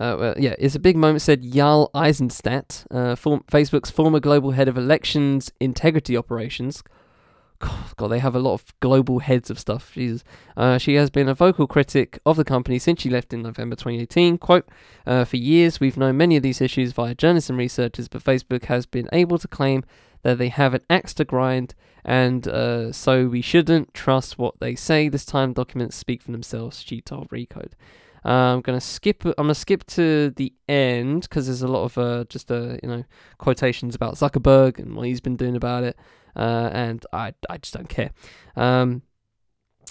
Uh, 0.00 0.16
well, 0.18 0.34
yeah, 0.36 0.54
it's 0.58 0.74
a 0.74 0.80
big 0.80 0.96
moment, 0.96 1.22
said 1.22 1.42
Yael 1.42 1.88
Eisenstadt, 1.94 2.84
uh, 2.90 3.14
form- 3.14 3.44
Facebook's 3.50 3.90
former 3.90 4.20
global 4.20 4.50
head 4.52 4.68
of 4.68 4.76
elections 4.76 5.52
integrity 5.60 6.16
operations, 6.16 6.82
God, 7.96 8.08
they 8.08 8.18
have 8.18 8.34
a 8.34 8.40
lot 8.40 8.54
of 8.54 8.80
global 8.80 9.20
heads 9.20 9.50
of 9.50 9.58
stuff. 9.58 9.92
Jesus. 9.94 10.24
Uh, 10.56 10.78
she 10.78 10.94
has 10.94 11.10
been 11.10 11.28
a 11.28 11.34
vocal 11.34 11.66
critic 11.66 12.18
of 12.26 12.36
the 12.36 12.44
company 12.44 12.78
since 12.78 13.02
she 13.02 13.10
left 13.10 13.32
in 13.32 13.42
November 13.42 13.76
2018. 13.76 14.38
Quote, 14.38 14.68
uh, 15.06 15.24
For 15.24 15.36
years, 15.36 15.80
we've 15.80 15.96
known 15.96 16.16
many 16.16 16.36
of 16.36 16.42
these 16.42 16.60
issues 16.60 16.92
via 16.92 17.14
journalists 17.14 17.50
and 17.50 17.58
researchers, 17.58 18.08
but 18.08 18.22
Facebook 18.24 18.64
has 18.64 18.86
been 18.86 19.08
able 19.12 19.38
to 19.38 19.48
claim 19.48 19.84
that 20.22 20.38
they 20.38 20.48
have 20.48 20.74
an 20.74 20.80
axe 20.88 21.12
to 21.14 21.24
grind, 21.24 21.74
and 22.04 22.48
uh, 22.48 22.92
so 22.92 23.26
we 23.26 23.42
shouldn't 23.42 23.92
trust 23.92 24.38
what 24.38 24.58
they 24.58 24.74
say. 24.74 25.08
This 25.08 25.24
time, 25.24 25.52
documents 25.52 25.96
speak 25.96 26.22
for 26.22 26.32
themselves, 26.32 26.82
she 26.82 27.00
told 27.00 27.28
Recode. 27.28 27.72
Uh, 28.24 28.54
I'm 28.54 28.60
gonna 28.62 28.80
skip. 28.80 29.24
I'm 29.24 29.34
gonna 29.36 29.54
skip 29.54 29.84
to 29.88 30.30
the 30.30 30.52
end 30.68 31.22
because 31.22 31.46
there's 31.46 31.62
a 31.62 31.68
lot 31.68 31.84
of 31.84 31.98
uh, 31.98 32.24
just 32.28 32.50
uh, 32.50 32.78
you 32.82 32.88
know 32.88 33.04
quotations 33.38 33.94
about 33.94 34.14
Zuckerberg 34.14 34.78
and 34.78 34.96
what 34.96 35.06
he's 35.06 35.20
been 35.20 35.36
doing 35.36 35.56
about 35.56 35.84
it 35.84 35.96
uh, 36.36 36.70
and 36.72 37.04
I, 37.12 37.34
I 37.48 37.58
just 37.58 37.74
don't 37.74 37.88
care. 37.88 38.10
Um, 38.56 39.02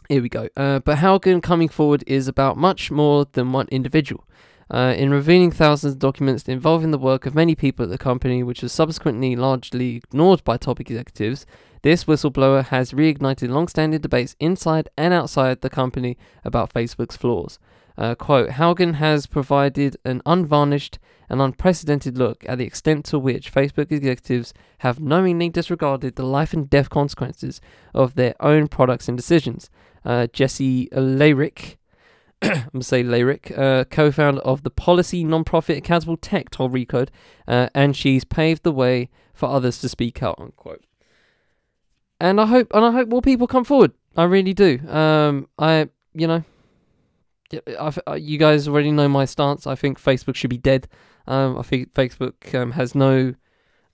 here 0.09 0.21
we 0.21 0.29
go. 0.29 0.49
Uh, 0.57 0.79
but 0.79 0.97
Haugen 0.99 1.41
coming 1.41 1.69
forward 1.69 2.03
is 2.07 2.27
about 2.27 2.57
much 2.57 2.91
more 2.91 3.25
than 3.31 3.51
one 3.51 3.67
individual. 3.71 4.25
Uh, 4.71 4.93
in 4.97 5.11
revealing 5.11 5.51
thousands 5.51 5.93
of 5.93 5.99
documents 5.99 6.47
involving 6.47 6.91
the 6.91 6.97
work 6.97 7.25
of 7.25 7.35
many 7.35 7.53
people 7.53 7.83
at 7.83 7.89
the 7.89 7.97
company, 7.97 8.41
which 8.41 8.63
was 8.63 8.71
subsequently 8.71 9.35
largely 9.35 9.97
ignored 9.97 10.43
by 10.43 10.57
top 10.57 10.79
executives, 10.79 11.45
this 11.83 12.05
whistleblower 12.05 12.65
has 12.65 12.91
reignited 12.91 13.49
long 13.49 13.67
standing 13.67 13.99
debates 13.99 14.35
inside 14.39 14.89
and 14.97 15.13
outside 15.13 15.61
the 15.61 15.69
company 15.69 16.17
about 16.43 16.73
Facebook's 16.73 17.17
flaws. 17.17 17.59
Uh, 17.97 18.15
quote 18.15 18.51
Haugen 18.51 18.95
has 18.95 19.27
provided 19.27 19.97
an 20.03 20.21
unvarnished 20.25 20.99
and 21.29 21.41
unprecedented 21.41 22.17
look 22.17 22.43
at 22.47 22.57
the 22.57 22.65
extent 22.65 23.05
to 23.05 23.19
which 23.19 23.53
Facebook 23.53 23.91
executives 23.91 24.53
have 24.79 24.99
knowingly 24.99 25.49
disregarded 25.49 26.15
the 26.15 26.25
life 26.25 26.53
and 26.53 26.69
death 26.69 26.89
consequences 26.89 27.61
of 27.93 28.15
their 28.15 28.35
own 28.39 28.67
products 28.67 29.07
and 29.07 29.17
decisions. 29.17 29.69
Uh, 30.05 30.27
Jesse 30.27 30.89
Larick, 30.91 31.77
I'm 32.41 32.81
say 32.81 33.03
Larick, 33.03 33.57
uh, 33.57 33.85
co 33.85 34.11
founder 34.11 34.41
of 34.41 34.63
the 34.63 34.69
policy 34.69 35.23
nonprofit 35.23 35.77
Accountable 35.77 36.17
Tech, 36.17 36.49
told 36.49 36.73
Recode, 36.73 37.09
uh, 37.47 37.69
and 37.73 37.95
she's 37.95 38.23
paved 38.23 38.63
the 38.63 38.71
way 38.71 39.09
for 39.33 39.49
others 39.49 39.79
to 39.79 39.89
speak 39.89 40.21
out, 40.21 40.39
unquote. 40.39 40.83
And 42.19 42.39
I 42.39 42.45
hope, 42.45 42.73
and 42.73 42.85
I 42.85 42.91
hope 42.91 43.09
more 43.09 43.21
people 43.21 43.47
come 43.47 43.63
forward. 43.63 43.91
I 44.15 44.25
really 44.25 44.53
do. 44.53 44.79
Um, 44.87 45.47
I, 45.57 45.89
you 46.13 46.27
know, 46.27 46.43
uh, 48.07 48.13
you 48.13 48.37
guys 48.37 48.67
already 48.67 48.91
know 48.91 49.07
my 49.07 49.25
stance. 49.25 49.67
I 49.67 49.75
think 49.75 50.01
Facebook 50.01 50.35
should 50.35 50.49
be 50.49 50.57
dead. 50.57 50.87
Um, 51.27 51.57
I 51.57 51.61
think 51.61 51.93
Facebook 51.93 52.53
um, 52.53 52.71
has 52.71 52.95
no, 52.95 53.33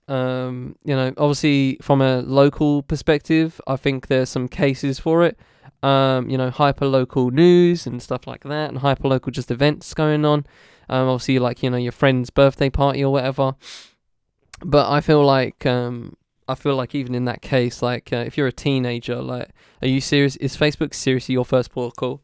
um, 0.08 0.76
you 0.84 0.94
know, 0.94 1.12
obviously 1.16 1.78
from 1.80 2.00
a 2.00 2.22
local 2.22 2.82
perspective, 2.82 3.60
I 3.66 3.76
think 3.76 4.08
there's 4.08 4.28
some 4.28 4.48
cases 4.48 4.98
for 4.98 5.24
it. 5.24 5.38
Um, 5.82 6.28
you 6.28 6.36
know, 6.36 6.50
hyper 6.50 6.86
local 6.86 7.30
news 7.30 7.86
and 7.86 8.02
stuff 8.02 8.26
like 8.26 8.42
that, 8.44 8.68
and 8.68 8.78
hyper 8.78 9.08
local 9.08 9.32
just 9.32 9.50
events 9.50 9.94
going 9.94 10.24
on. 10.24 10.46
Um, 10.88 11.08
obviously, 11.08 11.38
like 11.38 11.62
you 11.62 11.70
know, 11.70 11.78
your 11.78 11.92
friend's 11.92 12.30
birthday 12.30 12.68
party 12.68 13.02
or 13.02 13.12
whatever. 13.12 13.54
But 14.62 14.90
I 14.90 15.00
feel 15.00 15.24
like 15.24 15.64
um, 15.64 16.16
I 16.48 16.54
feel 16.54 16.74
like 16.74 16.94
even 16.94 17.14
in 17.14 17.24
that 17.26 17.40
case, 17.40 17.80
like 17.80 18.12
uh, 18.12 18.24
if 18.26 18.36
you're 18.36 18.48
a 18.48 18.52
teenager, 18.52 19.22
like, 19.22 19.50
are 19.80 19.88
you 19.88 20.00
serious? 20.00 20.36
Is 20.36 20.56
Facebook 20.56 20.92
seriously 20.92 21.32
your 21.32 21.44
first 21.44 21.70
port 21.70 21.96
call? 21.96 22.20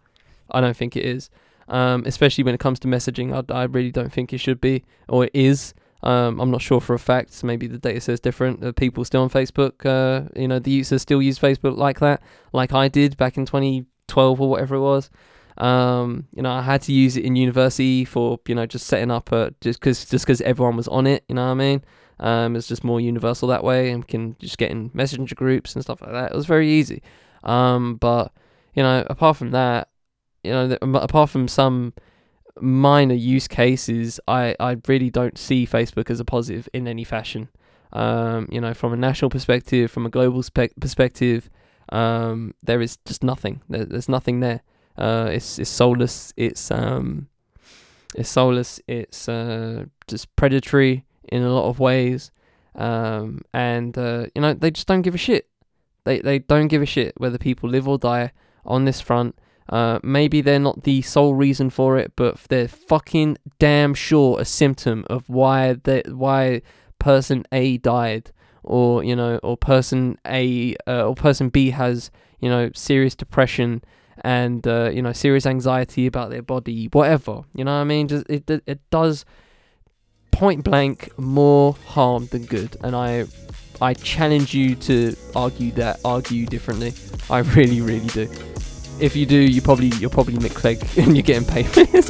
I 0.50 0.60
don't 0.60 0.76
think 0.76 0.96
it 0.96 1.04
is. 1.04 1.30
Um, 1.68 2.04
especially 2.06 2.44
when 2.44 2.54
it 2.54 2.60
comes 2.60 2.78
to 2.80 2.88
messaging, 2.88 3.34
I, 3.34 3.52
I 3.52 3.64
really 3.64 3.90
don't 3.90 4.12
think 4.12 4.32
it 4.32 4.38
should 4.38 4.60
be 4.60 4.84
or 5.08 5.24
it 5.24 5.32
is. 5.34 5.74
Um, 6.02 6.40
I'm 6.40 6.50
not 6.50 6.62
sure 6.62 6.80
for 6.80 6.94
a 6.94 6.98
fact. 6.98 7.42
Maybe 7.42 7.66
the 7.66 7.78
data 7.78 8.00
says 8.00 8.20
different. 8.20 8.64
Uh, 8.64 8.72
people 8.72 9.04
still 9.04 9.22
on 9.22 9.30
Facebook, 9.30 9.84
uh, 9.84 10.28
you 10.40 10.46
know, 10.46 10.58
the 10.58 10.70
users 10.70 11.02
still 11.02 11.20
use 11.20 11.38
Facebook 11.38 11.76
like 11.76 11.98
that, 12.00 12.22
like 12.52 12.72
I 12.72 12.88
did 12.88 13.16
back 13.16 13.36
in 13.36 13.46
2012 13.46 14.40
or 14.40 14.48
whatever 14.48 14.76
it 14.76 14.80
was. 14.80 15.10
Um, 15.58 16.26
you 16.34 16.42
know, 16.42 16.52
I 16.52 16.62
had 16.62 16.82
to 16.82 16.92
use 16.92 17.16
it 17.16 17.24
in 17.24 17.34
university 17.34 18.04
for 18.04 18.38
you 18.46 18.54
know 18.54 18.66
just 18.66 18.86
setting 18.86 19.10
up 19.10 19.32
a 19.32 19.54
just 19.60 19.80
because 19.80 20.04
just 20.04 20.26
because 20.26 20.40
everyone 20.42 20.76
was 20.76 20.88
on 20.88 21.06
it. 21.06 21.24
You 21.28 21.34
know 21.34 21.46
what 21.46 21.52
I 21.52 21.54
mean? 21.54 21.84
Um, 22.20 22.56
it's 22.56 22.68
just 22.68 22.84
more 22.84 23.00
universal 23.00 23.48
that 23.48 23.64
way, 23.64 23.90
and 23.90 24.06
can 24.06 24.36
just 24.38 24.58
get 24.58 24.70
in 24.70 24.90
messenger 24.92 25.34
groups 25.34 25.74
and 25.74 25.82
stuff 25.82 26.02
like 26.02 26.12
that. 26.12 26.32
It 26.32 26.36
was 26.36 26.46
very 26.46 26.70
easy. 26.70 27.02
Um, 27.42 27.96
but 27.96 28.32
you 28.74 28.82
know, 28.82 29.06
apart 29.08 29.38
from 29.38 29.52
that, 29.52 29.88
you 30.46 30.52
know, 30.52 30.76
apart 30.94 31.30
from 31.30 31.48
some 31.48 31.92
minor 32.60 33.14
use 33.14 33.48
cases, 33.48 34.20
I, 34.26 34.54
I 34.58 34.76
really 34.88 35.10
don't 35.10 35.36
see 35.38 35.66
Facebook 35.66 36.10
as 36.10 36.20
a 36.20 36.24
positive 36.24 36.68
in 36.72 36.88
any 36.88 37.04
fashion. 37.04 37.48
Um, 37.92 38.48
you 38.50 38.60
know, 38.60 38.74
from 38.74 38.92
a 38.92 38.96
national 38.96 39.30
perspective, 39.30 39.90
from 39.90 40.06
a 40.06 40.10
global 40.10 40.42
spe- 40.42 40.78
perspective, 40.80 41.48
um, 41.90 42.54
there 42.62 42.80
is 42.80 42.98
just 43.06 43.22
nothing. 43.22 43.62
There, 43.68 43.84
there's 43.84 44.08
nothing 44.08 44.40
there. 44.40 44.62
Uh, 44.98 45.28
it's 45.32 45.58
it's 45.58 45.70
soulless. 45.70 46.32
It's 46.36 46.70
um, 46.70 47.28
it's 48.14 48.28
soulless. 48.28 48.80
It's 48.86 49.28
uh, 49.28 49.84
just 50.06 50.34
predatory 50.36 51.04
in 51.28 51.42
a 51.42 51.52
lot 51.52 51.68
of 51.68 51.78
ways. 51.78 52.30
Um, 52.74 53.42
and 53.54 53.96
uh, 53.96 54.26
you 54.34 54.42
know 54.42 54.52
they 54.52 54.70
just 54.70 54.86
don't 54.86 55.02
give 55.02 55.14
a 55.14 55.18
shit. 55.18 55.48
They 56.04 56.20
they 56.20 56.38
don't 56.38 56.68
give 56.68 56.82
a 56.82 56.86
shit 56.86 57.14
whether 57.18 57.38
people 57.38 57.68
live 57.68 57.88
or 57.88 57.98
die 57.98 58.32
on 58.64 58.84
this 58.84 59.00
front. 59.00 59.38
Uh, 59.68 59.98
maybe 60.02 60.40
they're 60.40 60.58
not 60.58 60.84
the 60.84 61.02
sole 61.02 61.34
reason 61.34 61.70
for 61.70 61.98
it, 61.98 62.12
but 62.16 62.38
they're 62.48 62.68
fucking 62.68 63.36
damn 63.58 63.94
sure 63.94 64.40
a 64.40 64.44
symptom 64.44 65.04
of 65.10 65.28
why 65.28 65.74
the 65.74 66.02
why 66.08 66.62
person 66.98 67.44
A 67.50 67.78
died, 67.78 68.30
or 68.62 69.02
you 69.02 69.16
know, 69.16 69.38
or 69.42 69.56
person 69.56 70.18
A 70.26 70.76
uh, 70.86 71.06
or 71.08 71.14
person 71.14 71.48
B 71.48 71.70
has 71.70 72.10
you 72.40 72.48
know 72.48 72.70
serious 72.74 73.14
depression 73.14 73.82
and 74.22 74.66
uh, 74.66 74.90
you 74.92 75.02
know 75.02 75.12
serious 75.12 75.46
anxiety 75.46 76.06
about 76.06 76.30
their 76.30 76.42
body, 76.42 76.88
whatever. 76.92 77.42
You 77.54 77.64
know 77.64 77.72
what 77.72 77.80
I 77.80 77.84
mean? 77.84 78.06
Just 78.06 78.26
it 78.28 78.48
it 78.48 78.80
does 78.90 79.24
point 80.30 80.62
blank 80.62 81.10
more 81.18 81.74
harm 81.86 82.26
than 82.26 82.44
good, 82.44 82.76
and 82.84 82.94
I 82.94 83.26
I 83.80 83.94
challenge 83.94 84.54
you 84.54 84.76
to 84.76 85.16
argue 85.34 85.72
that, 85.72 85.98
argue 86.04 86.46
differently. 86.46 86.94
I 87.28 87.38
really, 87.56 87.80
really 87.80 88.06
do 88.08 88.28
if 89.00 89.14
you 89.14 89.26
do, 89.26 89.36
you 89.36 89.60
probably 89.60 89.88
you're 89.98 90.10
probably 90.10 90.34
Mick 90.34 90.54
Clegg 90.54 90.84
and 90.96 91.16
you're 91.16 91.22
getting 91.22 91.46
paid 91.46 91.66
for 91.66 91.84
this. 91.84 92.06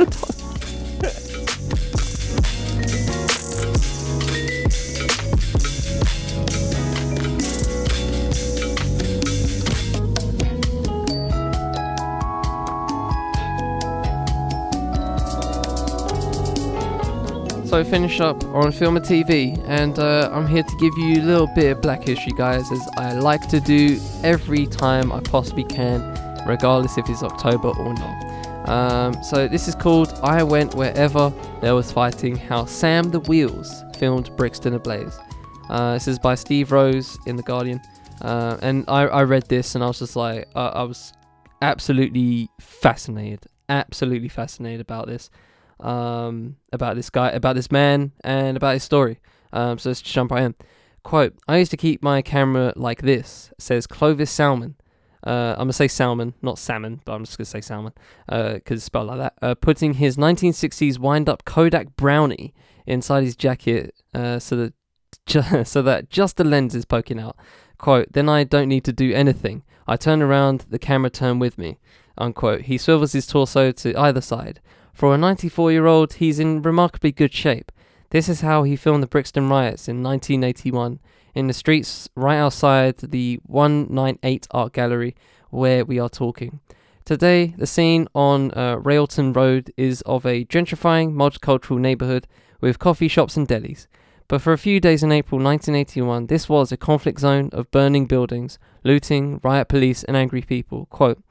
So 17.67 17.85
finish 17.85 18.21
up 18.21 18.43
on 18.55 18.73
film 18.73 18.97
and 18.97 19.05
TV, 19.05 19.63
and 19.67 19.99
uh, 19.99 20.31
I'm 20.33 20.47
here 20.47 20.63
to 20.63 20.77
give 20.79 20.97
you 20.97 21.21
a 21.21 21.25
little 21.25 21.47
bit 21.49 21.73
of 21.73 21.83
Black 21.83 22.05
History, 22.05 22.33
guys, 22.33 22.73
as 22.73 22.89
I 22.97 23.13
like 23.13 23.49
to 23.49 23.61
do 23.61 24.01
every 24.23 24.67
time 24.67 25.13
I 25.13 25.21
possibly 25.21 25.65
can 25.65 26.01
regardless 26.47 26.97
if 26.99 27.09
it's 27.09 27.23
October 27.23 27.69
or 27.69 27.95
not. 27.95 28.69
Um, 28.69 29.23
so 29.23 29.47
this 29.47 29.69
is 29.69 29.75
called 29.75 30.13
I 30.23 30.43
Went 30.43 30.75
Wherever 30.75 31.33
There 31.61 31.75
Was 31.75 31.93
Fighting 31.93 32.37
How 32.37 32.65
Sam 32.65 33.11
the 33.11 33.21
Wheels 33.21 33.85
Filmed 33.99 34.35
Brixton 34.37 34.75
Ablaze. 34.75 35.19
Uh, 35.69 35.95
this 35.95 36.09
is 36.09 36.19
by 36.19 36.35
Steve 36.35 36.73
Rose 36.73 37.19
in 37.27 37.37
The 37.37 37.43
Guardian. 37.43 37.81
Uh, 38.21 38.57
and 38.63 38.85
I, 38.89 39.03
I 39.03 39.23
read 39.23 39.49
this 39.49 39.75
and 39.75 39.85
I 39.85 39.89
was 39.89 39.99
just 39.99 40.17
like, 40.17 40.49
uh, 40.55 40.73
I 40.75 40.83
was 40.83 41.13
absolutely 41.63 42.49
fascinated, 42.61 43.47
absolutely 43.69 44.29
fascinated 44.29 44.81
about 44.81 45.07
this, 45.07 45.31
um, 45.81 46.57
about 46.73 46.97
this 46.97 47.11
guy, 47.11 47.31
about 47.31 47.57
this 47.57 47.71
man, 47.71 48.13
and 48.25 48.57
about 48.57 48.75
his 48.75 48.83
story. 48.83 49.21
Um, 49.53 49.79
so 49.79 49.91
let's 49.91 50.03
jump 50.03 50.33
right 50.33 50.45
in. 50.45 50.55
Quote, 51.03 51.35
I 51.47 51.59
used 51.59 51.71
to 51.71 51.77
keep 51.77 52.03
my 52.03 52.21
camera 52.21 52.73
like 52.75 53.03
this, 53.03 53.53
says 53.59 53.87
Clovis 53.87 54.31
Salmon, 54.31 54.75
uh, 55.25 55.53
I'm 55.53 55.65
gonna 55.65 55.73
say 55.73 55.89
salmon, 55.89 56.35
not 56.43 56.59
salmon, 56.59 57.01
but 57.05 57.13
I'm 57.13 57.25
just 57.25 57.39
gonna 57.39 57.47
say 57.47 57.61
salmon 57.61 57.93
because 58.27 58.55
uh, 58.55 58.75
it's 58.75 58.85
spelled 58.85 59.09
like 59.09 59.19
that. 59.19 59.35
Uh, 59.43 59.55
putting 59.55 59.95
his 59.95 60.17
1960s 60.17 60.99
wind-up 60.99 61.45
Kodak 61.45 61.97
Brownie 61.97 62.55
inside 62.87 63.25
his 63.25 63.37
jacket 63.37 63.95
uh, 64.15 64.39
so 64.39 64.57
that 64.57 64.75
ju- 65.27 65.43
so 65.65 65.83
that 65.83 66.11
just 66.11 66.37
the 66.37 66.45
lens 66.45 66.75
is 66.75 66.85
poking 66.85 67.19
out. 67.19 67.37
Quote: 67.79 68.13
Then 68.13 68.29
I 68.29 68.45
don't 68.45 68.69
need 68.69 68.85
to 68.85 68.93
do 68.93 69.13
anything. 69.13 69.63
I 69.87 69.97
turn 69.97 70.23
around, 70.23 70.67
the 70.71 70.79
camera 70.79 71.11
turn 71.11 71.39
with 71.39 71.59
me. 71.59 71.79
Unquote. 72.19 72.63
He 72.63 72.79
swivels 72.79 73.13
his 73.13 73.27
torso 73.27 73.71
to 73.73 73.95
either 73.97 74.21
side. 74.21 74.61
For 74.93 75.15
a 75.15 75.19
94-year-old, 75.19 76.15
he's 76.15 76.41
in 76.41 76.63
remarkably 76.63 77.13
good 77.13 77.33
shape. 77.33 77.71
This 78.11 78.29
is 78.29 78.41
how 78.41 78.63
he 78.63 78.77
filmed 78.77 79.03
the 79.03 79.07
Brixton 79.07 79.49
riots 79.49 79.89
in 79.89 80.03
1981 80.03 80.99
in 81.37 81.47
the 81.47 81.53
streets 81.53 82.09
right 82.17 82.39
outside 82.39 82.97
the 82.97 83.39
198 83.45 84.47
Art 84.51 84.73
Gallery 84.73 85.15
where 85.51 85.85
we 85.85 85.99
are 85.99 86.09
talking. 86.09 86.61
Today, 87.05 87.55
the 87.59 87.67
scene 87.67 88.09
on 88.15 88.51
uh, 88.53 88.77
Railton 88.77 89.35
Road 89.35 89.71
is 89.77 90.01
of 90.03 90.25
a 90.25 90.47
gentrifying 90.47 91.13
multicultural 91.13 91.79
neighborhood 91.79 92.27
with 92.61 92.79
coffee 92.79 93.07
shops 93.07 93.37
and 93.37 93.47
delis. 93.47 93.87
But 94.29 94.41
for 94.41 94.55
a 94.55 94.59
few 94.59 94.81
days 94.81 95.03
in 95.03 95.13
April 95.13 95.41
1981, 95.41 96.27
this 96.27 96.49
was 96.49 96.73
a 96.73 96.77
conflict 96.77 97.21
zone 97.21 97.51
of 97.53 97.71
burning 97.71 98.07
buildings, 98.07 98.59
looting, 98.83 99.39
riot 99.45 99.69
police, 99.69 100.03
and 100.05 100.17
angry 100.17 100.41
people. 100.41 100.87
Quote, 100.87 101.23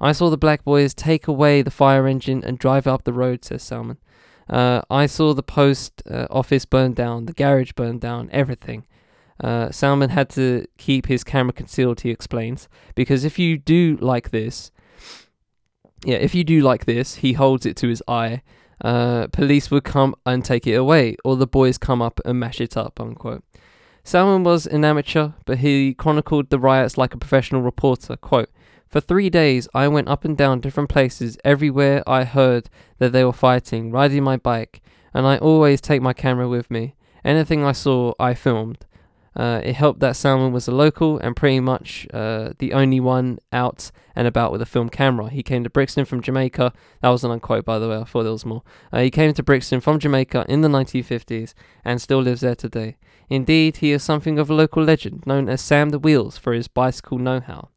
I 0.00 0.12
saw 0.12 0.30
the 0.30 0.38
black 0.38 0.64
boys 0.64 0.94
take 0.94 1.28
away 1.28 1.60
the 1.60 1.70
fire 1.70 2.08
engine 2.08 2.42
and 2.42 2.58
drive 2.58 2.86
up 2.86 3.04
the 3.04 3.12
road, 3.12 3.44
says 3.44 3.62
Salmon. 3.62 3.98
Uh, 4.48 4.80
I 4.90 5.04
saw 5.04 5.34
the 5.34 5.42
post 5.42 6.02
uh, 6.10 6.26
office 6.30 6.64
burn 6.64 6.94
down, 6.94 7.26
the 7.26 7.34
garage 7.34 7.72
burn 7.72 7.98
down, 7.98 8.30
everything. 8.32 8.86
Uh, 9.42 9.70
Salmon 9.70 10.10
had 10.10 10.28
to 10.30 10.66
keep 10.76 11.06
his 11.06 11.24
camera 11.24 11.52
concealed, 11.52 12.02
he 12.02 12.10
explains, 12.10 12.68
because 12.94 13.24
if 13.24 13.38
you 13.38 13.56
do 13.56 13.96
like 14.00 14.30
this, 14.30 14.70
yeah, 16.04 16.16
if 16.16 16.34
you 16.34 16.44
do 16.44 16.60
like 16.60 16.84
this, 16.84 17.16
he 17.16 17.34
holds 17.34 17.66
it 17.66 17.76
to 17.78 17.88
his 17.88 18.02
eye. 18.08 18.42
Uh, 18.82 19.26
police 19.28 19.70
would 19.70 19.84
come 19.84 20.14
and 20.24 20.44
take 20.44 20.66
it 20.66 20.74
away, 20.74 21.16
or 21.24 21.36
the 21.36 21.46
boys 21.46 21.76
come 21.76 22.00
up 22.00 22.20
and 22.24 22.40
mash 22.40 22.60
it 22.60 22.76
up. 22.76 23.00
Unquote. 23.00 23.44
Salmon 24.02 24.42
was 24.42 24.66
an 24.66 24.84
amateur, 24.84 25.32
but 25.44 25.58
he 25.58 25.92
chronicled 25.92 26.48
the 26.48 26.58
riots 26.58 26.96
like 26.96 27.14
a 27.14 27.18
professional 27.18 27.60
reporter. 27.60 28.16
Quote, 28.16 28.48
For 28.88 29.00
three 29.00 29.28
days, 29.28 29.68
I 29.74 29.88
went 29.88 30.08
up 30.08 30.24
and 30.24 30.36
down 30.36 30.60
different 30.60 30.88
places. 30.88 31.36
Everywhere 31.44 32.02
I 32.06 32.24
heard 32.24 32.70
that 32.98 33.12
they 33.12 33.24
were 33.24 33.32
fighting, 33.32 33.90
riding 33.90 34.24
my 34.24 34.38
bike, 34.38 34.80
and 35.12 35.26
I 35.26 35.36
always 35.36 35.82
take 35.82 36.00
my 36.00 36.14
camera 36.14 36.48
with 36.48 36.70
me. 36.70 36.94
Anything 37.22 37.62
I 37.62 37.72
saw, 37.72 38.14
I 38.18 38.32
filmed. 38.32 38.86
Uh, 39.36 39.60
it 39.62 39.74
helped 39.74 40.00
that 40.00 40.16
Salmon 40.16 40.52
was 40.52 40.66
a 40.66 40.72
local 40.72 41.18
and 41.18 41.36
pretty 41.36 41.60
much 41.60 42.06
uh, 42.12 42.52
the 42.58 42.72
only 42.72 42.98
one 42.98 43.38
out 43.52 43.92
and 44.16 44.26
about 44.26 44.50
with 44.50 44.60
a 44.60 44.66
film 44.66 44.88
camera. 44.88 45.28
He 45.28 45.42
came 45.42 45.62
to 45.62 45.70
Brixton 45.70 46.04
from 46.04 46.20
Jamaica. 46.20 46.72
That 47.00 47.08
was 47.10 47.22
an 47.22 47.30
unquote, 47.30 47.64
by 47.64 47.78
the 47.78 47.88
way. 47.88 47.98
I 47.98 48.04
thought 48.04 48.24
there 48.24 48.32
was 48.32 48.44
more. 48.44 48.62
Uh, 48.92 49.00
he 49.00 49.10
came 49.10 49.32
to 49.32 49.42
Brixton 49.42 49.80
from 49.80 50.00
Jamaica 50.00 50.46
in 50.48 50.62
the 50.62 50.68
1950s 50.68 51.54
and 51.84 52.02
still 52.02 52.20
lives 52.20 52.40
there 52.40 52.56
today. 52.56 52.96
Indeed, 53.28 53.76
he 53.76 53.92
is 53.92 54.02
something 54.02 54.38
of 54.40 54.50
a 54.50 54.54
local 54.54 54.82
legend, 54.82 55.24
known 55.24 55.48
as 55.48 55.60
Sam 55.60 55.90
the 55.90 56.00
Wheels 56.00 56.36
for 56.36 56.52
his 56.52 56.66
bicycle 56.66 57.18
know-how. 57.18 57.68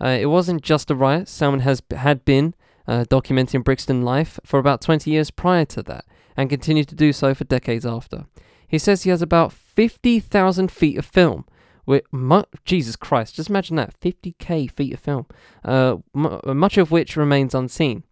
Uh, 0.00 0.18
it 0.20 0.26
wasn't 0.26 0.62
just 0.62 0.90
a 0.90 0.94
riot. 0.96 1.28
Salmon 1.28 1.60
has 1.60 1.82
had 1.94 2.24
been 2.24 2.54
uh, 2.88 3.04
documenting 3.04 3.62
Brixton 3.62 4.02
life 4.02 4.40
for 4.44 4.58
about 4.58 4.80
20 4.80 5.08
years 5.08 5.30
prior 5.30 5.64
to 5.66 5.82
that, 5.84 6.04
and 6.36 6.50
continued 6.50 6.88
to 6.88 6.96
do 6.96 7.12
so 7.12 7.34
for 7.34 7.44
decades 7.44 7.86
after. 7.86 8.24
He 8.70 8.78
says 8.78 9.02
he 9.02 9.10
has 9.10 9.20
about 9.20 9.52
50,000 9.52 10.70
feet 10.70 10.96
of 10.96 11.04
film. 11.04 11.44
With 11.86 12.04
mu- 12.12 12.44
Jesus 12.64 12.94
Christ, 12.94 13.34
just 13.34 13.50
imagine 13.50 13.74
that 13.76 13.98
50k 14.00 14.70
feet 14.70 14.94
of 14.94 15.00
film, 15.00 15.26
uh, 15.64 15.96
m- 16.14 16.40
much 16.56 16.78
of 16.78 16.92
which 16.92 17.16
remains 17.16 17.52
unseen. 17.52 18.04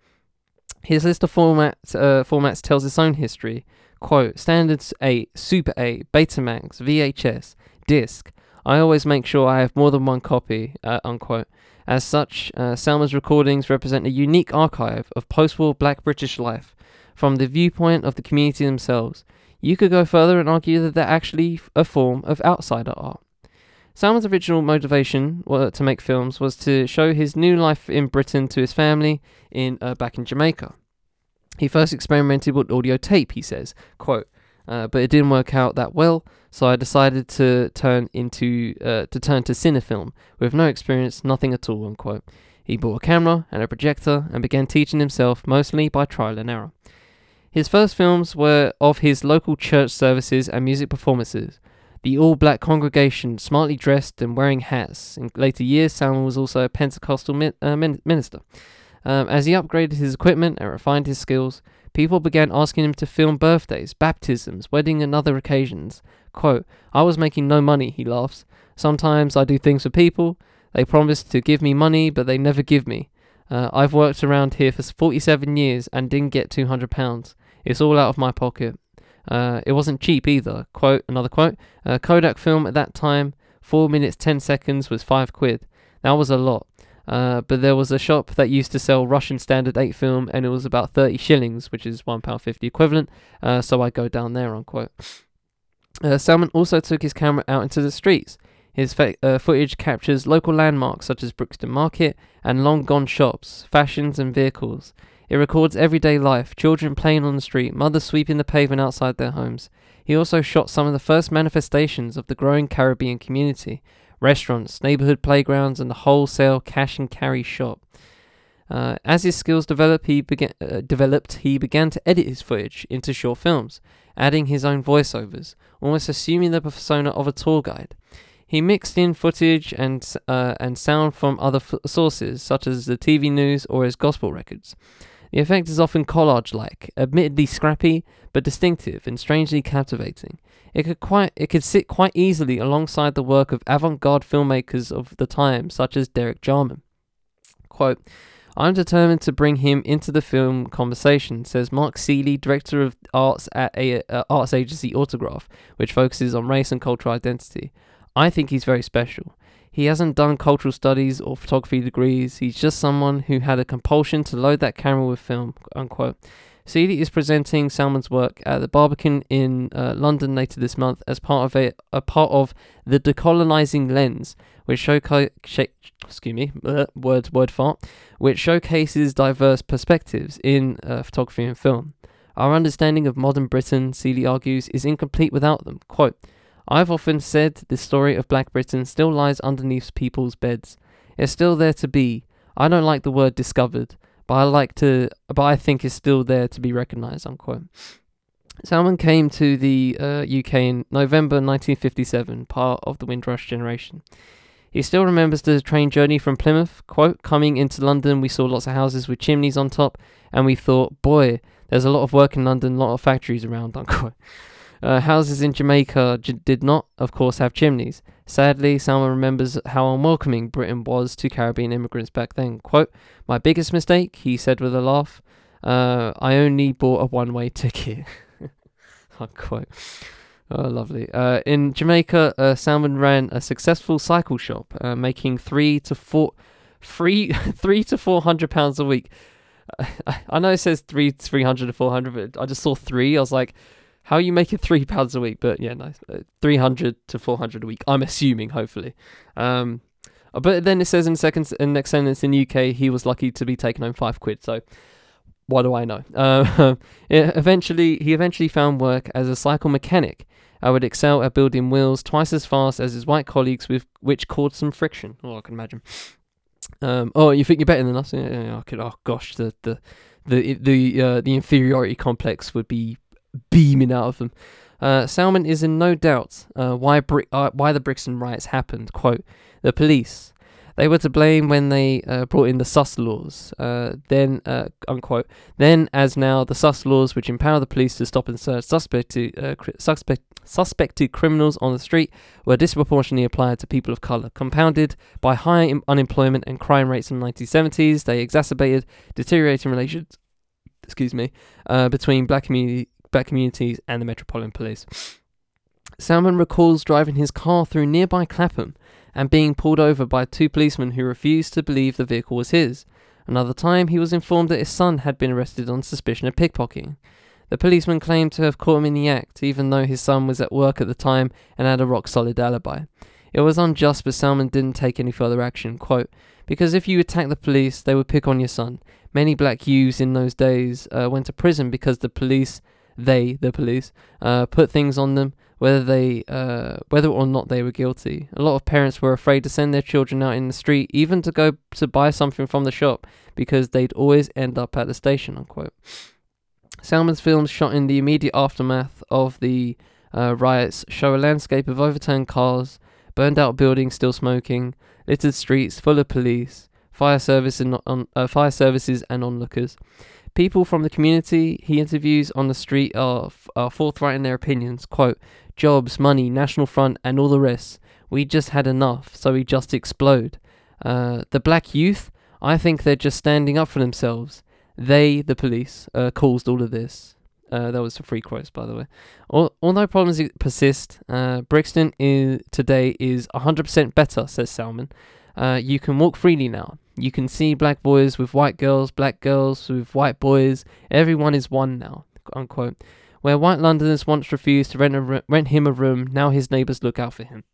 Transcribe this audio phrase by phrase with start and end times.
[0.83, 3.65] His list of formats, uh, formats tells its own history.
[4.01, 7.55] Quote, Standards 8, Super 8, Betamax, VHS,
[7.87, 8.33] Disc.
[8.67, 11.47] I always make sure I have more than one copy, uh, unquote.
[11.87, 16.75] As such, uh, Salma's recordings represent a unique archive of post war black British life
[17.15, 19.25] from the viewpoint of the community themselves.
[19.61, 23.21] You could go further and argue that they're actually a form of outsider art.
[23.95, 28.61] Salmon's original motivation to make films was to show his new life in Britain to
[28.61, 30.75] his family in uh, back in Jamaica.
[31.59, 33.75] He first experimented with audio tape, he says.
[33.99, 34.29] Quote,
[34.69, 36.25] uh, but it didn't work out that well.
[36.51, 41.53] So I decided to turn into uh, to turn to cinefilm with no experience, nothing
[41.53, 41.85] at all.
[41.85, 42.23] Unquote.
[42.63, 46.51] He bought a camera and a projector and began teaching himself mostly by trial and
[46.51, 46.71] error.
[47.51, 51.61] His first films were of his local church services and music performances.
[52.03, 55.17] The all black congregation, smartly dressed and wearing hats.
[55.17, 58.41] In later years, Salmon was also a Pentecostal mi- uh, min- minister.
[59.05, 61.63] Um, as he upgraded his equipment and refined his skills,
[61.95, 66.03] people began asking him to film birthdays, baptisms, weddings, and other occasions.
[66.33, 68.45] Quote, I was making no money, he laughs.
[68.77, 70.39] Sometimes I do things for people,
[70.75, 73.09] they promise to give me money, but they never give me.
[73.51, 77.35] Uh, I've worked around here for 47 years and didn't get 200 pounds.
[77.65, 78.79] It's all out of my pocket.
[79.27, 80.67] Uh, it wasn't cheap either.
[80.73, 81.57] Quote another quote.
[81.85, 85.67] Uh, Kodak film at that time, four minutes 10 seconds was five quid.
[86.03, 86.67] That was a lot.
[87.07, 90.45] Uh, but there was a shop that used to sell Russian Standard 8 film, and
[90.45, 93.09] it was about 30 shillings, which is £1.50 equivalent.
[93.43, 94.93] Uh, so I go down there, unquote.
[96.03, 98.37] Uh, Salmon also took his camera out into the streets.
[98.79, 104.21] His uh, footage captures local landmarks such as Brixton Market and long gone shops, fashions,
[104.21, 104.95] and vehicles.
[105.29, 109.33] It records everyday life children playing on the street, mothers sweeping the pavement outside their
[109.33, 109.69] homes.
[110.05, 113.83] He also shot some of the first manifestations of the growing Caribbean community
[114.21, 117.85] restaurants, neighborhood playgrounds, and the wholesale cash and carry shop.
[118.71, 121.39] Uh, as his skills developed, he began uh, developed.
[121.39, 123.81] He began to edit his footage into short films,
[124.17, 127.97] adding his own voiceovers, almost assuming the persona of a tour guide.
[128.49, 132.97] He mixed in footage and uh, and sound from other f- sources, such as the
[132.97, 134.75] TV news or his gospel records.
[135.31, 140.39] The effect is often collage-like, admittedly scrappy, but distinctive and strangely captivating.
[140.73, 145.15] It could quite it could sit quite easily alongside the work of avant-garde filmmakers of
[145.19, 146.81] the time, such as Derek Jarman.
[147.69, 148.01] Quote.
[148.57, 153.49] I'm determined to bring him into the film conversation, says Mark Sealy, director of arts
[153.53, 157.71] at a uh, arts agency Autograph, which focuses on race and cultural identity.
[158.19, 159.37] I think he's very special.
[159.71, 162.39] He hasn't done cultural studies or photography degrees.
[162.39, 165.55] He's just someone who had a compulsion to load that camera with film.
[165.77, 166.17] Unquote.
[166.67, 171.21] Sealy is presenting Salmon's work at the Barbican in uh, London later this month as
[171.21, 172.53] part of a, a part of
[172.85, 175.31] the decolonizing lens, which showcase
[176.05, 177.81] excuse me uh, word word fart,
[178.19, 181.95] which showcases diverse perspectives in uh, photography and film.
[182.37, 185.79] Our understanding of modern Britain, Sealy argues, is incomplete without them.
[185.87, 186.19] Quote.
[186.69, 190.77] I've often said the story of Black Britain still lies underneath people's beds.
[191.17, 192.25] It's still there to be.
[192.57, 193.97] I don't like the word discovered,
[194.27, 197.27] but I like to, but I think it's still there to be recognised.
[197.27, 197.65] Unquote.
[198.65, 204.03] Salmon came to the uh, UK in November 1957, part of the Windrush generation.
[204.71, 206.83] He still remembers the train journey from Plymouth.
[206.87, 209.97] Quote, coming into London, we saw lots of houses with chimneys on top,
[210.33, 213.45] and we thought, boy, there's a lot of work in London, a lot of factories
[213.45, 214.15] around, unquote.
[214.83, 218.03] Uh, houses in Jamaica j- did not, of course, have chimneys.
[218.27, 222.61] Sadly, Salmon remembers how unwelcoming Britain was to Caribbean immigrants back then.
[222.61, 222.93] Quote,
[223.27, 225.23] My biggest mistake, he said with a laugh,
[225.65, 228.05] uh, I only bought a one way ticket.
[229.21, 229.69] Unquote.
[230.51, 231.11] Oh, lovely.
[231.13, 236.33] Uh, in Jamaica, uh, Salmon ran a successful cycle shop, uh, making three to four,
[236.81, 239.11] three, three to four hundred pounds a week.
[240.29, 243.17] I know it says three, three hundred to four hundred, but I just saw three.
[243.17, 243.55] I was like,
[244.09, 245.39] how you make it three pounds a week?
[245.41, 246.01] But yeah, nice.
[246.09, 247.85] Uh, 300 to 400 a week.
[247.87, 248.95] I'm assuming, hopefully.
[249.37, 249.83] Um,
[250.33, 253.31] uh, but then it says in second, in next sentence in UK, he was lucky
[253.31, 254.43] to be taking home five quid.
[254.43, 254.63] So
[255.47, 256.03] what do I know?
[256.21, 256.77] Uh,
[257.11, 260.27] eventually, he eventually found work as a cycle mechanic.
[260.61, 264.29] I would excel at building wheels twice as fast as his white colleagues, with which
[264.29, 265.17] caused some friction.
[265.25, 265.81] Oh, I can imagine.
[266.83, 268.13] Um, oh, you think you're better than us?
[268.13, 268.81] Yeah, yeah, I could.
[268.81, 269.79] Oh gosh, the the
[270.27, 272.99] the the uh, the inferiority complex would be
[273.51, 274.33] beaming out of them.
[274.81, 275.07] Uh,
[275.45, 278.93] is in no doubt uh, why Bri- uh, why the Brixton riots happened.
[278.93, 279.25] Quote:
[279.63, 280.33] The police.
[280.77, 283.53] They were to blame when they uh, brought in the sus laws.
[283.59, 285.27] Uh, then, uh, unquote.
[285.57, 289.35] Then, as now, the sus laws, which empower the police to stop and search suspected,
[289.59, 292.13] cri- suspect, suspected criminals on the street,
[292.47, 294.31] were disproportionately applied to people of colour.
[294.31, 300.17] Compounded by high Im- unemployment and crime rates in the 1970s, they exacerbated deteriorating relations.
[300.85, 301.33] Excuse me,
[301.67, 304.87] between black community black communities and the Metropolitan Police.
[305.99, 308.77] Salmon recalls driving his car through nearby Clapham
[309.15, 312.87] and being pulled over by two policemen who refused to believe the vehicle was his.
[313.27, 316.97] Another time, he was informed that his son had been arrested on suspicion of pickpocketing.
[317.51, 320.41] The policeman claimed to have caught him in the act, even though his son was
[320.41, 322.83] at work at the time and had a rock solid alibi.
[323.33, 325.79] It was unjust, but Salmon didn't take any further action.
[325.79, 326.11] Quote,
[326.47, 328.81] because if you attack the police, they would pick on your son.
[329.13, 332.61] Many black youths in those days uh, went to prison because the police
[332.99, 337.63] they, the police, uh, put things on them, whether they, uh, whether or not they
[337.63, 338.29] were guilty.
[338.35, 341.23] A lot of parents were afraid to send their children out in the street, even
[341.23, 344.95] to go to buy something from the shop, because they'd always end up at the
[344.95, 345.39] station.
[345.39, 345.73] Unquote.
[346.83, 349.77] Salmon's films, shot in the immediate aftermath of the
[350.15, 352.79] uh, riots, show a landscape of overturned cars,
[353.15, 354.75] burned out buildings still smoking,
[355.07, 359.77] littered streets full of police, fire service and on, uh, fire services and onlookers.
[360.35, 364.87] People from the community he interviews on the street are, are forthright in their opinions.
[364.87, 365.19] Quote,
[365.57, 367.81] jobs, money, National Front, and all the rest.
[368.11, 370.39] We just had enough, so we just explode.
[370.85, 372.11] Uh, the black youth,
[372.41, 374.43] I think they're just standing up for themselves.
[374.77, 377.17] They, the police, uh, caused all of this.
[377.51, 378.87] Uh, that was a free quote, by the way.
[379.33, 384.91] Al- although problems persist, uh, Brixton is, today is 100% better, says Salmon.
[385.39, 386.79] Uh, you can walk freely now.
[386.97, 390.65] You can see black boys with white girls, black girls with white boys.
[390.91, 392.05] Everyone is one now.
[392.35, 392.77] Unquote.
[393.21, 396.99] Where white Londoners once refused to rent, rent him a room, now his neighbours look
[396.99, 397.45] out for him.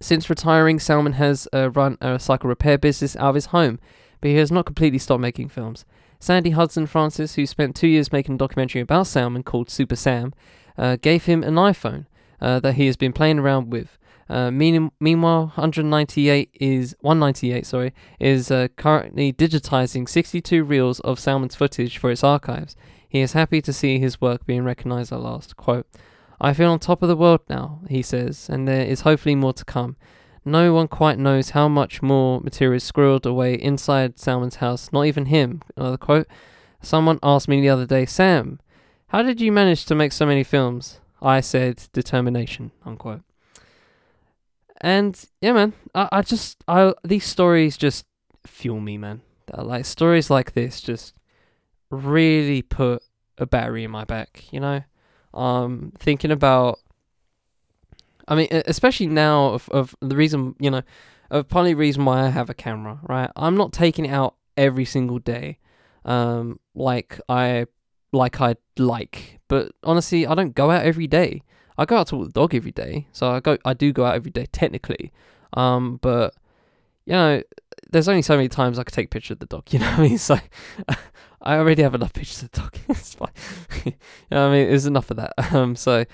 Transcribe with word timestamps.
Since 0.00 0.30
retiring, 0.30 0.78
Salmon 0.78 1.14
has 1.14 1.46
uh, 1.52 1.70
run 1.70 1.98
a 2.00 2.18
cycle 2.18 2.48
repair 2.48 2.78
business 2.78 3.14
out 3.16 3.30
of 3.30 3.34
his 3.34 3.46
home, 3.46 3.78
but 4.20 4.28
he 4.28 4.36
has 4.36 4.50
not 4.50 4.64
completely 4.64 4.98
stopped 4.98 5.20
making 5.20 5.50
films. 5.50 5.84
Sandy 6.18 6.50
Hudson 6.50 6.86
Francis, 6.86 7.34
who 7.34 7.44
spent 7.44 7.76
two 7.76 7.88
years 7.88 8.12
making 8.12 8.36
a 8.36 8.38
documentary 8.38 8.80
about 8.80 9.06
Salmon 9.06 9.42
called 9.42 9.68
Super 9.68 9.96
Sam, 9.96 10.32
uh, 10.78 10.96
gave 10.96 11.26
him 11.26 11.42
an 11.42 11.56
iPhone 11.56 12.06
uh, 12.40 12.60
that 12.60 12.74
he 12.74 12.86
has 12.86 12.96
been 12.96 13.12
playing 13.12 13.38
around 13.38 13.70
with. 13.70 13.98
Uh, 14.30 14.50
mean, 14.50 14.92
meanwhile, 15.00 15.46
198 15.56 16.50
is 16.60 16.94
198. 17.00 17.66
Sorry, 17.66 17.92
is 18.20 18.50
uh, 18.50 18.68
currently 18.76 19.32
digitizing 19.32 20.08
62 20.08 20.62
reels 20.62 21.00
of 21.00 21.18
Salmon's 21.18 21.56
footage 21.56 21.98
for 21.98 22.12
its 22.12 22.22
archives. 22.22 22.76
He 23.08 23.20
is 23.20 23.32
happy 23.32 23.60
to 23.60 23.72
see 23.72 23.98
his 23.98 24.20
work 24.20 24.46
being 24.46 24.62
recognized 24.62 25.12
at 25.12 25.20
last. 25.20 25.56
Quote, 25.56 25.86
"I 26.40 26.52
feel 26.52 26.70
on 26.70 26.78
top 26.78 27.02
of 27.02 27.08
the 27.08 27.16
world 27.16 27.40
now," 27.48 27.80
he 27.88 28.02
says, 28.02 28.48
and 28.48 28.68
there 28.68 28.86
is 28.86 29.00
hopefully 29.00 29.34
more 29.34 29.52
to 29.52 29.64
come. 29.64 29.96
No 30.44 30.72
one 30.72 30.86
quite 30.86 31.18
knows 31.18 31.50
how 31.50 31.66
much 31.66 32.00
more 32.00 32.40
material 32.40 32.76
is 32.76 32.90
squirreled 32.90 33.26
away 33.26 33.54
inside 33.54 34.20
Salmon's 34.20 34.56
house, 34.56 34.92
not 34.92 35.06
even 35.06 35.26
him. 35.26 35.60
Another 35.76 35.98
quote. 35.98 36.28
Someone 36.80 37.18
asked 37.22 37.48
me 37.48 37.60
the 37.60 37.68
other 37.68 37.84
day, 37.84 38.06
Sam, 38.06 38.60
how 39.08 39.22
did 39.22 39.40
you 39.40 39.52
manage 39.52 39.84
to 39.86 39.94
make 39.94 40.12
so 40.12 40.24
many 40.24 40.44
films? 40.44 41.00
I 41.20 41.40
said, 41.40 41.88
determination, 41.92 42.70
unquote. 42.86 43.20
And 44.80 45.22
yeah, 45.40 45.52
man, 45.52 45.72
I, 45.94 46.08
I 46.12 46.22
just, 46.22 46.62
I 46.66 46.94
these 47.04 47.24
stories 47.24 47.76
just 47.76 48.06
fuel 48.46 48.80
me, 48.80 48.96
man. 48.98 49.20
Like 49.54 49.84
stories 49.84 50.30
like 50.30 50.52
this 50.52 50.80
just 50.80 51.14
really 51.90 52.62
put 52.62 53.02
a 53.36 53.46
battery 53.46 53.84
in 53.84 53.90
my 53.90 54.04
back, 54.04 54.44
you 54.52 54.60
know? 54.60 54.82
Um, 55.34 55.92
thinking 55.98 56.30
about 56.30 56.80
I 58.30 58.36
mean, 58.36 58.48
especially 58.50 59.08
now 59.08 59.46
of, 59.48 59.68
of 59.70 59.96
the 60.00 60.14
reason, 60.14 60.54
you 60.60 60.70
know, 60.70 60.82
of 61.32 61.48
probably 61.48 61.74
reason 61.74 62.04
why 62.04 62.22
I 62.22 62.28
have 62.28 62.48
a 62.48 62.54
camera, 62.54 63.00
right? 63.02 63.28
I'm 63.34 63.56
not 63.56 63.72
taking 63.72 64.04
it 64.04 64.10
out 64.10 64.36
every 64.56 64.84
single 64.84 65.18
day, 65.18 65.58
um, 66.04 66.60
like 66.74 67.20
I 67.28 67.66
like 68.12 68.40
I 68.40 68.54
like. 68.78 69.40
But 69.48 69.72
honestly, 69.82 70.28
I 70.28 70.36
don't 70.36 70.54
go 70.54 70.70
out 70.70 70.84
every 70.84 71.08
day. 71.08 71.42
I 71.80 71.86
go 71.86 71.96
out 71.96 72.08
to 72.08 72.16
walk 72.16 72.26
the 72.26 72.32
dog 72.32 72.54
every 72.54 72.72
day, 72.72 73.06
so 73.10 73.30
I 73.30 73.40
go. 73.40 73.56
I 73.64 73.72
do 73.72 73.90
go 73.90 74.04
out 74.04 74.14
every 74.14 74.30
day 74.30 74.44
technically, 74.52 75.12
um, 75.54 75.98
but 76.02 76.34
you 77.06 77.14
know, 77.14 77.42
there's 77.90 78.06
only 78.06 78.20
so 78.20 78.36
many 78.36 78.50
times 78.50 78.78
I 78.78 78.84
could 78.84 78.92
take 78.92 79.06
a 79.06 79.08
picture 79.08 79.32
of 79.32 79.40
the 79.40 79.46
dog. 79.46 79.64
You 79.72 79.78
know 79.78 79.86
what 79.86 79.98
I 79.98 80.02
mean? 80.02 80.18
So 80.18 80.38
I 81.42 81.56
already 81.56 81.82
have 81.82 81.94
enough 81.94 82.12
pictures 82.12 82.42
of 82.42 82.50
the 82.50 82.60
dog. 82.60 82.76
it's 82.90 83.14
fine. 83.14 83.30
you 83.86 83.94
know 84.30 84.48
I 84.48 84.52
mean? 84.52 84.68
There's 84.68 84.84
enough 84.84 85.10
of 85.10 85.16
that. 85.16 85.32
Um, 85.54 85.74
so 85.74 86.04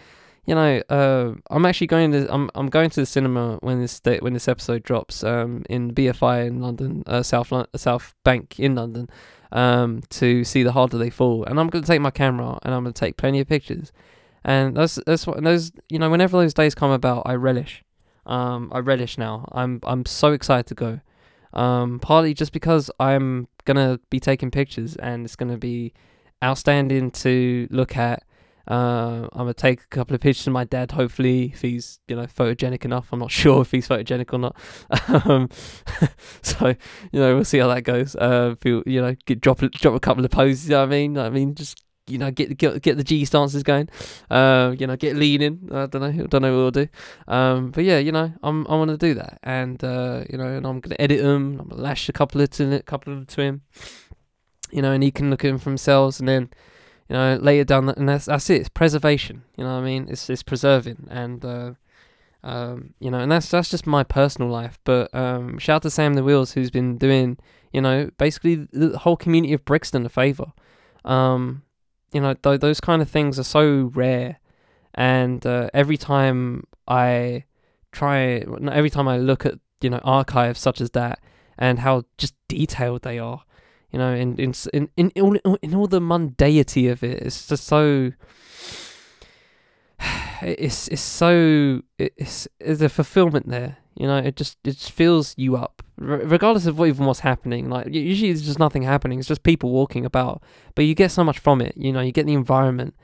you 0.46 0.54
know, 0.54 0.80
uh, 0.88 1.32
I'm 1.50 1.66
actually 1.66 1.88
going 1.88 2.12
to 2.12 2.32
I'm 2.32 2.48
I'm 2.54 2.68
going 2.68 2.88
to 2.90 3.00
the 3.00 3.06
cinema 3.06 3.56
when 3.56 3.80
this 3.80 3.98
day, 3.98 4.18
when 4.20 4.34
this 4.34 4.46
episode 4.46 4.84
drops 4.84 5.24
um, 5.24 5.64
in 5.68 5.92
BFI 5.92 6.46
in 6.46 6.60
London, 6.60 7.02
uh, 7.08 7.24
South 7.24 7.52
South 7.74 8.14
Bank 8.22 8.60
in 8.60 8.76
London, 8.76 9.10
um, 9.50 10.02
to 10.10 10.44
see 10.44 10.62
the 10.62 10.70
harder 10.70 10.96
they 10.96 11.10
fall, 11.10 11.42
and 11.42 11.58
I'm 11.58 11.66
going 11.66 11.82
to 11.82 11.88
take 11.88 12.00
my 12.00 12.12
camera 12.12 12.60
and 12.62 12.72
I'm 12.72 12.84
going 12.84 12.94
to 12.94 13.00
take 13.00 13.16
plenty 13.16 13.40
of 13.40 13.48
pictures, 13.48 13.90
and 14.46 14.76
that's 14.76 14.98
that's 15.06 15.26
what 15.26 15.42
those 15.42 15.72
you 15.90 15.98
know 15.98 16.08
whenever 16.08 16.38
those 16.38 16.54
days 16.54 16.74
come 16.74 16.92
about, 16.92 17.24
I 17.26 17.34
relish, 17.34 17.82
um, 18.24 18.70
I 18.72 18.78
relish 18.78 19.18
now. 19.18 19.46
I'm 19.52 19.80
I'm 19.82 20.06
so 20.06 20.32
excited 20.32 20.66
to 20.68 20.74
go, 20.74 21.00
um, 21.52 21.98
partly 21.98 22.32
just 22.32 22.52
because 22.52 22.88
I'm 23.00 23.48
gonna 23.64 23.98
be 24.08 24.20
taking 24.20 24.52
pictures 24.52 24.94
and 24.96 25.26
it's 25.26 25.36
gonna 25.36 25.58
be 25.58 25.92
outstanding 26.42 27.10
to 27.10 27.66
look 27.70 27.96
at 27.96 28.22
uh, 28.68 29.28
I'm 29.32 29.38
gonna 29.38 29.54
take 29.54 29.82
a 29.82 29.86
couple 29.86 30.14
of 30.14 30.20
pictures 30.20 30.46
of 30.46 30.52
my 30.52 30.64
dad. 30.64 30.90
Hopefully, 30.92 31.52
if 31.52 31.62
he's 31.62 32.00
you 32.08 32.16
know 32.16 32.26
photogenic 32.26 32.84
enough. 32.84 33.08
I'm 33.12 33.20
not 33.20 33.30
sure 33.42 33.62
if 33.62 33.70
he's 33.70 33.86
photogenic 33.88 34.32
or 34.32 34.38
not. 34.38 35.26
um, 35.26 35.48
so 36.42 36.74
you 37.12 37.20
know 37.20 37.34
we'll 37.36 37.44
see 37.44 37.58
how 37.58 37.68
that 37.68 37.82
goes. 37.82 38.16
Uh, 38.16 38.54
feel 38.60 38.82
you 38.86 39.00
know 39.00 39.14
get 39.24 39.40
drop 39.40 39.58
drop 39.58 39.94
a 39.94 40.00
couple 40.00 40.24
of 40.24 40.30
poses. 40.30 40.68
You 40.68 40.76
know 40.76 40.82
I 40.82 40.86
mean, 40.86 41.18
I 41.18 41.30
mean 41.30 41.54
just 41.54 41.82
you 42.06 42.18
know 42.18 42.30
get 42.30 42.56
get 42.56 42.82
get 42.82 42.96
the 42.96 43.04
G 43.04 43.24
stances 43.24 43.62
going. 43.62 43.88
Uh, 44.30 44.74
you 44.78 44.86
know 44.86 44.96
get 44.96 45.16
leaning. 45.16 45.68
I 45.72 45.86
don't 45.86 46.02
know. 46.02 46.24
I 46.24 46.26
don't 46.26 46.42
know 46.42 46.52
what 46.52 46.58
we'll 46.58 46.70
do. 46.70 46.88
Um, 47.28 47.70
but 47.70 47.84
yeah, 47.84 47.98
you 47.98 48.12
know 48.12 48.32
I'm 48.42 48.66
I 48.68 48.76
want 48.76 48.90
to 48.90 48.96
do 48.96 49.14
that, 49.14 49.38
and 49.42 49.82
uh, 49.82 50.24
you 50.30 50.38
know, 50.38 50.46
and 50.46 50.66
I'm 50.66 50.80
gonna 50.80 50.96
edit 50.98 51.22
them. 51.22 51.58
I'm 51.60 51.68
gonna 51.68 51.82
lash 51.82 52.08
a 52.08 52.12
couple 52.12 52.40
of 52.40 52.50
to 52.50 52.76
a 52.76 52.82
couple 52.82 53.12
of 53.12 53.26
to 53.26 53.40
him. 53.40 53.62
You 54.70 54.82
know, 54.82 54.92
and 54.92 55.02
he 55.02 55.10
can 55.10 55.30
look 55.30 55.44
at 55.44 55.48
them 55.48 55.58
for 55.58 55.70
himself, 55.70 56.18
and 56.18 56.28
then 56.28 56.50
you 57.08 57.14
know, 57.14 57.38
later 57.40 57.64
down, 57.64 57.86
the, 57.86 57.98
and 57.98 58.08
that's 58.08 58.26
that's 58.26 58.50
it. 58.50 58.60
It's 58.60 58.68
preservation. 58.68 59.42
You 59.56 59.64
know 59.64 59.74
what 59.74 59.82
I 59.82 59.84
mean? 59.84 60.08
It's 60.08 60.28
it's 60.28 60.42
preserving, 60.42 61.06
and 61.10 61.44
uh, 61.44 61.72
um, 62.42 62.94
you 62.98 63.10
know, 63.10 63.18
and 63.20 63.30
that's 63.30 63.50
that's 63.50 63.70
just 63.70 63.86
my 63.86 64.02
personal 64.02 64.50
life. 64.50 64.78
But 64.84 65.14
um, 65.14 65.58
shout 65.58 65.76
out 65.76 65.82
to 65.82 65.90
Sam 65.90 66.14
the 66.14 66.24
Wheels, 66.24 66.52
who's 66.52 66.70
been 66.70 66.98
doing, 66.98 67.38
you 67.72 67.80
know, 67.80 68.10
basically 68.18 68.66
the 68.72 68.98
whole 68.98 69.16
community 69.16 69.52
of 69.52 69.64
Brixton 69.64 70.04
a 70.04 70.08
favor. 70.08 70.52
Um, 71.04 71.62
you 72.16 72.20
know, 72.20 72.34
th- 72.34 72.60
those 72.60 72.80
kind 72.80 73.00
of 73.02 73.08
things 73.10 73.38
are 73.38 73.44
so 73.44 73.90
rare, 73.94 74.40
and 74.94 75.44
uh, 75.46 75.68
every 75.72 75.96
time 75.96 76.64
I 76.88 77.44
try, 77.92 78.44
every 78.72 78.90
time 78.90 79.06
I 79.08 79.18
look 79.18 79.46
at 79.46 79.54
you 79.80 79.90
know 79.90 80.00
archives 80.02 80.60
such 80.60 80.80
as 80.80 80.90
that, 80.90 81.20
and 81.58 81.78
how 81.78 82.04
just 82.18 82.34
detailed 82.48 83.02
they 83.02 83.18
are 83.18 83.42
you 83.96 83.98
know, 83.98 84.12
in 84.12 84.36
in 84.36 84.52
in 84.72 84.88
in, 85.14 85.38
all, 85.44 85.56
in 85.62 85.74
all 85.74 85.86
the 85.86 86.00
mundanity 86.00 86.90
of 86.90 87.02
it, 87.02 87.22
it's 87.22 87.46
just 87.46 87.64
so. 87.64 88.12
It's 90.42 90.88
it's 90.88 91.00
so 91.00 91.80
it's 91.98 92.46
there's 92.60 92.82
a 92.82 92.90
fulfillment 92.90 93.48
there, 93.48 93.78
you 93.96 94.06
know. 94.06 94.18
It 94.18 94.36
just 94.36 94.58
it 94.64 94.72
just 94.72 94.92
fills 94.92 95.34
you 95.36 95.56
up, 95.56 95.82
regardless 95.96 96.66
of 96.66 96.78
what 96.78 96.88
even 96.88 97.06
what's 97.06 97.20
happening. 97.20 97.68
Like 97.70 97.88
usually 97.92 98.30
it's 98.30 98.42
just 98.42 98.58
nothing 98.58 98.82
happening. 98.82 99.18
It's 99.18 99.28
just 99.28 99.42
people 99.42 99.70
walking 99.70 100.04
about, 100.04 100.42
but 100.74 100.84
you 100.84 100.94
get 100.94 101.10
so 101.10 101.24
much 101.24 101.38
from 101.38 101.60
it. 101.60 101.76
You 101.76 101.92
know, 101.92 102.00
you 102.00 102.12
get 102.12 102.26
the 102.26 102.34
environment. 102.34 102.94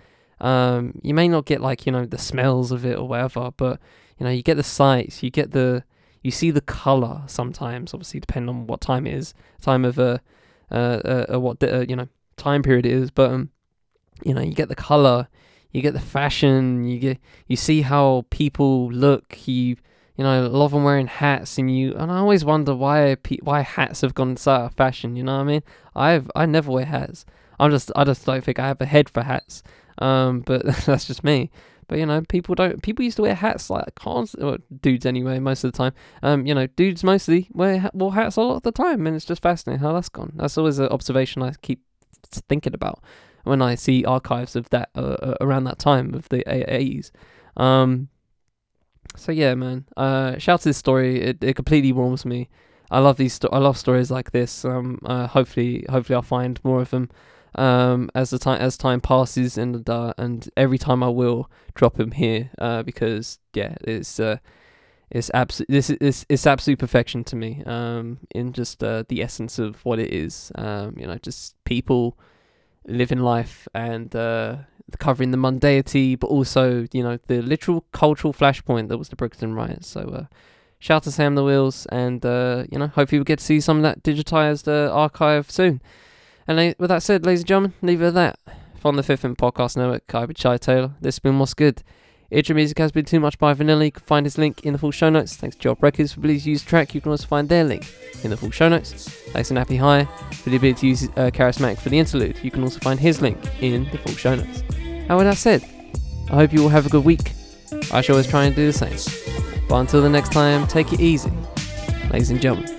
Um, 0.40 0.99
you 1.03 1.14
may 1.14 1.28
not 1.28 1.47
get 1.47 1.61
like 1.61 1.86
you 1.86 1.93
know 1.93 2.05
the 2.05 2.18
smells 2.18 2.72
of 2.72 2.84
it 2.84 2.99
or 2.99 3.07
whatever, 3.09 3.51
but 3.57 3.80
you 4.18 4.24
know 4.24 4.30
you 4.30 4.43
get 4.43 4.57
the 4.57 4.62
sights, 4.62 5.22
you 5.22 5.30
get 5.30 5.53
the 5.53 5.84
you 6.22 6.30
see 6.30 6.51
the 6.51 6.61
color 6.61 7.22
sometimes. 7.26 7.95
Obviously, 7.95 8.20
depending 8.20 8.49
on 8.49 8.66
what 8.66 8.80
time 8.80 9.07
it 9.07 9.14
is, 9.14 9.34
time 9.61 9.84
of 9.84 9.99
a 9.99 10.20
uh, 10.70 10.74
uh, 10.74 11.01
uh, 11.05 11.34
uh, 11.34 11.40
what 11.40 11.62
uh, 11.62 11.84
you 11.88 11.95
know 11.95 12.09
time 12.36 12.62
period 12.62 12.86
it 12.86 12.93
is, 12.93 13.11
but 13.11 13.30
um, 13.30 13.51
you 14.24 14.32
know 14.32 14.40
you 14.40 14.55
get 14.55 14.68
the 14.68 14.74
color, 14.74 15.28
you 15.70 15.82
get 15.82 15.93
the 15.93 16.01
fashion, 16.01 16.84
you 16.84 16.99
get 16.99 17.18
you 17.47 17.57
see 17.57 17.82
how 17.82 18.24
people 18.30 18.90
look. 18.90 19.47
You 19.47 19.76
you 20.16 20.24
know 20.24 20.46
lot 20.46 20.66
of 20.66 20.72
them 20.72 20.84
wearing 20.84 21.06
hats, 21.06 21.58
and 21.58 21.74
you 21.74 21.94
and 21.94 22.10
I 22.10 22.18
always 22.18 22.44
wonder 22.44 22.74
why 22.74 23.16
why 23.42 23.62
hats 23.62 24.02
have 24.02 24.14
gone 24.14 24.36
so 24.36 24.52
out 24.52 24.64
of 24.66 24.74
fashion. 24.74 25.16
You 25.16 25.24
know 25.24 25.36
what 25.36 25.42
I 25.42 25.44
mean? 25.44 25.62
I've 25.94 26.30
I 26.34 26.46
never 26.46 26.70
wear 26.70 26.84
hats. 26.84 27.24
I'm 27.58 27.70
just 27.70 27.90
I 27.96 28.04
just 28.04 28.24
don't 28.26 28.44
think 28.44 28.58
I 28.58 28.66
have 28.66 28.80
a 28.80 28.86
head 28.86 29.08
for 29.08 29.22
hats. 29.22 29.62
Um, 29.98 30.40
but 30.40 30.64
that's 30.86 31.06
just 31.06 31.24
me. 31.24 31.50
But 31.88 31.98
you 31.98 32.06
know, 32.06 32.22
people 32.22 32.54
don't. 32.54 32.82
People 32.82 33.04
used 33.04 33.16
to 33.16 33.22
wear 33.22 33.34
hats 33.34 33.70
like 33.70 33.94
constant. 33.94 34.44
Well, 34.44 34.56
dudes 34.80 35.06
anyway, 35.06 35.38
most 35.38 35.64
of 35.64 35.72
the 35.72 35.76
time. 35.76 35.92
Um, 36.22 36.46
you 36.46 36.54
know, 36.54 36.66
dudes 36.66 37.04
mostly 37.04 37.48
wear 37.52 37.90
wore 37.92 38.14
hats 38.14 38.36
a 38.36 38.40
lot 38.40 38.56
of 38.56 38.62
the 38.62 38.72
time, 38.72 39.06
and 39.06 39.16
it's 39.16 39.24
just 39.24 39.42
fascinating 39.42 39.82
how 39.82 39.92
that's 39.92 40.08
gone. 40.08 40.32
That's 40.36 40.56
always 40.56 40.78
an 40.78 40.88
observation 40.88 41.42
I 41.42 41.52
keep 41.62 41.82
thinking 42.48 42.74
about. 42.74 43.02
when 43.44 43.60
I 43.60 43.74
see 43.74 44.04
archives 44.04 44.54
of 44.56 44.70
that 44.70 44.90
uh, 44.94 45.16
uh 45.20 45.34
around 45.40 45.64
that 45.64 45.78
time 45.78 46.14
of 46.14 46.28
the 46.28 46.44
80s. 46.46 47.10
Um, 47.56 48.08
so 49.16 49.32
yeah, 49.32 49.54
man. 49.54 49.86
Uh, 49.96 50.38
shout 50.38 50.60
to 50.60 50.68
this 50.68 50.78
story. 50.78 51.20
It, 51.20 51.42
it 51.42 51.56
completely 51.56 51.92
warms 51.92 52.24
me. 52.24 52.48
I 52.90 52.98
love 52.98 53.16
these. 53.16 53.34
Sto- 53.34 53.48
I 53.52 53.58
love 53.58 53.78
stories 53.78 54.10
like 54.10 54.32
this. 54.32 54.64
Um, 54.64 54.98
uh, 55.04 55.26
hopefully, 55.26 55.86
hopefully 55.88 56.14
I'll 56.14 56.22
find 56.22 56.60
more 56.62 56.82
of 56.82 56.90
them. 56.90 57.10
Um, 57.54 58.10
as 58.14 58.30
the 58.30 58.38
time 58.38 58.60
as 58.60 58.76
time 58.76 59.00
passes, 59.00 59.58
and 59.58 59.88
uh, 59.88 60.14
and 60.18 60.48
every 60.56 60.78
time 60.78 61.02
I 61.02 61.08
will 61.08 61.50
drop 61.74 61.96
them 61.96 62.12
here. 62.12 62.50
Uh, 62.58 62.82
because 62.82 63.38
yeah, 63.54 63.76
it's 63.82 64.20
uh, 64.20 64.38
it's 65.10 65.30
absolute. 65.34 65.68
This 65.68 65.90
is 65.90 66.26
it's 66.28 66.46
absolute 66.46 66.78
perfection 66.78 67.24
to 67.24 67.36
me. 67.36 67.62
Um, 67.66 68.18
in 68.34 68.52
just 68.52 68.82
uh, 68.82 69.04
the 69.08 69.22
essence 69.22 69.58
of 69.58 69.84
what 69.84 69.98
it 69.98 70.12
is. 70.12 70.52
Um, 70.54 70.94
you 70.98 71.06
know, 71.06 71.16
just 71.16 71.54
people 71.64 72.18
living 72.87 73.20
life 73.20 73.68
and 73.74 74.14
uh, 74.14 74.57
covering 74.99 75.30
the 75.30 75.39
mundanity, 75.39 76.18
but 76.18 76.28
also 76.28 76.87
you 76.93 77.03
know 77.03 77.18
the 77.26 77.43
literal 77.43 77.85
cultural 77.93 78.33
flashpoint 78.33 78.89
that 78.89 78.99
was 78.99 79.09
the 79.09 79.16
Brixton 79.16 79.55
riots. 79.55 79.89
So 79.89 80.01
uh, 80.01 80.24
shout 80.78 81.05
to 81.05 81.11
Sam 81.11 81.35
the 81.35 81.45
Wheels, 81.45 81.87
and 81.87 82.24
uh, 82.24 82.64
you 82.70 82.78
know 82.78 82.89
hopefully 82.89 83.18
we'll 83.18 83.24
get 83.24 83.39
to 83.39 83.45
see 83.45 83.61
some 83.61 83.78
of 83.78 83.83
that 83.83 84.03
digitized 84.03 84.68
uh, 84.68 84.93
archive 84.93 85.51
soon. 85.51 85.80
And 86.47 86.74
with 86.78 86.89
that 86.91 87.03
said, 87.03 87.24
ladies 87.24 87.41
and 87.41 87.49
gentlemen, 87.49 87.74
leave 87.83 88.03
it 88.03 88.09
at 88.09 88.14
that. 88.14 88.39
From 88.80 88.97
the 88.97 89.05
Fifth 89.05 89.22
and 89.22 89.39
Podcast 89.39 89.76
Network, 89.76 90.12
I've 90.12 90.26
been 90.26 90.35
Chai 90.35 90.57
Taylor. 90.57 90.95
This 91.01 91.14
has 91.14 91.20
been 91.20 91.39
What's 91.39 91.55
Good. 91.55 91.85
Intro 92.33 92.55
music 92.55 92.78
has 92.78 92.91
been 92.91 93.05
Too 93.05 93.20
Much 93.20 93.39
by 93.39 93.53
Vanilla. 93.53 93.85
You 93.85 93.93
can 93.93 94.03
find 94.05 94.24
his 94.24 94.39
link 94.39 94.64
in 94.64 94.72
the 94.72 94.78
full 94.78 94.91
show 94.91 95.11
notes. 95.11 95.37
Thanks 95.37 95.55
to 95.55 95.61
Job 95.61 95.83
Records 95.83 96.14
for 96.14 96.22
to 96.22 96.33
use 96.33 96.62
track. 96.62 96.95
You 96.95 97.03
can 97.03 97.11
also 97.11 97.26
find 97.26 97.47
their 97.47 97.62
link 97.62 97.95
in 98.24 98.30
the 98.30 98.39
full 98.39 98.51
show 98.51 98.70
notes. 98.70 99.07
Thanks 99.33 99.49
to 99.49 99.55
Nappy 99.55 99.78
High 99.78 100.07
for 100.37 100.49
the 100.49 100.57
ability 100.57 100.80
to 100.80 100.87
use 100.87 101.05
uh, 101.11 101.30
Charismatic 101.30 101.78
for 101.78 101.91
the 101.91 101.99
interlude. 101.99 102.43
You 102.43 102.51
can 102.51 102.62
also 102.62 102.80
find 102.80 102.99
his 102.99 103.20
link 103.20 103.37
in 103.61 103.85
the 103.91 103.99
full 103.99 104.14
show 104.14 104.35
notes. 104.35 104.62
And 104.80 105.14
with 105.14 105.26
that 105.26 105.37
said, 105.37 105.62
I 106.30 106.37
hope 106.37 106.55
you 106.55 106.62
all 106.62 106.70
have 106.70 106.87
a 106.87 106.89
good 106.89 107.05
week. 107.05 107.33
I 107.93 108.01
shall 108.01 108.14
always 108.14 108.28
try 108.28 108.45
and 108.45 108.57
do 108.57 108.64
the 108.64 108.72
same. 108.72 108.97
But 109.68 109.80
until 109.80 110.01
the 110.01 110.09
next 110.09 110.33
time, 110.33 110.66
take 110.68 110.91
it 110.95 111.01
easy, 111.01 111.30
ladies 112.11 112.30
and 112.30 112.41
gentlemen. 112.41 112.78